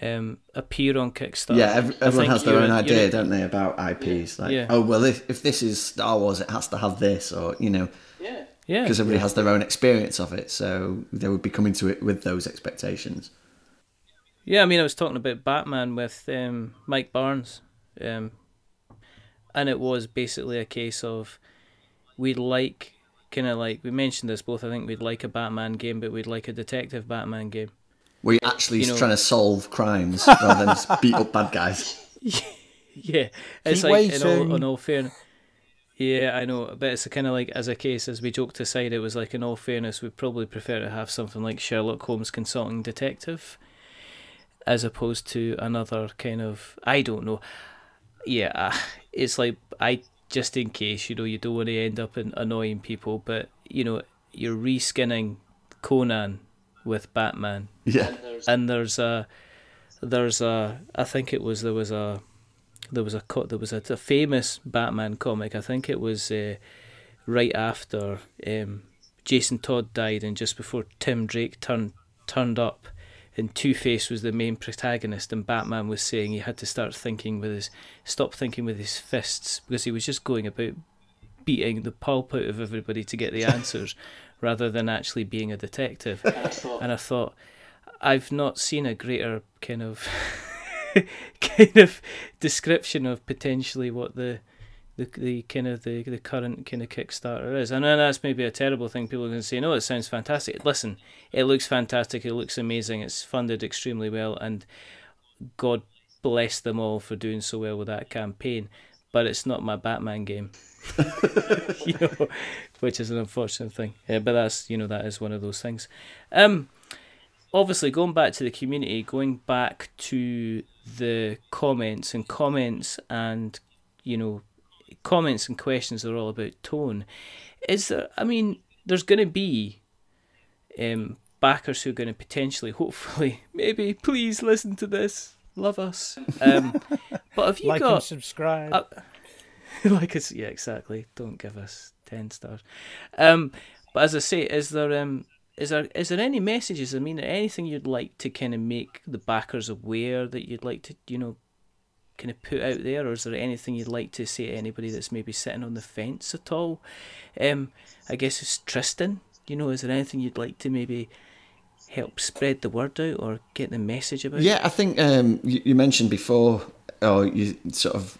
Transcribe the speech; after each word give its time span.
um, 0.00 0.38
appear 0.54 0.96
on 0.96 1.12
Kickstarter. 1.12 1.58
Yeah, 1.58 1.72
every, 1.74 1.94
everyone 2.00 2.30
has 2.30 2.44
their 2.44 2.58
own 2.58 2.70
idea, 2.70 3.10
don't 3.10 3.28
they, 3.28 3.42
about 3.42 3.78
IPs? 3.78 4.38
Like, 4.38 4.52
yeah. 4.52 4.68
oh 4.70 4.80
well, 4.80 5.04
if, 5.04 5.28
if 5.28 5.42
this 5.42 5.62
is 5.62 5.82
Star 5.82 6.18
Wars, 6.18 6.40
it 6.40 6.48
has 6.48 6.68
to 6.68 6.78
have 6.78 7.00
this, 7.00 7.32
or 7.32 7.54
you 7.60 7.68
know, 7.68 7.90
yeah, 8.18 8.44
yeah, 8.66 8.80
because 8.80 8.98
everybody 8.98 9.20
has 9.20 9.34
their 9.34 9.48
own 9.50 9.60
experience 9.60 10.18
of 10.18 10.32
it, 10.32 10.50
so 10.50 11.04
they 11.12 11.28
would 11.28 11.42
be 11.42 11.50
coming 11.50 11.74
to 11.74 11.88
it 11.88 12.02
with 12.02 12.22
those 12.22 12.46
expectations. 12.46 13.30
Yeah, 14.48 14.62
I 14.62 14.64
mean, 14.64 14.80
I 14.80 14.82
was 14.82 14.94
talking 14.94 15.18
about 15.18 15.44
Batman 15.44 15.94
with 15.94 16.26
um, 16.26 16.74
Mike 16.86 17.12
Barnes, 17.12 17.60
um, 18.00 18.30
and 19.54 19.68
it 19.68 19.78
was 19.78 20.06
basically 20.06 20.58
a 20.58 20.64
case 20.64 21.04
of 21.04 21.38
we'd 22.16 22.38
like 22.38 22.94
kind 23.30 23.46
of 23.46 23.58
like 23.58 23.80
we 23.82 23.90
mentioned 23.90 24.30
this 24.30 24.40
both. 24.40 24.64
I 24.64 24.70
think 24.70 24.88
we'd 24.88 25.02
like 25.02 25.22
a 25.22 25.28
Batman 25.28 25.74
game, 25.74 26.00
but 26.00 26.12
we'd 26.12 26.26
like 26.26 26.48
a 26.48 26.54
detective 26.54 27.06
Batman 27.06 27.50
game 27.50 27.72
where 28.22 28.38
you're 28.40 28.50
actually 28.50 28.80
you 28.80 28.86
know, 28.86 28.96
trying 28.96 29.10
to 29.10 29.18
solve 29.18 29.68
crimes 29.68 30.26
rather 30.42 30.64
than 30.64 30.74
just 30.74 31.02
beat 31.02 31.14
up 31.14 31.30
bad 31.30 31.52
guys. 31.52 32.04
Yeah, 33.00 33.28
it's 33.64 33.82
Keep 33.82 33.90
like 33.90 34.12
in 34.12 34.22
all, 34.26 34.54
in 34.56 34.64
all 34.64 34.76
fairness. 34.76 35.12
Yeah, 35.94 36.32
I 36.34 36.46
know, 36.46 36.74
but 36.76 36.94
it's 36.94 37.06
kind 37.06 37.28
of 37.28 37.32
like 37.32 37.48
as 37.50 37.68
a 37.68 37.76
case, 37.76 38.08
as 38.08 38.20
we 38.20 38.32
joked 38.32 38.58
aside, 38.58 38.92
it 38.92 38.98
was 38.98 39.14
like 39.14 39.34
in 39.34 39.44
all 39.44 39.54
fairness, 39.54 40.02
we'd 40.02 40.16
probably 40.16 40.46
prefer 40.46 40.80
to 40.80 40.90
have 40.90 41.08
something 41.08 41.40
like 41.40 41.60
Sherlock 41.60 42.02
Holmes 42.02 42.32
Consulting 42.32 42.82
Detective, 42.82 43.56
as 44.68 44.84
opposed 44.84 45.26
to 45.26 45.56
another 45.58 46.10
kind 46.18 46.42
of 46.42 46.78
I 46.84 47.00
don't 47.00 47.24
know. 47.24 47.40
Yeah, 48.26 48.52
uh, 48.54 48.76
it's 49.12 49.38
like 49.38 49.56
I 49.80 50.02
just 50.28 50.56
in 50.58 50.68
case 50.68 51.08
you 51.08 51.16
know 51.16 51.24
you 51.24 51.38
don't 51.38 51.56
want 51.56 51.68
to 51.68 51.78
end 51.78 51.98
up 51.98 52.18
in 52.18 52.34
annoying 52.36 52.80
people, 52.80 53.22
but 53.24 53.48
you 53.68 53.82
know 53.82 54.02
you're 54.30 54.56
reskinning 54.56 55.36
Conan 55.80 56.40
with 56.84 57.12
Batman. 57.14 57.68
Yeah. 57.84 58.14
And 58.46 58.68
there's 58.68 58.98
a 58.98 59.26
there's 60.02 60.42
a 60.42 60.80
I 60.94 61.04
think 61.04 61.32
it 61.32 61.42
was 61.42 61.62
there 61.62 61.72
was 61.72 61.90
a 61.90 62.20
there 62.92 63.04
was 63.04 63.14
a 63.14 63.22
cut 63.22 63.48
there 63.48 63.58
was 63.58 63.72
a, 63.72 63.82
a 63.88 63.96
famous 63.96 64.60
Batman 64.66 65.16
comic. 65.16 65.54
I 65.54 65.62
think 65.62 65.88
it 65.88 65.98
was 65.98 66.30
uh, 66.30 66.56
right 67.24 67.54
after 67.54 68.20
um, 68.46 68.82
Jason 69.24 69.58
Todd 69.60 69.94
died 69.94 70.22
and 70.22 70.36
just 70.36 70.58
before 70.58 70.84
Tim 71.00 71.26
Drake 71.26 71.58
turned 71.60 71.94
turned 72.26 72.58
up 72.58 72.88
and 73.38 73.54
Two 73.54 73.72
Face 73.72 74.10
was 74.10 74.22
the 74.22 74.32
main 74.32 74.56
protagonist, 74.56 75.32
and 75.32 75.46
Batman 75.46 75.86
was 75.86 76.02
saying 76.02 76.32
he 76.32 76.38
had 76.38 76.56
to 76.58 76.66
start 76.66 76.94
thinking 76.94 77.38
with 77.38 77.52
his 77.52 77.70
stop 78.04 78.34
thinking 78.34 78.64
with 78.64 78.78
his 78.78 78.98
fists 78.98 79.60
because 79.68 79.84
he 79.84 79.92
was 79.92 80.04
just 80.04 80.24
going 80.24 80.46
about 80.46 80.74
beating 81.44 81.82
the 81.82 81.92
pulp 81.92 82.34
out 82.34 82.42
of 82.42 82.60
everybody 82.60 83.04
to 83.04 83.16
get 83.16 83.32
the 83.32 83.44
answers 83.54 83.94
rather 84.40 84.68
than 84.70 84.88
actually 84.88 85.24
being 85.24 85.52
a 85.52 85.56
detective. 85.56 86.20
and 86.24 86.92
I 86.92 86.96
thought, 86.96 87.34
I've 88.00 88.32
not 88.32 88.58
seen 88.58 88.86
a 88.86 88.94
greater 88.94 89.42
kind 89.60 89.82
of 89.82 90.06
kind 91.40 91.76
of 91.76 92.02
description 92.40 93.06
of 93.06 93.24
potentially 93.24 93.90
what 93.90 94.16
the 94.16 94.40
the, 94.98 95.04
the 95.16 95.42
kind 95.42 95.68
of 95.68 95.84
the, 95.84 96.02
the 96.02 96.18
current 96.18 96.66
kind 96.66 96.82
of 96.82 96.88
Kickstarter 96.88 97.58
is. 97.58 97.70
I 97.70 97.78
know 97.78 97.96
that's 97.96 98.22
maybe 98.24 98.44
a 98.44 98.50
terrible 98.50 98.88
thing. 98.88 99.06
People 99.06 99.28
can 99.28 99.42
say, 99.42 99.60
no, 99.60 99.72
it 99.72 99.82
sounds 99.82 100.08
fantastic. 100.08 100.64
Listen, 100.64 100.96
it 101.30 101.44
looks 101.44 101.68
fantastic. 101.68 102.24
It 102.24 102.34
looks 102.34 102.58
amazing. 102.58 103.02
It's 103.02 103.22
funded 103.22 103.62
extremely 103.62 104.10
well, 104.10 104.36
and 104.36 104.66
God 105.56 105.82
bless 106.20 106.58
them 106.58 106.80
all 106.80 106.98
for 106.98 107.14
doing 107.14 107.40
so 107.40 107.58
well 107.58 107.78
with 107.78 107.86
that 107.86 108.10
campaign. 108.10 108.68
But 109.12 109.26
it's 109.26 109.46
not 109.46 109.62
my 109.62 109.76
Batman 109.76 110.24
game. 110.24 110.50
you 111.86 111.94
know, 112.00 112.28
which 112.80 112.98
is 112.98 113.10
an 113.10 113.18
unfortunate 113.18 113.72
thing. 113.72 113.94
Yeah, 114.08 114.18
but 114.18 114.32
that's 114.32 114.68
you 114.68 114.76
know 114.76 114.88
that 114.88 115.06
is 115.06 115.20
one 115.20 115.32
of 115.32 115.40
those 115.40 115.62
things. 115.62 115.88
Um, 116.32 116.68
obviously 117.54 117.90
going 117.90 118.12
back 118.12 118.32
to 118.34 118.44
the 118.44 118.50
community, 118.50 119.02
going 119.02 119.36
back 119.36 119.90
to 119.98 120.62
the 120.98 121.38
comments 121.50 122.14
and 122.14 122.26
comments 122.28 122.98
and 123.08 123.58
you 124.02 124.16
know 124.16 124.42
comments 125.02 125.48
and 125.48 125.58
questions 125.58 126.04
are 126.04 126.16
all 126.16 126.28
about 126.28 126.52
tone. 126.62 127.04
Is 127.68 127.88
there? 127.88 128.08
I 128.16 128.24
mean, 128.24 128.60
there's 128.86 129.02
going 129.02 129.18
to 129.18 129.26
be 129.26 129.82
um, 130.78 131.16
backers 131.40 131.82
who 131.82 131.90
are 131.90 131.94
going 131.94 132.08
to 132.08 132.14
potentially, 132.14 132.70
hopefully, 132.70 133.44
maybe, 133.54 133.94
please 133.94 134.42
listen 134.42 134.76
to 134.76 134.86
this, 134.86 135.36
love 135.56 135.78
us. 135.78 136.18
Um, 136.40 136.80
but 137.34 137.46
have 137.46 137.60
you 137.60 137.68
like 137.68 137.80
got 137.80 137.94
and 137.94 138.02
subscribe? 138.02 138.72
Uh, 138.72 138.84
like 139.84 140.16
it's 140.16 140.32
yeah, 140.32 140.46
exactly. 140.46 141.06
Don't 141.14 141.38
give 141.38 141.56
us 141.56 141.92
ten 142.06 142.30
stars. 142.30 142.60
Um, 143.16 143.52
but 143.94 144.04
as 144.04 144.14
I 144.14 144.20
say, 144.20 144.42
is 144.42 144.70
there 144.70 145.00
um 145.00 145.24
is 145.56 145.70
there 145.70 145.88
is 145.94 146.08
there 146.08 146.20
any 146.20 146.40
messages? 146.40 146.94
I 146.94 146.98
mean, 146.98 147.18
anything 147.18 147.66
you'd 147.66 147.86
like 147.86 148.16
to 148.18 148.30
kind 148.30 148.54
of 148.54 148.60
make 148.60 149.02
the 149.06 149.18
backers 149.18 149.68
aware 149.68 150.26
that 150.26 150.48
you'd 150.48 150.64
like 150.64 150.82
to 150.84 150.96
you 151.06 151.18
know 151.18 151.36
kind 152.18 152.30
of 152.30 152.42
put 152.42 152.60
out 152.60 152.82
there, 152.82 153.06
or 153.06 153.12
is 153.12 153.24
there 153.24 153.34
anything 153.34 153.74
you'd 153.74 153.88
like 153.88 154.12
to 154.12 154.26
say 154.26 154.46
to 154.46 154.52
anybody 154.52 154.90
that's 154.90 155.12
maybe 155.12 155.32
sitting 155.32 155.64
on 155.64 155.74
the 155.74 155.80
fence 155.80 156.34
at 156.34 156.52
all? 156.52 156.80
Um, 157.40 157.72
I 158.08 158.16
guess 158.16 158.42
it's 158.42 158.58
Tristan. 158.58 159.20
You 159.46 159.56
know, 159.56 159.70
is 159.70 159.80
there 159.80 159.90
anything 159.90 160.20
you'd 160.20 160.36
like 160.36 160.58
to 160.58 160.68
maybe 160.70 161.08
help 161.88 162.20
spread 162.20 162.60
the 162.60 162.68
word 162.68 163.00
out 163.00 163.20
or 163.20 163.40
get 163.54 163.70
the 163.70 163.78
message 163.78 164.24
about? 164.24 164.40
Yeah, 164.40 164.60
I 164.62 164.68
think 164.68 164.98
um, 164.98 165.40
you, 165.42 165.62
you 165.64 165.74
mentioned 165.74 166.10
before, 166.10 166.62
or 167.00 167.26
you 167.26 167.56
sort 167.72 167.94
of 167.94 168.18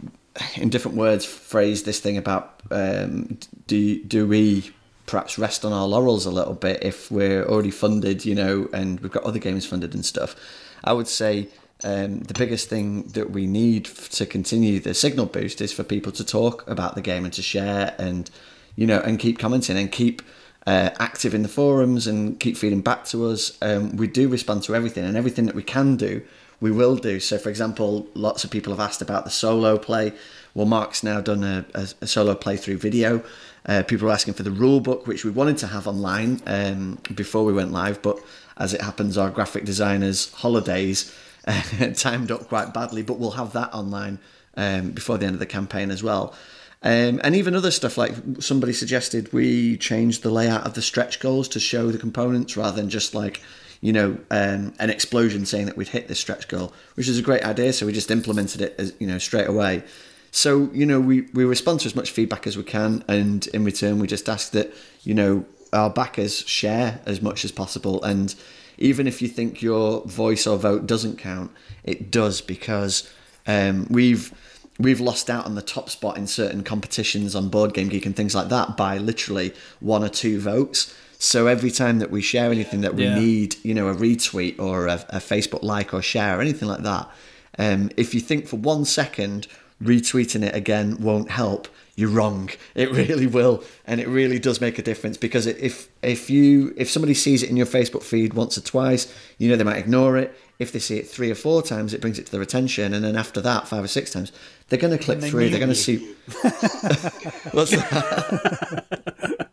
in 0.56 0.68
different 0.68 0.96
words 0.96 1.24
phrased 1.24 1.84
this 1.84 2.00
thing 2.00 2.16
about 2.16 2.60
um, 2.70 3.38
do 3.66 4.02
do 4.04 4.26
we 4.26 4.70
perhaps 5.06 5.38
rest 5.38 5.64
on 5.64 5.72
our 5.72 5.86
laurels 5.86 6.26
a 6.26 6.30
little 6.30 6.54
bit 6.54 6.82
if 6.82 7.10
we're 7.10 7.42
already 7.44 7.70
funded, 7.70 8.24
you 8.24 8.34
know, 8.34 8.68
and 8.72 9.00
we've 9.00 9.10
got 9.10 9.24
other 9.24 9.38
games 9.38 9.64
funded 9.66 9.94
and 9.94 10.04
stuff. 10.04 10.36
I 10.84 10.92
would 10.92 11.08
say 11.08 11.48
um, 11.84 12.20
the 12.20 12.34
biggest 12.34 12.68
thing 12.68 13.04
that 13.08 13.30
we 13.30 13.46
need 13.46 13.84
to 13.84 14.26
continue 14.26 14.80
the 14.80 14.94
signal 14.94 15.26
boost 15.26 15.60
is 15.60 15.72
for 15.72 15.84
people 15.84 16.12
to 16.12 16.24
talk 16.24 16.68
about 16.68 16.94
the 16.94 17.00
game 17.00 17.24
and 17.24 17.32
to 17.34 17.42
share 17.42 17.94
and 17.98 18.30
you 18.74 18.86
know 18.86 19.00
and 19.00 19.18
keep 19.18 19.38
commenting 19.38 19.76
and 19.76 19.92
keep 19.92 20.22
uh, 20.66 20.90
active 20.98 21.34
in 21.34 21.42
the 21.42 21.48
forums 21.48 22.06
and 22.06 22.38
keep 22.40 22.56
feeding 22.56 22.82
back 22.82 23.04
to 23.06 23.26
us. 23.26 23.56
Um, 23.62 23.96
we 23.96 24.06
do 24.06 24.28
respond 24.28 24.64
to 24.64 24.74
everything 24.74 25.04
and 25.04 25.16
everything 25.16 25.46
that 25.46 25.54
we 25.54 25.62
can 25.62 25.96
do, 25.96 26.22
we 26.60 26.70
will 26.70 26.96
do. 26.96 27.20
So, 27.20 27.38
for 27.38 27.48
example, 27.48 28.06
lots 28.12 28.44
of 28.44 28.50
people 28.50 28.72
have 28.72 28.80
asked 28.80 29.00
about 29.00 29.24
the 29.24 29.30
solo 29.30 29.78
play. 29.78 30.12
Well, 30.54 30.66
Mark's 30.66 31.02
now 31.02 31.20
done 31.20 31.42
a, 31.42 31.64
a, 31.74 31.88
a 32.02 32.06
solo 32.06 32.34
playthrough 32.34 32.76
video. 32.76 33.22
Uh, 33.64 33.82
people 33.82 34.08
are 34.08 34.12
asking 34.12 34.34
for 34.34 34.42
the 34.42 34.50
rule 34.50 34.80
book, 34.80 35.06
which 35.06 35.24
we 35.24 35.30
wanted 35.30 35.56
to 35.58 35.68
have 35.68 35.86
online 35.86 36.42
um, 36.46 36.98
before 37.14 37.44
we 37.44 37.52
went 37.52 37.72
live, 37.72 38.02
but 38.02 38.18
as 38.58 38.74
it 38.74 38.80
happens, 38.80 39.16
our 39.16 39.30
graphic 39.30 39.64
designers' 39.64 40.32
holidays 40.34 41.14
timed 41.94 42.30
up 42.30 42.48
quite 42.48 42.72
badly. 42.74 43.02
But 43.02 43.18
we'll 43.18 43.32
have 43.32 43.52
that 43.52 43.72
online 43.72 44.18
um, 44.56 44.90
before 44.90 45.18
the 45.18 45.26
end 45.26 45.34
of 45.34 45.40
the 45.40 45.46
campaign 45.46 45.90
as 45.90 46.02
well. 46.02 46.34
Um, 46.82 47.20
and 47.24 47.34
even 47.34 47.56
other 47.56 47.72
stuff 47.72 47.98
like 47.98 48.14
somebody 48.38 48.72
suggested 48.72 49.32
we 49.32 49.76
change 49.78 50.20
the 50.20 50.30
layout 50.30 50.64
of 50.64 50.74
the 50.74 50.82
stretch 50.82 51.18
goals 51.18 51.48
to 51.48 51.60
show 51.60 51.90
the 51.90 51.98
components 51.98 52.56
rather 52.56 52.76
than 52.76 52.88
just 52.88 53.14
like 53.14 53.42
you 53.80 53.92
know 53.92 54.18
um, 54.30 54.72
an 54.78 54.90
explosion 54.90 55.44
saying 55.44 55.66
that 55.66 55.76
we'd 55.76 55.88
hit 55.88 56.08
this 56.08 56.20
stretch 56.20 56.46
goal, 56.48 56.72
which 56.94 57.08
is 57.08 57.18
a 57.18 57.22
great 57.22 57.42
idea. 57.44 57.72
So 57.72 57.86
we 57.86 57.92
just 57.92 58.10
implemented 58.10 58.60
it 58.60 58.74
as 58.78 58.94
you 58.98 59.06
know 59.06 59.18
straight 59.18 59.48
away. 59.48 59.82
So 60.30 60.70
you 60.72 60.86
know 60.86 61.00
we 61.00 61.22
we 61.32 61.44
respond 61.44 61.80
to 61.80 61.86
as 61.86 61.96
much 61.96 62.12
feedback 62.12 62.46
as 62.46 62.56
we 62.56 62.64
can, 62.64 63.02
and 63.08 63.46
in 63.48 63.64
return 63.64 63.98
we 63.98 64.06
just 64.06 64.28
ask 64.28 64.52
that 64.52 64.72
you 65.02 65.14
know 65.14 65.46
our 65.72 65.90
backers 65.90 66.38
share 66.46 67.00
as 67.06 67.20
much 67.20 67.44
as 67.44 67.52
possible 67.52 68.02
and 68.02 68.34
even 68.78 69.06
if 69.06 69.20
you 69.20 69.28
think 69.28 69.60
your 69.60 70.02
voice 70.06 70.46
or 70.46 70.56
vote 70.56 70.86
doesn't 70.86 71.18
count, 71.18 71.50
it 71.84 72.10
does 72.10 72.40
because 72.40 73.12
um, 73.46 73.86
we've 73.90 74.32
we've 74.78 75.00
lost 75.00 75.28
out 75.28 75.44
on 75.44 75.54
the 75.54 75.62
top 75.62 75.90
spot 75.90 76.16
in 76.16 76.26
certain 76.26 76.62
competitions 76.62 77.34
on 77.34 77.48
Board 77.48 77.74
Game 77.74 77.88
Geek 77.88 78.06
and 78.06 78.14
things 78.14 78.34
like 78.34 78.48
that 78.48 78.76
by 78.76 78.98
literally 78.98 79.52
one 79.80 80.04
or 80.04 80.08
two 80.08 80.40
votes. 80.40 80.94
So 81.18 81.48
every 81.48 81.72
time 81.72 81.98
that 81.98 82.12
we 82.12 82.22
share 82.22 82.52
anything 82.52 82.82
that 82.82 82.94
we 82.94 83.04
yeah. 83.04 83.18
need, 83.18 83.56
you 83.64 83.74
know, 83.74 83.88
a 83.88 83.94
retweet 83.94 84.60
or 84.60 84.86
a, 84.86 85.04
a, 85.08 85.18
Facebook 85.18 85.64
like 85.64 85.92
or 85.92 86.00
share 86.00 86.38
or 86.38 86.40
anything 86.40 86.68
like 86.68 86.82
that, 86.82 87.10
um, 87.58 87.90
if 87.96 88.14
you 88.14 88.20
think 88.20 88.46
for 88.46 88.54
one 88.54 88.84
second 88.84 89.48
retweeting 89.82 90.44
it 90.44 90.54
again 90.54 90.96
won't 91.00 91.32
help, 91.32 91.66
you're 91.98 92.08
wrong. 92.08 92.48
It 92.76 92.92
really 92.92 93.26
will, 93.26 93.64
and 93.86 94.00
it 94.00 94.06
really 94.06 94.38
does 94.38 94.60
make 94.60 94.78
a 94.78 94.82
difference 94.82 95.16
because 95.16 95.46
if 95.46 95.88
if 96.00 96.30
you 96.30 96.72
if 96.76 96.88
somebody 96.88 97.12
sees 97.12 97.42
it 97.42 97.50
in 97.50 97.56
your 97.56 97.66
Facebook 97.66 98.04
feed 98.04 98.34
once 98.34 98.56
or 98.56 98.60
twice, 98.60 99.12
you 99.36 99.48
know 99.48 99.56
they 99.56 99.64
might 99.64 99.78
ignore 99.78 100.16
it. 100.16 100.32
If 100.60 100.70
they 100.70 100.78
see 100.78 100.98
it 100.98 101.08
three 101.08 101.28
or 101.28 101.34
four 101.34 101.60
times, 101.60 101.92
it 101.92 102.00
brings 102.00 102.20
it 102.20 102.26
to 102.26 102.32
their 102.32 102.42
attention, 102.42 102.94
and 102.94 103.04
then 103.04 103.16
after 103.16 103.40
that, 103.40 103.66
five 103.66 103.82
or 103.82 103.88
six 103.88 104.12
times, 104.12 104.30
they're 104.68 104.78
going 104.78 104.96
to 104.96 105.02
click 105.02 105.18
they 105.18 105.30
through. 105.30 105.48
They're 105.48 105.58
going 105.58 105.70
to 105.70 105.74
see. 105.74 105.96
What's 107.50 107.72
that? 107.72 109.47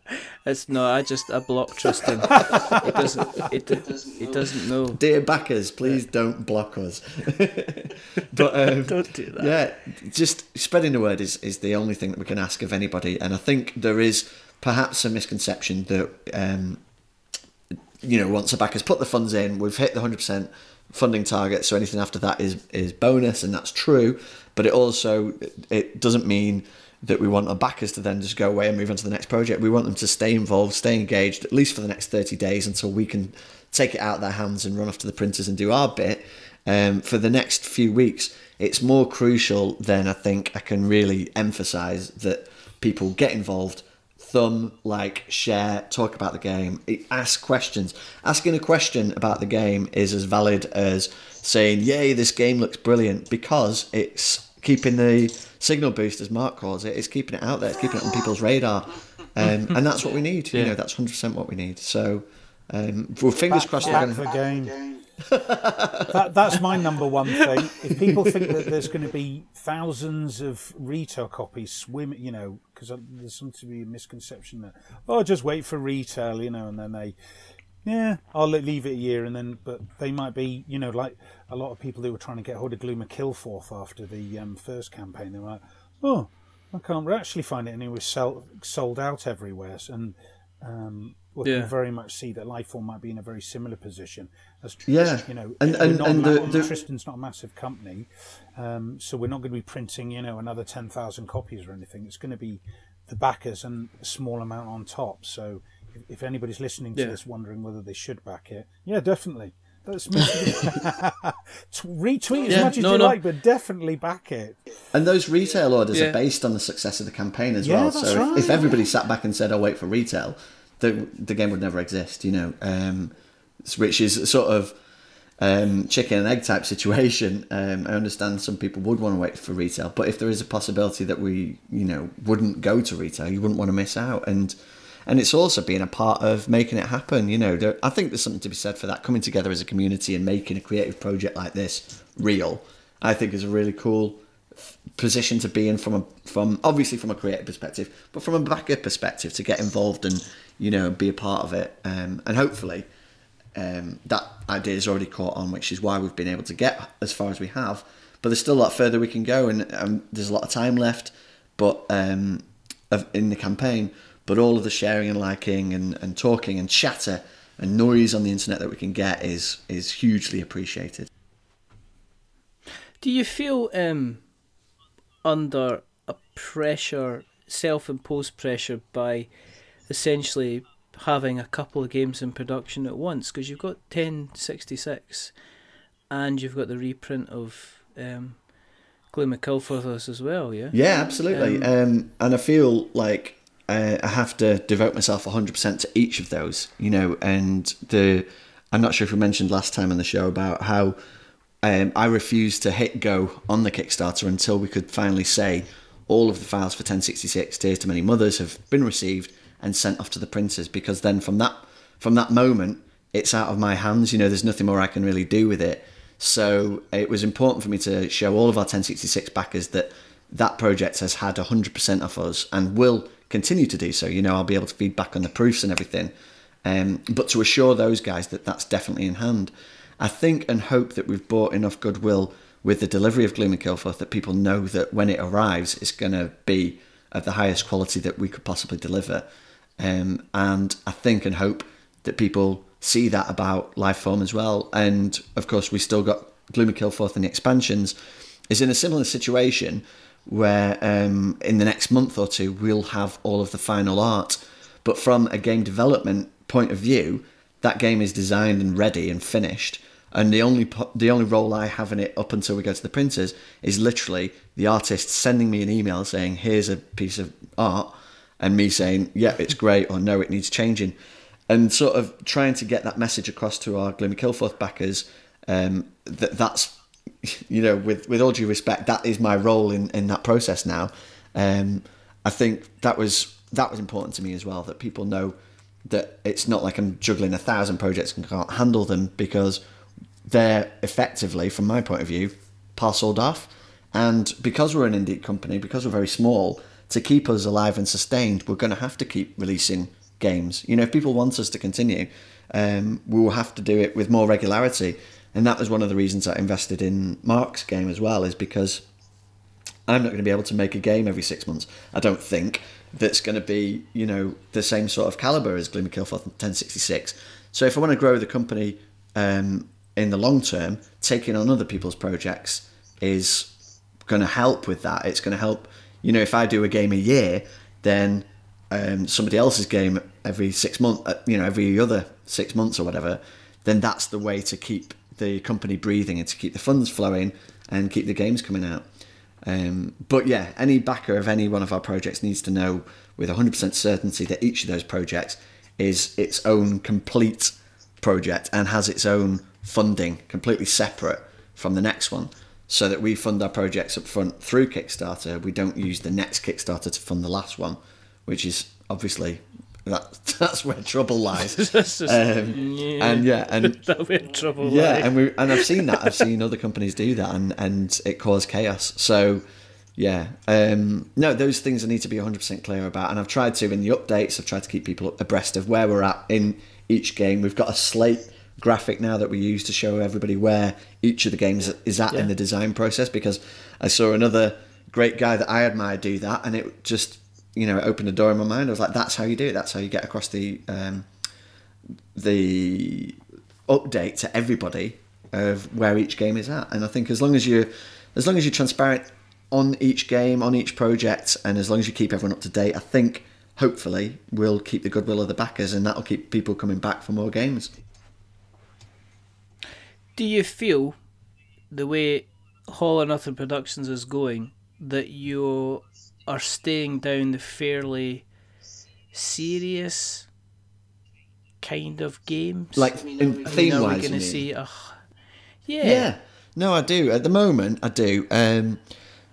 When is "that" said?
9.32-9.44, 12.10-12.20, 15.84-16.10, 22.20-22.40, 27.06-27.20, 42.10-42.48, 65.30-66.32, 68.48-68.66, 74.60-74.74, 92.32-92.44, 131.04-131.20, 138.88-139.04, 154.04-154.22, 168.60-168.68, 211.38-211.54, 212.14-212.30, 219.68-219.90, 220.30-220.58, 228.28-228.44, 230.94-231.06, 233.98-234.10, 234.66-234.92, 238.00-238.18, 242.02-242.16, 243.08-243.30, 257.62-257.78, 272.82-272.98, 276.04-276.36, 278.86-279.04, 280.06-280.24, 282.80-282.98, 283.52-283.70, 284.64-284.78, 285.84-286.18, 305.46-305.58, 324.82-325.04, 344.24-344.42, 352.88-353.00, 359.86-360.12, 363.86-364.08, 365.86-366.04, 367.14-367.34, 379.16-379.30, 385.36-385.48, 386.20-386.42, 414.80-415.08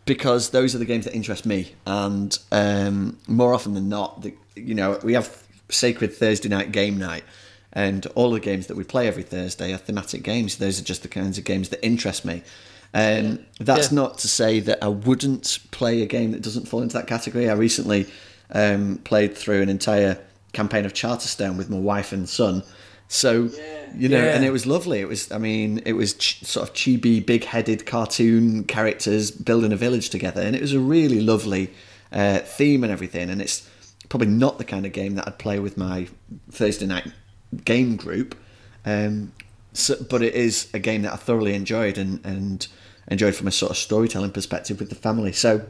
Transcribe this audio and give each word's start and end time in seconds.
because 0.06 0.50
those 0.50 0.76
are 0.76 0.78
the 0.78 0.86
games 0.86 1.06
that 1.06 1.16
interest 1.16 1.46
me, 1.46 1.74
and 1.86 2.38
um, 2.52 3.18
more 3.28 3.54
often 3.54 3.74
than 3.74 3.88
not, 3.88 4.22
the, 4.22 4.36
you 4.56 4.76
know, 4.76 5.00
we 5.04 5.14
have 5.14 5.44
sacred 5.70 6.14
Thursday 6.14 6.50
night 6.50 6.72
game 6.72 6.98
night, 6.98 7.24
and 7.72 8.06
all 8.08 8.32
the 8.32 8.40
games 8.40 8.68
that 8.68 8.76
we 8.76 8.84
play 8.84 9.08
every 9.08 9.24
Thursday 9.24 9.74
are 9.74 9.78
thematic 9.78 10.24
games. 10.24 10.58
Those 10.58 10.80
are 10.80 10.84
just 10.84 11.04
the 11.04 11.08
kinds 11.08 11.38
of 11.38 11.46
games 11.46 11.70
that 11.70 11.84
interest 11.86 12.26
me. 12.26 12.44
Um, 12.94 13.04
yeah. 13.04 13.36
That's 13.60 13.92
yeah. 13.92 13.96
not 13.96 14.18
to 14.20 14.28
say 14.28 14.60
that 14.62 14.84
I 14.84 14.88
wouldn't 14.88 15.60
play 15.72 16.02
a 16.02 16.06
game 16.06 16.32
that 16.32 16.42
doesn't 16.42 16.68
fall 16.68 16.82
into 16.82 16.98
that 16.98 17.08
category. 17.08 17.50
I 17.50 17.54
recently 17.54 18.08
um, 18.52 19.00
played 19.04 19.36
through 19.36 19.62
an 19.62 19.70
entire 19.70 20.20
campaign 20.54 20.86
of 20.86 20.94
Charterstone 20.94 21.58
with 21.58 21.70
my 21.70 21.80
wife 21.80 22.12
and 22.12 22.30
son. 22.30 22.64
So, 23.08 23.44
yeah. 23.44 23.94
you 23.96 24.10
know, 24.10 24.18
and 24.18 24.44
it 24.44 24.52
was 24.52 24.66
lovely. 24.66 25.00
It 25.00 25.08
was, 25.08 25.32
I 25.32 25.38
mean, 25.38 25.82
it 25.86 25.94
was 25.94 26.14
ch- 26.14 26.44
sort 26.44 26.68
of 26.68 26.74
chibi, 26.74 27.24
big 27.24 27.44
headed 27.44 27.86
cartoon 27.86 28.64
characters 28.64 29.30
building 29.32 29.72
a 29.72 29.76
village 29.76 30.10
together. 30.10 30.42
And 30.42 30.56
it 30.56 30.62
was 30.62 30.74
a 30.74 30.80
really 30.80 31.22
lovely 31.22 31.72
uh, 32.12 32.40
theme 32.40 32.84
and 32.84 32.92
everything, 32.92 33.30
and 33.30 33.42
it's 33.42 33.70
probably 34.10 34.28
not 34.28 34.58
the 34.58 34.64
kind 34.64 34.86
of 34.86 34.94
game 34.94 35.16
that 35.16 35.28
I'd 35.28 35.40
play 35.40 35.60
with 35.60 35.78
my 35.78 36.08
Thursday 36.52 36.86
night 36.86 37.12
game 37.66 37.96
group. 37.96 38.36
Um, 38.86 39.32
so, 39.74 39.96
but 40.10 40.22
it 40.22 40.36
is 40.36 40.70
a 40.74 40.80
game 40.80 41.02
that 41.02 41.14
I 41.14 41.16
thoroughly 41.16 41.56
enjoyed 41.56 41.98
and, 41.98 42.24
and 42.24 42.68
enjoyed 43.08 43.36
from 43.36 43.48
a 43.48 43.52
sort 43.52 43.72
of 43.72 43.78
storytelling 43.78 44.32
perspective 44.32 44.80
with 44.80 44.90
the 44.90 44.96
family. 44.96 45.32
So 45.32 45.66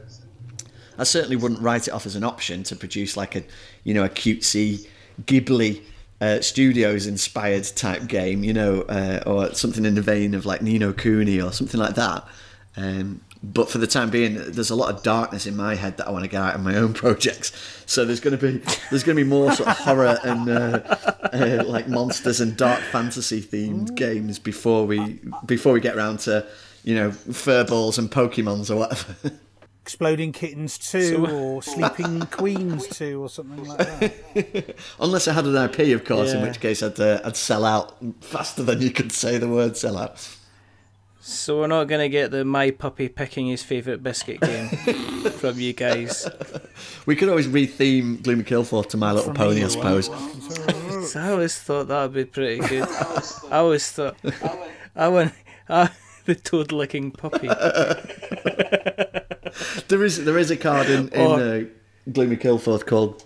I 0.98 1.04
certainly 1.04 1.36
wouldn't 1.36 1.60
write 1.60 1.88
it 1.88 1.92
off 1.92 2.06
as 2.06 2.16
an 2.16 2.24
option 2.24 2.62
to 2.64 2.76
produce 2.76 3.16
like 3.16 3.34
a 3.36 3.42
you 3.82 3.94
know 3.94 4.04
a 4.04 4.08
cutesy 4.08 4.86
Ghibli 5.22 5.82
uh, 6.20 6.40
Studios 6.40 7.06
inspired 7.06 7.64
type 7.64 8.06
game, 8.06 8.44
you 8.44 8.52
know, 8.52 8.82
uh, 8.82 9.22
or 9.26 9.52
something 9.54 9.84
in 9.84 9.94
the 9.94 10.02
vein 10.02 10.34
of 10.34 10.46
like 10.46 10.62
Ni 10.62 10.78
no 10.78 10.92
Kuni 10.92 11.40
or 11.40 11.52
something 11.52 11.80
like 11.80 11.96
that. 11.96 12.26
Um, 12.76 13.20
but 13.42 13.68
for 13.68 13.78
the 13.78 13.86
time 13.86 14.10
being, 14.10 14.36
there's 14.52 14.70
a 14.70 14.74
lot 14.74 14.94
of 14.94 15.02
darkness 15.02 15.46
in 15.46 15.54
my 15.54 15.74
head 15.74 15.98
that 15.98 16.08
I 16.08 16.10
want 16.10 16.24
to 16.24 16.30
get 16.30 16.40
out 16.40 16.54
of 16.54 16.62
my 16.62 16.76
own 16.76 16.94
projects. 16.94 17.52
So 17.86 18.04
there's 18.04 18.20
going 18.20 18.38
to 18.38 18.52
be 18.52 18.58
there's 18.90 19.04
going 19.04 19.16
to 19.16 19.24
be 19.24 19.28
more 19.28 19.52
sort 19.52 19.68
of 19.68 19.78
horror 19.78 20.18
and 20.24 20.48
uh, 20.48 20.80
uh, 21.32 21.64
like 21.66 21.88
monsters 21.88 22.40
and 22.40 22.56
dark 22.56 22.80
fantasy 22.80 23.42
themed 23.42 23.94
games 23.96 24.38
before 24.38 24.86
we 24.86 25.20
before 25.44 25.72
we 25.74 25.80
get 25.80 25.96
around 25.96 26.20
to 26.20 26.46
you 26.84 26.94
know 26.94 27.10
fur 27.10 27.64
balls 27.64 27.98
and 27.98 28.10
Pokemons 28.10 28.70
or 28.70 28.76
whatever. 28.76 29.16
Exploding 29.82 30.32
Kittens 30.32 30.78
2 30.78 31.02
so, 31.02 31.26
or 31.26 31.62
Sleeping 31.62 32.20
Queens 32.30 32.86
2 32.88 33.22
or 33.22 33.28
something 33.28 33.64
like 33.64 33.76
that. 33.76 34.76
Unless 34.98 35.28
I 35.28 35.34
had 35.34 35.44
an 35.44 35.56
IP, 35.56 35.94
of 35.94 36.06
course, 36.06 36.32
yeah. 36.32 36.38
in 36.38 36.46
which 36.46 36.58
case 36.58 36.82
I'd, 36.82 36.98
uh, 36.98 37.20
I'd 37.22 37.36
sell 37.36 37.66
out 37.66 37.94
faster 38.22 38.62
than 38.62 38.80
you 38.80 38.90
could 38.90 39.12
say 39.12 39.36
the 39.36 39.46
word 39.46 39.76
sell 39.76 39.98
out. 39.98 40.26
So 41.20 41.60
we're 41.60 41.66
not 41.66 41.84
going 41.84 42.00
to 42.00 42.08
get 42.08 42.30
the 42.30 42.46
My 42.46 42.70
Puppy 42.70 43.10
picking 43.10 43.46
his 43.48 43.62
favourite 43.62 44.02
biscuit 44.02 44.40
game 44.40 44.68
from 45.32 45.60
you 45.60 45.74
guys. 45.74 46.26
We 47.04 47.14
could 47.14 47.28
always 47.28 47.46
retheme 47.46 48.22
Gloom 48.22 48.40
of 48.40 48.46
Kilforth 48.46 48.88
to 48.90 48.96
My 48.96 49.12
Little 49.12 49.34
from 49.34 49.34
Pony, 49.34 49.64
I 49.64 49.68
suppose. 49.68 50.06
so 51.10 51.20
I 51.20 51.30
always 51.30 51.58
thought 51.58 51.88
that 51.88 52.02
would 52.04 52.14
be 52.14 52.24
pretty 52.24 52.66
good. 52.66 52.88
I 53.50 53.58
always 53.58 53.90
thought 53.92 54.16
I 54.96 55.08
went, 55.08 55.34
uh, 55.68 55.88
the 56.26 56.34
toad 56.34 56.72
licking 56.72 57.10
puppy. 57.10 57.48
there 59.88 60.04
is 60.04 60.24
there 60.24 60.38
is 60.38 60.50
a 60.50 60.56
card 60.56 60.88
in, 60.88 61.08
in 61.08 61.20
or, 61.20 61.40
uh, 61.40 61.64
Gloom 62.10 62.32
of 62.32 62.38
Kilforth 62.38 62.86
called 62.86 63.22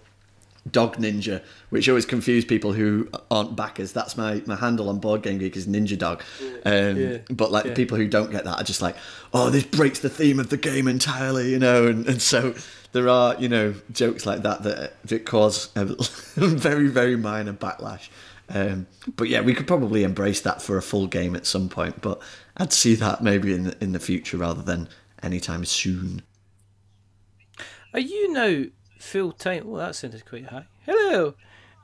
Dog 0.71 0.97
Ninja, 0.97 1.43
which 1.71 1.89
always 1.89 2.05
confuse 2.05 2.45
people 2.45 2.73
who 2.73 3.09
aren't 3.31 3.57
backers. 3.57 3.93
That's 3.93 4.17
my, 4.17 4.43
my 4.47 4.57
handle 4.57 4.89
on 4.89 4.99
Board 4.99 5.23
Game 5.23 5.39
Geek 5.39 5.57
is 5.57 5.67
Ninja 5.67 5.99
Dog. 5.99 6.23
Um, 6.65 6.97
yeah, 6.97 7.19
but 7.31 7.51
like 7.51 7.67
yeah. 7.67 7.75
people 7.75 7.97
who 7.97 8.09
don't 8.09 8.31
get 8.31 8.45
that 8.45 8.61
are 8.61 8.65
just 8.65 8.83
like, 8.83 8.97
oh, 9.33 9.51
this 9.51 9.65
breaks 9.65 10.01
the 10.01 10.11
theme 10.11 10.41
of 10.41 10.51
the 10.51 10.57
game 10.57 10.89
entirely, 10.89 11.51
you 11.51 11.59
know. 11.59 11.87
And, 11.87 12.07
and 12.07 12.23
so 12.23 12.55
there 12.93 13.09
are 13.09 13.37
you 13.39 13.49
know 13.49 13.75
jokes 13.93 14.27
like 14.27 14.43
that 14.43 14.63
that 14.63 15.03
that 15.05 15.27
cause 15.27 15.71
a 15.77 15.85
very 16.37 16.89
very 16.89 17.17
minor 17.17 17.53
backlash. 17.53 18.09
Um, 18.51 18.87
but 19.17 19.29
yeah, 19.29 19.43
we 19.43 19.53
could 19.53 19.67
probably 19.67 20.05
embrace 20.05 20.41
that 20.43 20.63
for 20.63 20.79
a 20.79 20.83
full 20.83 21.07
game 21.07 21.37
at 21.37 21.45
some 21.45 21.69
point. 21.69 22.01
But 22.01 22.23
I'd 22.59 22.73
see 22.73 22.95
that 22.97 23.23
maybe 23.23 23.55
in 23.55 23.65
the, 23.65 23.77
in 23.83 23.93
the 23.93 24.01
future 24.01 24.37
rather 24.37 24.63
than 24.63 24.89
anytime 25.23 25.65
soon. 25.65 26.23
Are 27.95 28.01
you 28.01 28.33
now 28.33 28.65
full 28.99 29.33
time. 29.33 29.69
Well, 29.69 29.87
that 29.87 29.95
sounded 29.95 30.25
quite 30.27 30.47
high. 30.47 30.67
Hello, 30.85 31.35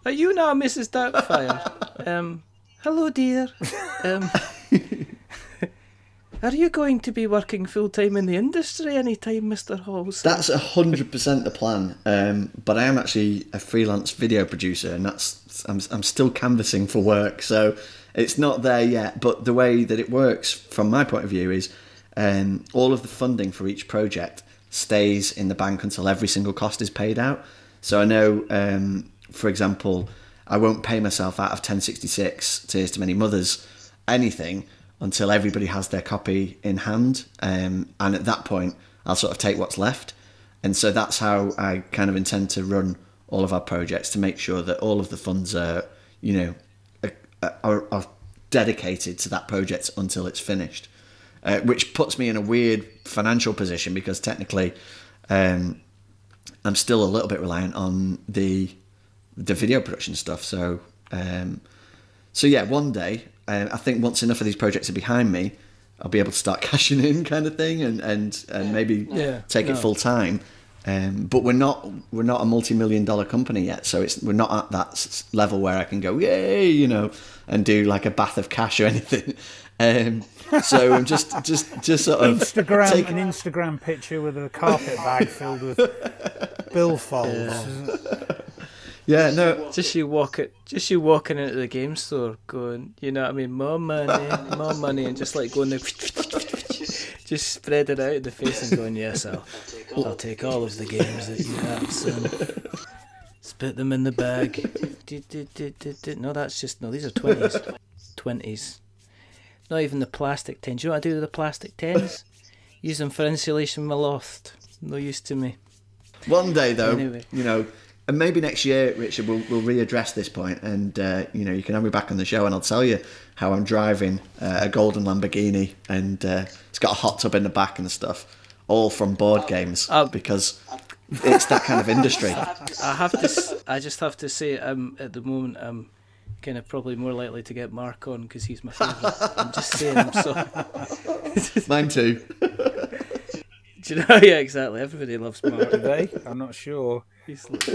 are 0.05 0.11
you 0.11 0.35
now 0.35 0.55
Mrs. 0.55 0.91
Darkfire? 0.91 2.07
um, 2.07 2.43
hello, 2.83 3.11
dear. 3.11 3.49
Um, 4.03 4.31
are 6.43 6.55
you 6.55 6.69
going 6.69 7.01
to 7.01 7.13
be 7.13 7.27
working 7.27 7.67
full 7.67 7.89
time 7.89 8.17
in 8.17 8.27
the 8.27 8.37
industry 8.37 8.97
anytime, 8.97 9.49
Mister 9.49 9.77
Halls? 9.77 10.23
That's 10.23 10.53
hundred 10.53 11.11
percent 11.11 11.45
the 11.45 11.51
plan. 11.51 11.97
Um, 12.05 12.51
but 12.65 12.79
I 12.79 12.85
am 12.85 12.99
actually 12.99 13.47
a 13.53 13.59
freelance 13.59 14.11
video 14.11 14.45
producer, 14.45 14.95
and 14.95 15.07
that's 15.07 15.65
I'm 15.69 15.81
I'm 15.91 16.03
still 16.03 16.31
canvassing 16.31 16.87
for 16.87 17.01
work, 17.01 17.43
so 17.43 17.77
it's 18.15 18.39
not 18.39 18.63
there 18.63 18.83
yet. 18.83 19.21
But 19.21 19.45
the 19.45 19.55
way 19.55 19.85
that 19.85 19.99
it 19.99 20.11
works, 20.11 20.53
from 20.53 20.91
my 20.91 21.05
point 21.05 21.25
of 21.25 21.31
view, 21.31 21.51
is 21.51 21.73
um, 22.17 22.65
all 22.73 22.93
of 22.93 23.03
the 23.03 23.09
funding 23.09 23.53
for 23.53 23.67
each 23.67 23.89
project 23.89 24.43
stays 24.71 25.33
in 25.33 25.49
the 25.49 25.55
bank 25.55 25.85
until 25.85 26.09
every 26.09 26.29
single 26.29 26.53
cost 26.53 26.83
is 26.83 26.91
paid 26.91 27.19
out. 27.19 27.45
So 27.81 28.01
I 28.01 28.05
know, 28.05 28.45
um, 28.51 29.11
for 29.31 29.49
example, 29.49 30.09
I 30.47 30.57
won't 30.57 30.83
pay 30.83 31.01
myself 31.01 31.39
out 31.39 31.53
of 31.53 31.59
1066 31.59 32.67
Tears 32.67 32.91
to 32.93 33.01
Many 33.01 33.15
Mothers 33.15 33.67
anything 34.07 34.65
until 35.01 35.31
everybody 35.31 35.67
has 35.67 35.89
their 35.89 36.03
copy 36.03 36.59
in 36.63 36.79
hand. 36.79 37.27
Um, 37.41 37.89
and 38.01 38.15
at 38.15 38.25
that 38.25 38.45
point, 38.45 38.75
I'll 39.07 39.17
sort 39.17 39.33
of 39.33 39.39
take 39.39 39.59
what's 39.59 39.79
left. 39.79 40.15
And 40.63 40.77
so 40.77 40.91
that's 40.93 41.19
how 41.19 41.53
I 41.59 41.79
kind 41.93 42.09
of 42.09 42.17
intend 42.17 42.51
to 42.51 42.65
run 42.65 42.97
all 43.29 43.45
of 43.45 43.53
our 43.53 43.61
projects 43.61 44.11
to 44.11 44.19
make 44.19 44.39
sure 44.39 44.63
that 44.63 44.79
all 44.79 45.01
of 45.01 45.11
the 45.11 45.17
funds 45.17 45.55
are, 45.55 45.85
you 46.21 46.33
know, 46.33 46.55
are, 47.63 47.87
are 47.93 48.07
dedicated 48.51 49.19
to 49.19 49.29
that 49.29 49.49
project 49.49 49.91
until 49.97 50.27
it's 50.27 50.41
finished 50.41 50.89
uh, 51.45 51.61
which 51.61 51.95
puts 51.95 52.19
me 52.19 52.29
in 52.29 52.37
a 52.37 52.41
weird 52.41 52.87
financial 53.05 53.53
position 53.53 53.95
because 53.95 54.19
technically 54.19 54.73
um, 55.29 55.81
I'm 56.65 56.75
still 56.75 57.03
a 57.03 57.07
little 57.07 57.29
bit 57.29 57.41
reliant 57.41 57.75
on 57.75 58.19
the 58.29 58.71
the 59.37 59.55
video 59.55 59.81
production 59.81 60.15
stuff. 60.15 60.43
So 60.43 60.81
um, 61.13 61.61
so 62.33 62.47
yeah, 62.47 62.63
one 62.63 62.93
day 62.93 63.25
uh, 63.47 63.69
I 63.71 63.77
think 63.77 64.03
once 64.03 64.23
enough 64.23 64.41
of 64.41 64.47
these 64.47 64.57
projects 64.57 64.89
are 64.89 64.95
behind 64.95 65.31
me, 65.31 65.53
I'll 66.01 66.11
be 66.11 66.19
able 66.19 66.33
to 66.33 66.39
start 66.39 66.61
cashing 66.63 67.05
in, 67.05 67.25
kind 67.25 67.47
of 67.47 67.57
thing, 67.57 67.83
and 67.83 68.01
and, 68.01 68.45
and 68.51 68.73
maybe 68.73 69.07
yeah, 69.11 69.43
take 69.49 69.69
it 69.69 69.77
full 69.77 69.95
time. 69.95 70.41
Um, 70.87 71.25
but 71.25 71.43
we're 71.43 71.53
not 71.53 71.89
we're 72.13 72.25
not 72.25 72.43
a 72.43 72.45
multi 72.45 72.75
million 72.75 73.05
dollar 73.05 73.25
company 73.25 73.63
yet, 73.63 73.87
so 73.87 74.03
it's 74.03 74.23
we're 74.23 74.35
not 74.35 74.53
at 74.53 74.71
that 74.73 75.25
level 75.33 75.61
where 75.61 75.79
I 75.79 75.85
can 75.85 76.01
go 76.01 76.19
yay, 76.19 76.69
you 76.69 76.87
know, 76.87 77.11
and 77.49 77.65
do 77.65 77.85
like 77.85 78.05
a 78.05 78.11
bath 78.11 78.37
of 78.37 78.51
cash 78.51 78.81
or 78.81 78.87
anything. 78.95 79.35
Um, 79.81 80.23
so 80.63 80.93
I'm 80.93 81.05
just 81.05 81.43
just 81.43 81.83
just 81.83 82.05
sort 82.05 82.21
of 82.21 82.39
Instagram 82.39 82.93
take... 82.93 83.09
an 83.09 83.17
Instagram 83.17 83.81
picture 83.81 84.21
with 84.21 84.37
a 84.37 84.49
carpet 84.51 84.97
bag 84.97 85.29
filled 85.29 85.63
with 85.63 85.79
billfolds. 86.71 87.89
Yeah. 87.89 88.37
yeah, 89.07 89.31
no. 89.31 89.71
Just 89.73 89.95
you 89.95 90.07
walking, 90.07 90.49
just 90.67 90.91
you 90.91 91.01
walking 91.01 91.39
into 91.39 91.55
the 91.55 91.67
game 91.67 91.97
store, 91.97 92.37
going, 92.47 92.95
you 93.01 93.11
know 93.11 93.23
what 93.23 93.31
I 93.31 93.33
mean, 93.33 93.53
more 93.53 93.79
money, 93.79 94.57
more 94.57 94.75
money, 94.75 95.07
and 95.07 95.17
just 95.17 95.35
like 95.35 95.53
going 95.53 95.71
there, 95.71 95.79
just 97.25 97.53
spread 97.53 97.91
it 97.91 98.01
out 98.01 98.15
in 98.15 98.23
the 98.23 98.31
face 98.31 98.71
and 98.71 98.79
going, 98.79 98.97
yes, 98.97 99.27
I'll, 99.27 99.45
I'll 99.97 100.17
take 100.17 100.45
all 100.45 100.63
of 100.63 100.77
the 100.77 100.85
games 100.85 101.29
that 101.29 101.41
you 101.41 101.55
have, 101.57 101.91
son. 101.91 102.89
Spit 103.41 103.77
them 103.77 103.93
in 103.93 104.05
the 104.05 104.13
bag. 104.13 104.57
No, 106.19 106.33
that's 106.33 106.61
just 106.61 106.81
no. 106.81 106.91
These 106.91 107.07
are 107.07 107.11
twenties. 107.11 107.57
Twenties. 108.17 108.81
Not 109.71 109.81
even 109.81 110.01
the 110.01 110.07
plastic 110.07 110.61
tins. 110.61 110.83
You 110.83 110.89
know 110.89 110.95
what 110.95 110.99
I 110.99 111.09
do 111.09 111.13
with 111.15 111.21
the 111.21 111.29
plastic 111.29 111.77
tins? 111.77 112.25
Use 112.81 112.99
them 112.99 113.11
for 113.11 113.25
insulation 113.25 113.85
in 113.85 113.89
my 113.89 113.95
loft. 113.95 114.55
No 114.83 114.97
use 114.97 115.21
to 115.23 115.35
me. 115.35 115.57
One 116.27 116.53
day, 116.53 116.73
though, 116.73 116.93
anyway. 116.93 117.25
you 117.33 117.45
know, 117.45 117.67
and 118.07 118.19
maybe 118.19 118.41
next 118.41 118.65
year, 118.65 118.95
Richard, 118.97 119.27
we'll, 119.27 119.43
we'll 119.51 119.63
readdress 119.63 120.15
this 120.15 120.29
point, 120.29 120.63
and 120.63 120.99
uh, 120.99 121.25
you 121.33 121.45
know, 121.45 121.53
you 121.53 121.63
can 121.63 121.75
have 121.75 121.85
me 121.85 121.91
back 121.91 122.11
on 122.11 122.17
the 122.17 122.25
show, 122.25 122.47
and 122.47 122.55
I'll 122.55 122.61
tell 122.61 122.85
you 122.85 122.99
how 123.37 123.53
I'm 123.53 123.65
driving 123.65 124.21
uh, 124.41 124.61
a 124.63 124.69
golden 124.69 125.05
Lamborghini, 125.05 125.75
and 125.89 126.25
uh, 126.25 126.45
it's 126.69 126.79
got 126.79 126.93
a 126.93 126.95
hot 126.95 127.21
tub 127.21 127.35
in 127.35 127.43
the 127.43 127.49
back 127.49 127.79
and 127.79 127.91
stuff, 127.91 128.27
all 128.69 128.91
from 128.91 129.15
board 129.15 129.47
games, 129.47 129.89
uh, 129.91 130.07
because 130.07 130.61
it's 131.11 131.47
that 131.47 131.63
kind 131.65 131.81
of 131.81 131.89
industry. 131.89 132.31
I 132.83 132.95
have 132.95 133.13
to. 133.13 133.63
I 133.67 133.79
just 133.81 134.01
have 134.01 134.17
to 134.19 134.29
say, 134.29 134.59
um, 134.59 134.97
at 134.99 135.13
the 135.13 135.23
moment, 135.23 135.57
I'm 135.59 135.91
kind 136.43 136.59
of 136.59 136.69
probably 136.69 136.97
more 136.97 137.15
likely 137.15 137.43
to 137.43 137.55
get 137.55 137.73
Mark 137.73 138.07
on 138.07 138.23
because 138.23 138.45
he's 138.45 138.63
my 138.63 138.73
favourite. 138.73 139.15
I'm 139.39 139.53
just 139.53 139.73
saying. 139.73 139.97
I'm 139.97 140.13
so. 140.13 141.63
Mine 141.69 141.89
too. 141.89 142.23
Do 143.81 143.95
you 143.95 143.97
know? 143.97 144.07
Yeah, 144.23 144.39
exactly. 144.39 144.81
Everybody 144.81 145.17
loves 145.19 145.43
Mark. 145.43 145.71
Do 145.71 145.79
they? 145.79 146.09
I'm 146.27 146.39
not 146.39 146.55
sure. 146.55 147.05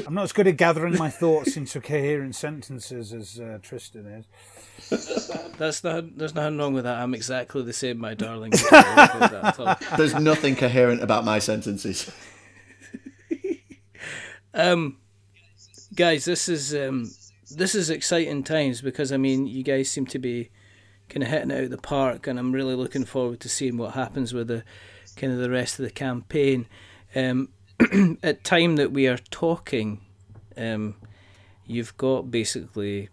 I'm 0.06 0.14
not 0.14 0.24
as 0.24 0.32
good 0.32 0.48
at 0.48 0.58
gathering 0.58 0.98
my 0.98 1.10
thoughts 1.10 1.58
into 1.58 1.82
coherent 1.82 2.36
sentences 2.36 3.14
as 3.14 3.40
uh, 3.40 3.58
Tristan 3.62 4.06
is. 4.06 5.50
That's 5.58 5.84
not. 5.84 6.18
There's 6.18 6.36
nothing 6.36 6.58
wrong 6.58 6.74
with 6.74 6.84
that. 6.84 7.00
I'm 7.00 7.16
exactly 7.16 7.64
the 7.64 7.74
same, 7.74 7.98
my 7.98 8.14
darling. 8.14 8.52
There's 9.98 10.14
nothing 10.16 10.56
coherent 10.56 11.02
about 11.02 11.26
my 11.26 11.40
sentences. 11.40 12.12
um, 14.54 14.98
guys, 15.96 16.26
this 16.26 16.48
is 16.48 16.76
um, 16.76 17.12
this 17.50 17.74
is 17.74 17.90
exciting 17.90 18.44
times 18.44 18.82
because 18.82 19.12
I 19.12 19.18
mean, 19.18 19.48
you 19.48 19.64
guys 19.64 19.90
seem 19.90 20.06
to 20.08 20.20
be 20.20 20.52
kind 21.10 21.24
of 21.24 21.30
hitting 21.30 21.50
it 21.50 21.58
out 21.58 21.64
of 21.64 21.72
the 21.72 21.78
park, 21.78 22.28
and 22.28 22.38
I'm 22.38 22.52
really 22.52 22.76
looking 22.76 23.06
forward 23.06 23.40
to 23.42 23.50
seeing 23.50 23.78
what 23.78 23.96
happens 23.96 24.34
with 24.34 24.48
the 24.48 24.64
kind 25.16 25.34
of 25.34 25.40
the 25.40 25.50
rest 25.50 25.80
of 25.80 25.86
the 25.86 25.92
campaign. 25.92 26.68
Um, 27.16 27.50
at 28.24 28.44
time 28.44 28.76
that 28.76 28.92
we 28.92 29.08
are 29.08 29.18
talking, 29.18 30.02
um, 30.58 30.96
you've 31.66 31.96
got 31.98 32.30
basically 32.32 33.10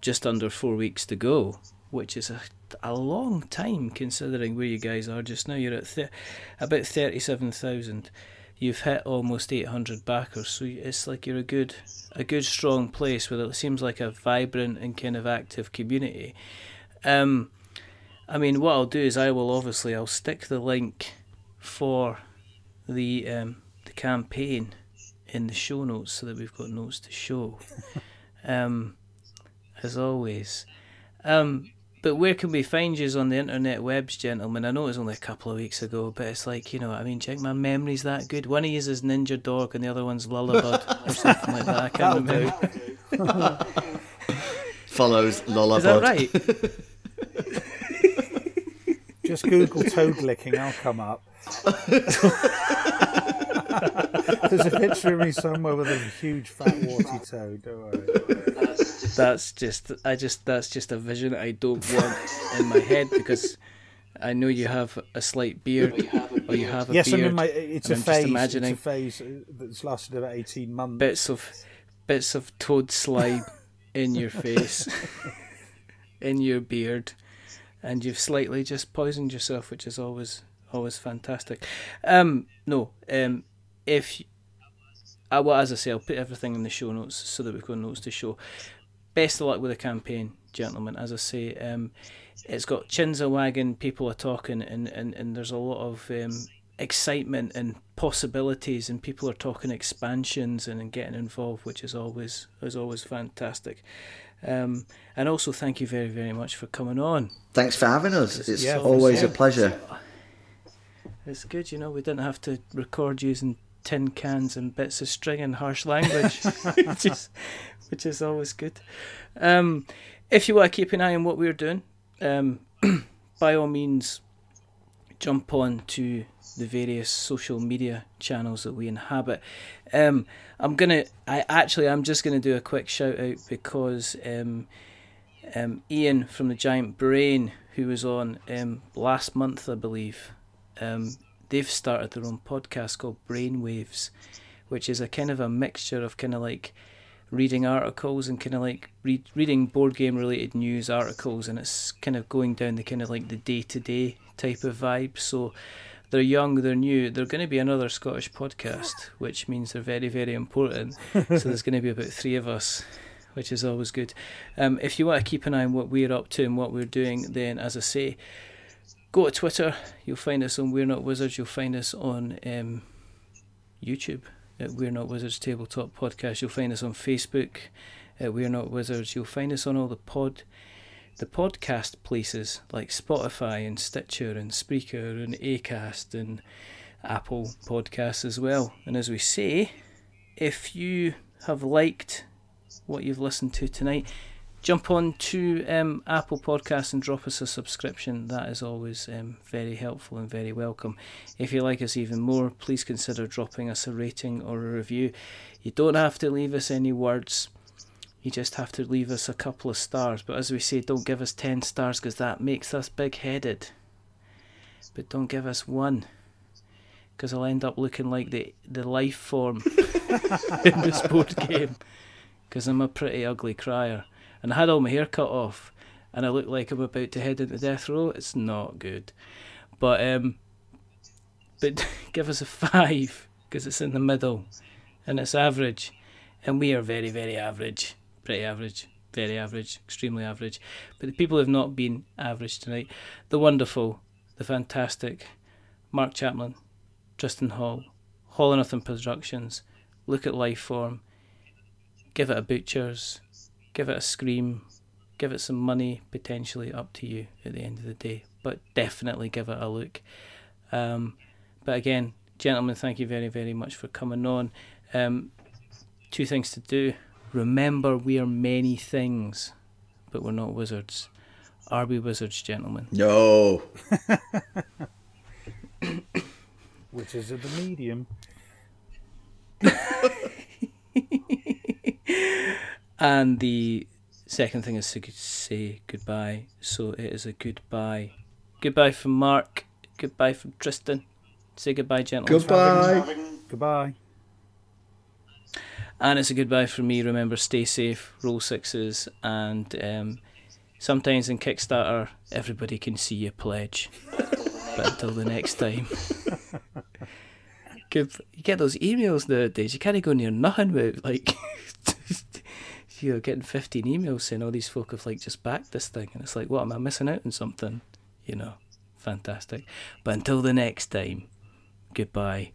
just 0.00 0.26
under 0.26 0.50
four 0.50 0.76
weeks 0.76 1.06
to 1.06 1.16
go, 1.16 1.58
which 1.90 2.16
is 2.16 2.30
a, 2.30 2.40
a 2.82 2.94
long 2.94 3.42
time 3.42 3.90
considering 3.90 4.56
where 4.56 4.66
you 4.66 4.78
guys 4.78 5.08
are 5.08 5.22
just 5.22 5.46
now. 5.48 5.54
You're 5.54 5.74
at 5.74 6.10
about 6.60 6.86
thirty-seven 6.86 7.52
thousand. 7.52 8.10
you've 8.58 8.80
hit 8.80 9.02
almost 9.04 9.52
800 9.52 10.04
backers. 10.04 10.48
So 10.48 10.64
it's 10.64 11.06
like 11.06 11.26
you're 11.26 11.36
a 11.36 11.42
good, 11.42 11.74
a 12.12 12.24
good 12.24 12.44
strong 12.44 12.88
place 12.88 13.30
where 13.30 13.40
it 13.40 13.54
seems 13.54 13.82
like 13.82 14.00
a 14.00 14.10
vibrant 14.10 14.78
and 14.78 14.96
kind 14.96 15.16
of 15.16 15.26
active 15.26 15.72
community. 15.72 16.34
Um, 17.04 17.50
I 18.28 18.38
mean, 18.38 18.60
what 18.60 18.72
I'll 18.72 18.86
do 18.86 18.98
is 18.98 19.16
I 19.16 19.30
will 19.30 19.50
obviously 19.50 19.94
I'll 19.94 20.06
stick 20.06 20.46
the 20.46 20.58
link 20.58 21.12
for 21.58 22.18
the 22.88 23.28
um, 23.28 23.56
campaign 23.96 24.74
in 25.28 25.46
the 25.48 25.54
show 25.54 25.84
notes 25.84 26.12
so 26.12 26.26
that 26.26 26.36
we've 26.36 26.54
got 26.54 26.70
notes 26.70 27.00
to 27.00 27.10
show. 27.10 27.58
um, 28.44 28.96
as 29.82 29.96
always. 29.98 30.66
Um, 31.24 31.72
but 32.02 32.14
where 32.16 32.34
can 32.34 32.52
we 32.52 32.62
find 32.62 32.96
you 32.98 33.18
on 33.18 33.30
the 33.30 33.36
internet 33.36 33.82
webs, 33.82 34.16
gentlemen? 34.16 34.64
I 34.64 34.70
know 34.70 34.84
it 34.84 34.86
was 34.86 34.98
only 34.98 35.14
a 35.14 35.16
couple 35.16 35.50
of 35.50 35.58
weeks 35.58 35.82
ago, 35.82 36.12
but 36.14 36.26
it's 36.28 36.46
like, 36.46 36.72
you 36.72 36.78
know, 36.78 36.92
I 36.92 37.02
mean, 37.02 37.18
check 37.18 37.40
my 37.40 37.52
memory's 37.52 38.04
that 38.04 38.28
good. 38.28 38.46
One 38.46 38.64
of 38.64 38.70
you 38.70 38.78
is 38.78 39.02
Ninja 39.02 39.42
Dog 39.42 39.74
and 39.74 39.82
the 39.82 39.88
other 39.88 40.04
one's 40.04 40.28
Lullabud 40.28 41.06
or 41.06 41.12
something 41.12 41.54
like 41.54 41.64
that. 41.66 41.82
I 41.82 41.88
can't 41.88 42.28
remember. 42.28 42.52
Follows 44.86 45.40
Lullabud. 45.42 45.78
Is 45.78 45.84
that 45.84 46.02
right? 46.02 46.30
Just 49.24 49.42
Google 49.42 49.82
toad 49.82 50.18
licking, 50.22 50.56
I'll 50.56 50.72
come 50.74 51.00
up. 51.00 51.24
There's 54.50 54.66
a 54.66 54.78
picture 54.78 55.14
of 55.14 55.20
me 55.20 55.32
somewhere 55.32 55.76
with 55.76 55.88
a 55.88 55.98
huge 55.98 56.48
fat 56.48 56.74
warty 56.82 57.18
toad. 57.24 57.62
Don't 57.62 57.80
worry. 57.80 58.76
That's 59.16 59.52
just 59.52 59.92
I 60.04 60.16
just 60.16 60.44
that's 60.44 60.68
just 60.68 60.92
a 60.92 60.98
vision 60.98 61.34
I 61.34 61.52
don't 61.52 61.84
want 61.92 62.16
in 62.58 62.66
my 62.66 62.78
head 62.78 63.08
because 63.10 63.56
I 64.20 64.32
know 64.32 64.48
you 64.48 64.66
have 64.66 64.98
a 65.14 65.20
slight 65.20 65.64
beard 65.64 65.92
or 66.48 66.54
you 66.54 66.66
have 66.66 66.90
a 66.90 66.94
yes, 66.94 67.10
beard. 67.10 67.20
Yes, 67.20 67.32
my, 67.32 67.44
it's 67.44 67.90
a 67.90 67.96
phase. 67.96 68.24
Imagining 68.24 68.72
it's 68.72 68.80
a 68.80 68.82
phase 68.82 69.22
that's 69.48 69.84
lasted 69.84 70.16
about 70.16 70.32
eighteen 70.32 70.74
months. 70.74 70.98
Bits 70.98 71.28
of 71.28 71.50
bits 72.06 72.34
of 72.34 72.56
toad 72.58 72.90
slime 72.90 73.44
in 73.94 74.14
your 74.14 74.30
face, 74.30 74.88
in 76.20 76.40
your 76.40 76.60
beard, 76.60 77.12
and 77.82 78.04
you've 78.04 78.18
slightly 78.18 78.62
just 78.62 78.92
poisoned 78.92 79.32
yourself, 79.32 79.70
which 79.70 79.86
is 79.86 79.98
always 79.98 80.42
always 80.72 80.98
fantastic. 80.98 81.64
Um, 82.04 82.46
no, 82.66 82.90
um, 83.10 83.44
if 83.86 84.22
I, 85.30 85.40
well, 85.40 85.58
as 85.58 85.72
I 85.72 85.76
say, 85.76 85.90
I'll 85.90 85.98
put 85.98 86.16
everything 86.16 86.54
in 86.54 86.62
the 86.62 86.70
show 86.70 86.92
notes 86.92 87.16
so 87.16 87.42
that 87.42 87.52
we've 87.52 87.64
got 87.64 87.78
notes 87.78 88.00
to 88.00 88.10
show. 88.10 88.36
Best 89.14 89.40
of 89.40 89.46
luck 89.48 89.60
with 89.60 89.70
the 89.70 89.76
campaign, 89.76 90.32
gentlemen. 90.52 90.96
As 90.96 91.12
I 91.12 91.16
say, 91.16 91.54
um, 91.54 91.90
it's 92.44 92.64
got 92.64 92.88
chins 92.88 93.20
a 93.20 93.28
wagging, 93.28 93.76
people 93.76 94.08
are 94.10 94.14
talking, 94.14 94.62
and, 94.62 94.88
and, 94.88 95.14
and 95.14 95.34
there's 95.34 95.50
a 95.50 95.56
lot 95.56 95.80
of 95.80 96.10
um, 96.10 96.46
excitement 96.78 97.52
and 97.54 97.76
possibilities, 97.96 98.90
and 98.90 99.02
people 99.02 99.28
are 99.30 99.34
talking 99.34 99.70
expansions 99.70 100.68
and, 100.68 100.80
and 100.80 100.92
getting 100.92 101.14
involved, 101.14 101.64
which 101.64 101.82
is 101.82 101.94
always 101.94 102.46
is 102.62 102.76
always 102.76 103.02
fantastic. 103.02 103.82
Um, 104.46 104.84
and 105.16 105.28
also, 105.28 105.50
thank 105.50 105.80
you 105.80 105.86
very 105.86 106.08
very 106.08 106.32
much 106.32 106.56
for 106.56 106.66
coming 106.66 106.98
on. 106.98 107.30
Thanks 107.54 107.74
for 107.74 107.86
having 107.86 108.12
us. 108.12 108.48
It's 108.48 108.62
yeah, 108.62 108.78
always 108.78 109.22
a 109.22 109.28
pleasure. 109.28 109.80
It's 111.24 111.44
good, 111.44 111.72
you 111.72 111.78
know. 111.78 111.90
We 111.90 112.02
didn't 112.02 112.20
have 112.20 112.40
to 112.42 112.60
record 112.74 113.22
using 113.22 113.56
tin 113.86 114.08
cans 114.08 114.56
and 114.56 114.74
bits 114.74 115.00
of 115.00 115.08
string 115.08 115.40
and 115.40 115.54
harsh 115.54 115.86
language, 115.86 116.42
which 116.76 117.06
is 117.06 117.30
which 117.88 118.04
is 118.04 118.20
always 118.20 118.52
good. 118.52 118.80
Um, 119.40 119.86
if 120.30 120.48
you 120.48 120.56
want 120.56 120.72
to 120.72 120.76
keep 120.76 120.92
an 120.92 121.00
eye 121.00 121.14
on 121.14 121.24
what 121.24 121.38
we're 121.38 121.52
doing, 121.52 121.82
um, 122.20 122.58
by 123.38 123.54
all 123.54 123.68
means, 123.68 124.20
jump 125.20 125.54
on 125.54 125.82
to 125.86 126.24
the 126.58 126.66
various 126.66 127.08
social 127.08 127.60
media 127.60 128.04
channels 128.18 128.64
that 128.64 128.72
we 128.72 128.88
inhabit. 128.88 129.40
Um, 129.92 130.26
I'm 130.58 130.74
gonna, 130.74 131.04
I 131.28 131.44
actually, 131.48 131.88
I'm 131.88 132.02
just 132.02 132.24
gonna 132.24 132.40
do 132.40 132.56
a 132.56 132.60
quick 132.60 132.88
shout 132.88 133.20
out 133.20 133.36
because 133.48 134.16
um, 134.26 134.66
um, 135.54 135.82
Ian 135.90 136.26
from 136.26 136.48
the 136.48 136.54
Giant 136.54 136.98
Brain, 136.98 137.52
who 137.74 137.86
was 137.86 138.04
on 138.04 138.40
um, 138.48 138.82
last 138.96 139.36
month, 139.36 139.68
I 139.68 139.76
believe, 139.76 140.32
um, 140.80 141.16
they've 141.48 141.68
started 141.68 142.10
their 142.10 142.24
own 142.24 142.40
podcast 142.46 142.98
called 142.98 143.16
Brainwaves, 143.28 144.10
which 144.68 144.88
is 144.88 145.00
a 145.00 145.08
kind 145.08 145.30
of 145.30 145.40
a 145.40 145.48
mixture 145.48 146.02
of 146.02 146.16
kind 146.16 146.34
of 146.34 146.42
like 146.42 146.72
reading 147.30 147.66
articles 147.66 148.28
and 148.28 148.40
kind 148.40 148.54
of 148.54 148.60
like 148.60 148.90
read, 149.02 149.24
reading 149.34 149.66
board 149.66 149.96
game 149.96 150.16
related 150.16 150.54
news 150.54 150.88
articles, 150.88 151.48
and 151.48 151.58
it's 151.58 151.92
kind 151.92 152.16
of 152.16 152.28
going 152.28 152.54
down 152.54 152.76
the 152.76 152.82
kind 152.82 153.02
of 153.02 153.10
like 153.10 153.28
the 153.28 153.36
day 153.36 153.62
to 153.62 153.80
day 153.80 154.16
type 154.36 154.64
of 154.64 154.76
vibe. 154.76 155.18
So 155.18 155.52
they're 156.10 156.20
young, 156.20 156.56
they're 156.56 156.74
new. 156.74 157.10
They're 157.10 157.26
going 157.26 157.40
to 157.40 157.46
be 157.48 157.58
another 157.58 157.88
Scottish 157.88 158.32
podcast, 158.32 159.10
which 159.18 159.48
means 159.48 159.72
they're 159.72 159.82
very, 159.82 160.08
very 160.08 160.34
important. 160.34 160.96
so 161.12 161.24
there's 161.24 161.62
going 161.62 161.74
to 161.74 161.80
be 161.80 161.90
about 161.90 162.06
three 162.06 162.36
of 162.36 162.46
us, 162.46 162.84
which 163.34 163.50
is 163.50 163.64
always 163.64 163.90
good. 163.90 164.14
Um, 164.56 164.78
if 164.82 164.98
you 164.98 165.06
want 165.06 165.24
to 165.24 165.28
keep 165.28 165.46
an 165.46 165.54
eye 165.54 165.64
on 165.64 165.72
what 165.72 165.88
we're 165.88 166.12
up 166.12 166.28
to 166.30 166.44
and 166.44 166.56
what 166.56 166.72
we're 166.72 166.84
doing, 166.84 167.26
then 167.30 167.58
as 167.58 167.76
I 167.76 167.80
say, 167.80 168.16
go 169.16 169.24
to 169.24 169.30
Twitter. 169.30 169.74
You'll 170.04 170.18
find 170.18 170.44
us 170.44 170.58
on 170.58 170.72
We're 170.72 170.84
Not 170.84 171.02
Wizards. 171.02 171.38
You'll 171.38 171.46
find 171.46 171.74
us 171.74 171.94
on 171.94 172.38
um, 172.44 172.82
YouTube 173.82 174.20
at 174.60 174.72
We're 174.72 174.90
Not 174.90 175.08
Wizards 175.08 175.38
Tabletop 175.38 175.96
Podcast. 175.96 176.42
You'll 176.42 176.50
find 176.50 176.70
us 176.70 176.82
on 176.82 176.92
Facebook 176.92 177.56
at 178.20 178.34
We're 178.34 178.50
Not 178.50 178.70
Wizards. 178.70 179.14
You'll 179.14 179.24
find 179.24 179.54
us 179.54 179.66
on 179.66 179.74
all 179.74 179.88
the 179.88 179.96
pod, 179.96 180.42
the 181.16 181.24
podcast 181.24 181.94
places 182.02 182.60
like 182.70 182.90
Spotify 182.90 183.66
and 183.66 183.78
Stitcher 183.78 184.32
and 184.32 184.50
Spreaker 184.50 185.24
and 185.24 185.32
Acast 185.40 186.12
and 186.12 186.42
Apple 187.02 187.52
Podcasts 187.64 188.22
as 188.22 188.38
well. 188.38 188.74
And 188.84 188.98
as 188.98 189.08
we 189.08 189.16
say, 189.16 189.72
if 190.36 190.76
you 190.76 191.14
have 191.46 191.62
liked 191.62 192.26
what 192.84 193.02
you've 193.02 193.18
listened 193.18 193.54
to 193.54 193.66
tonight, 193.66 194.12
jump 194.66 194.90
on 194.90 195.12
to 195.12 195.64
um, 195.68 196.02
Apple 196.08 196.40
Podcasts 196.40 196.92
and 196.92 197.00
drop 197.00 197.24
us 197.28 197.40
a 197.40 197.46
subscription. 197.46 198.26
That 198.26 198.48
is 198.48 198.64
always 198.64 199.08
um, 199.08 199.36
very 199.44 199.76
helpful 199.76 200.18
and 200.18 200.28
very 200.28 200.50
welcome. 200.50 200.96
If 201.38 201.52
you 201.52 201.62
like 201.62 201.80
us 201.80 201.96
even 201.96 202.20
more, 202.20 202.50
please 202.50 202.82
consider 202.82 203.28
dropping 203.28 203.70
us 203.70 203.86
a 203.86 203.92
rating 203.92 204.42
or 204.42 204.58
a 204.58 204.72
review. 204.72 205.12
You 205.62 205.70
don't 205.70 205.94
have 205.94 206.18
to 206.18 206.30
leave 206.30 206.52
us 206.52 206.68
any 206.68 206.90
words. 206.90 207.48
You 208.22 208.32
just 208.32 208.56
have 208.56 208.72
to 208.72 208.82
leave 208.84 209.08
us 209.12 209.28
a 209.28 209.34
couple 209.34 209.70
of 209.70 209.76
stars. 209.76 210.22
But 210.22 210.36
as 210.36 210.50
we 210.50 210.58
say, 210.58 210.80
don't 210.80 211.06
give 211.06 211.22
us 211.22 211.32
10 211.32 211.62
stars 211.62 212.00
because 212.00 212.16
that 212.16 212.40
makes 212.40 212.74
us 212.74 212.88
big 212.88 213.14
headed. 213.14 213.68
But 214.94 215.08
don't 215.08 215.28
give 215.28 215.46
us 215.46 215.68
one 215.68 216.06
because 217.16 217.32
I'll 217.32 217.44
end 217.44 217.64
up 217.64 217.78
looking 217.78 218.10
like 218.10 218.32
the, 218.32 218.52
the 218.68 218.82
life 218.82 219.14
form 219.14 219.62
in 220.64 220.80
this 220.80 221.02
board 221.02 221.36
game 221.36 221.76
because 222.48 222.66
I'm 222.66 222.80
a 222.80 222.88
pretty 222.88 223.24
ugly 223.24 223.54
crier 223.54 224.06
and 224.46 224.52
I 224.52 224.58
had 224.58 224.68
all 224.68 224.78
my 224.78 224.90
hair 224.90 225.06
cut 225.06 225.28
off 225.28 225.72
and 226.14 226.24
I 226.24 226.28
look 226.28 226.46
like 226.46 226.70
I'm 226.70 226.80
about 226.80 227.10
to 227.10 227.20
head 227.20 227.40
into 227.40 227.58
death 227.58 227.88
row, 227.88 228.10
it's 228.10 228.36
not 228.36 228.78
good. 228.78 229.12
But 229.80 230.00
um, 230.00 230.36
but 231.60 231.84
give 232.12 232.28
us 232.28 232.40
a 232.40 232.44
five 232.44 233.26
because 233.48 233.66
it's 233.66 233.80
in 233.80 233.92
the 233.92 233.98
middle 233.98 234.44
and 235.04 235.18
it's 235.18 235.34
average, 235.34 235.92
and 236.44 236.60
we 236.60 236.72
are 236.74 236.80
very 236.80 237.10
very 237.10 237.36
average, 237.36 237.96
pretty 238.22 238.44
average, 238.44 238.86
very 239.12 239.36
average, 239.36 239.80
extremely 239.84 240.22
average. 240.22 240.60
But 241.00 241.08
the 241.08 241.16
people 241.16 241.38
have 241.38 241.48
not 241.48 241.74
been 241.74 242.04
average 242.16 242.60
tonight. 242.60 242.88
The 243.30 243.40
wonderful, 243.40 244.00
the 244.36 244.44
fantastic, 244.44 245.26
Mark 245.90 246.14
Chaplin, 246.14 246.54
Tristan 247.18 247.50
Hall, 247.50 247.82
Hall 248.26 248.54
or 248.54 248.56
Nothing 248.58 248.82
Productions. 248.82 249.62
Look 250.06 250.24
at 250.24 250.34
Lifeform. 250.34 251.00
Give 252.14 252.30
it 252.30 252.38
a 252.38 252.42
butcher's 252.42 253.20
give 253.76 253.88
it 253.90 253.98
a 253.98 254.00
scream, 254.00 254.62
give 255.18 255.32
it 255.32 255.38
some 255.38 255.54
money, 255.54 256.00
potentially 256.10 256.72
up 256.72 256.94
to 256.94 257.06
you 257.06 257.26
at 257.44 257.52
the 257.52 257.60
end 257.60 257.76
of 257.76 257.84
the 257.84 257.92
day, 257.92 258.24
but 258.42 258.58
definitely 258.72 259.28
give 259.28 259.50
it 259.50 259.58
a 259.60 259.68
look. 259.68 260.00
Um, 260.72 261.12
but 261.62 261.76
again, 261.76 262.14
gentlemen, 262.38 262.74
thank 262.74 262.98
you 262.98 263.06
very, 263.06 263.28
very 263.28 263.52
much 263.52 263.76
for 263.76 263.88
coming 263.88 264.24
on. 264.24 264.50
Um, 264.94 265.30
two 266.10 266.24
things 266.24 266.50
to 266.52 266.60
do. 266.60 266.94
Remember, 267.34 267.98
we 267.98 268.18
are 268.18 268.24
many 268.24 268.76
things, 268.76 269.52
but 270.10 270.22
we're 270.22 270.30
not 270.30 270.54
wizards. 270.54 271.10
Are 271.70 271.84
we 271.84 271.98
wizards, 271.98 272.40
gentlemen? 272.40 272.86
No. 272.90 273.62
Which 276.92 277.14
is 277.14 277.28
the 277.28 277.36
medium. 277.60 278.06
And 282.98 283.40
the 283.40 283.86
second 284.26 284.62
thing 284.62 284.76
is 284.76 284.90
to 284.92 285.00
say 285.12 285.80
goodbye. 285.86 286.46
So 286.60 286.92
it 286.92 287.12
is 287.12 287.26
a 287.26 287.32
goodbye. 287.32 288.12
Goodbye 288.60 288.92
from 288.92 289.12
Mark. 289.12 289.66
Goodbye 289.98 290.32
from 290.32 290.54
Tristan. 290.58 291.04
Say 291.56 291.72
goodbye, 291.74 292.02
gentlemen. 292.02 292.38
Goodbye. 292.38 293.16
Goodbye. 293.48 293.94
And 295.98 296.18
it's 296.18 296.30
a 296.30 296.34
goodbye 296.34 296.66
from 296.66 296.86
me. 296.88 297.00
Remember, 297.02 297.36
stay 297.36 297.64
safe, 297.64 298.12
roll 298.22 298.40
sixes, 298.40 299.08
and 299.22 299.74
um, 299.82 300.18
sometimes 300.78 301.30
in 301.30 301.38
Kickstarter, 301.38 302.08
everybody 302.30 302.76
can 302.76 302.98
see 302.98 303.14
you 303.14 303.30
pledge. 303.30 303.88
but 304.76 304.86
until 304.86 305.10
the 305.12 305.24
next 305.24 305.54
time, 305.54 305.86
Good. 307.90 308.12
You 308.34 308.42
get 308.42 308.58
those 308.58 308.76
emails 308.76 309.28
nowadays. 309.28 309.72
You 309.72 309.78
can't 309.78 310.02
go 310.02 310.12
near 310.12 310.30
nothing 310.30 310.72
with 310.72 311.04
like. 311.04 311.34
you 313.00 313.12
know, 313.12 313.20
getting 313.20 313.42
fifteen 313.42 313.84
emails 313.84 314.22
saying 314.22 314.42
all 314.42 314.50
these 314.50 314.68
folk 314.68 314.90
have 314.90 315.06
like 315.06 315.20
just 315.20 315.42
backed 315.42 315.72
this 315.72 315.88
thing, 315.88 316.10
and 316.14 316.22
it's 316.22 316.36
like, 316.36 316.48
what 316.48 316.62
am 316.62 316.72
I 316.72 316.78
missing 316.78 317.08
out 317.08 317.22
on 317.24 317.32
something? 317.32 317.80
You 318.24 318.36
know, 318.36 318.54
fantastic. 318.96 319.64
But 320.04 320.14
until 320.14 320.42
the 320.42 320.52
next 320.52 320.86
time, 320.88 321.28
goodbye 321.94 322.52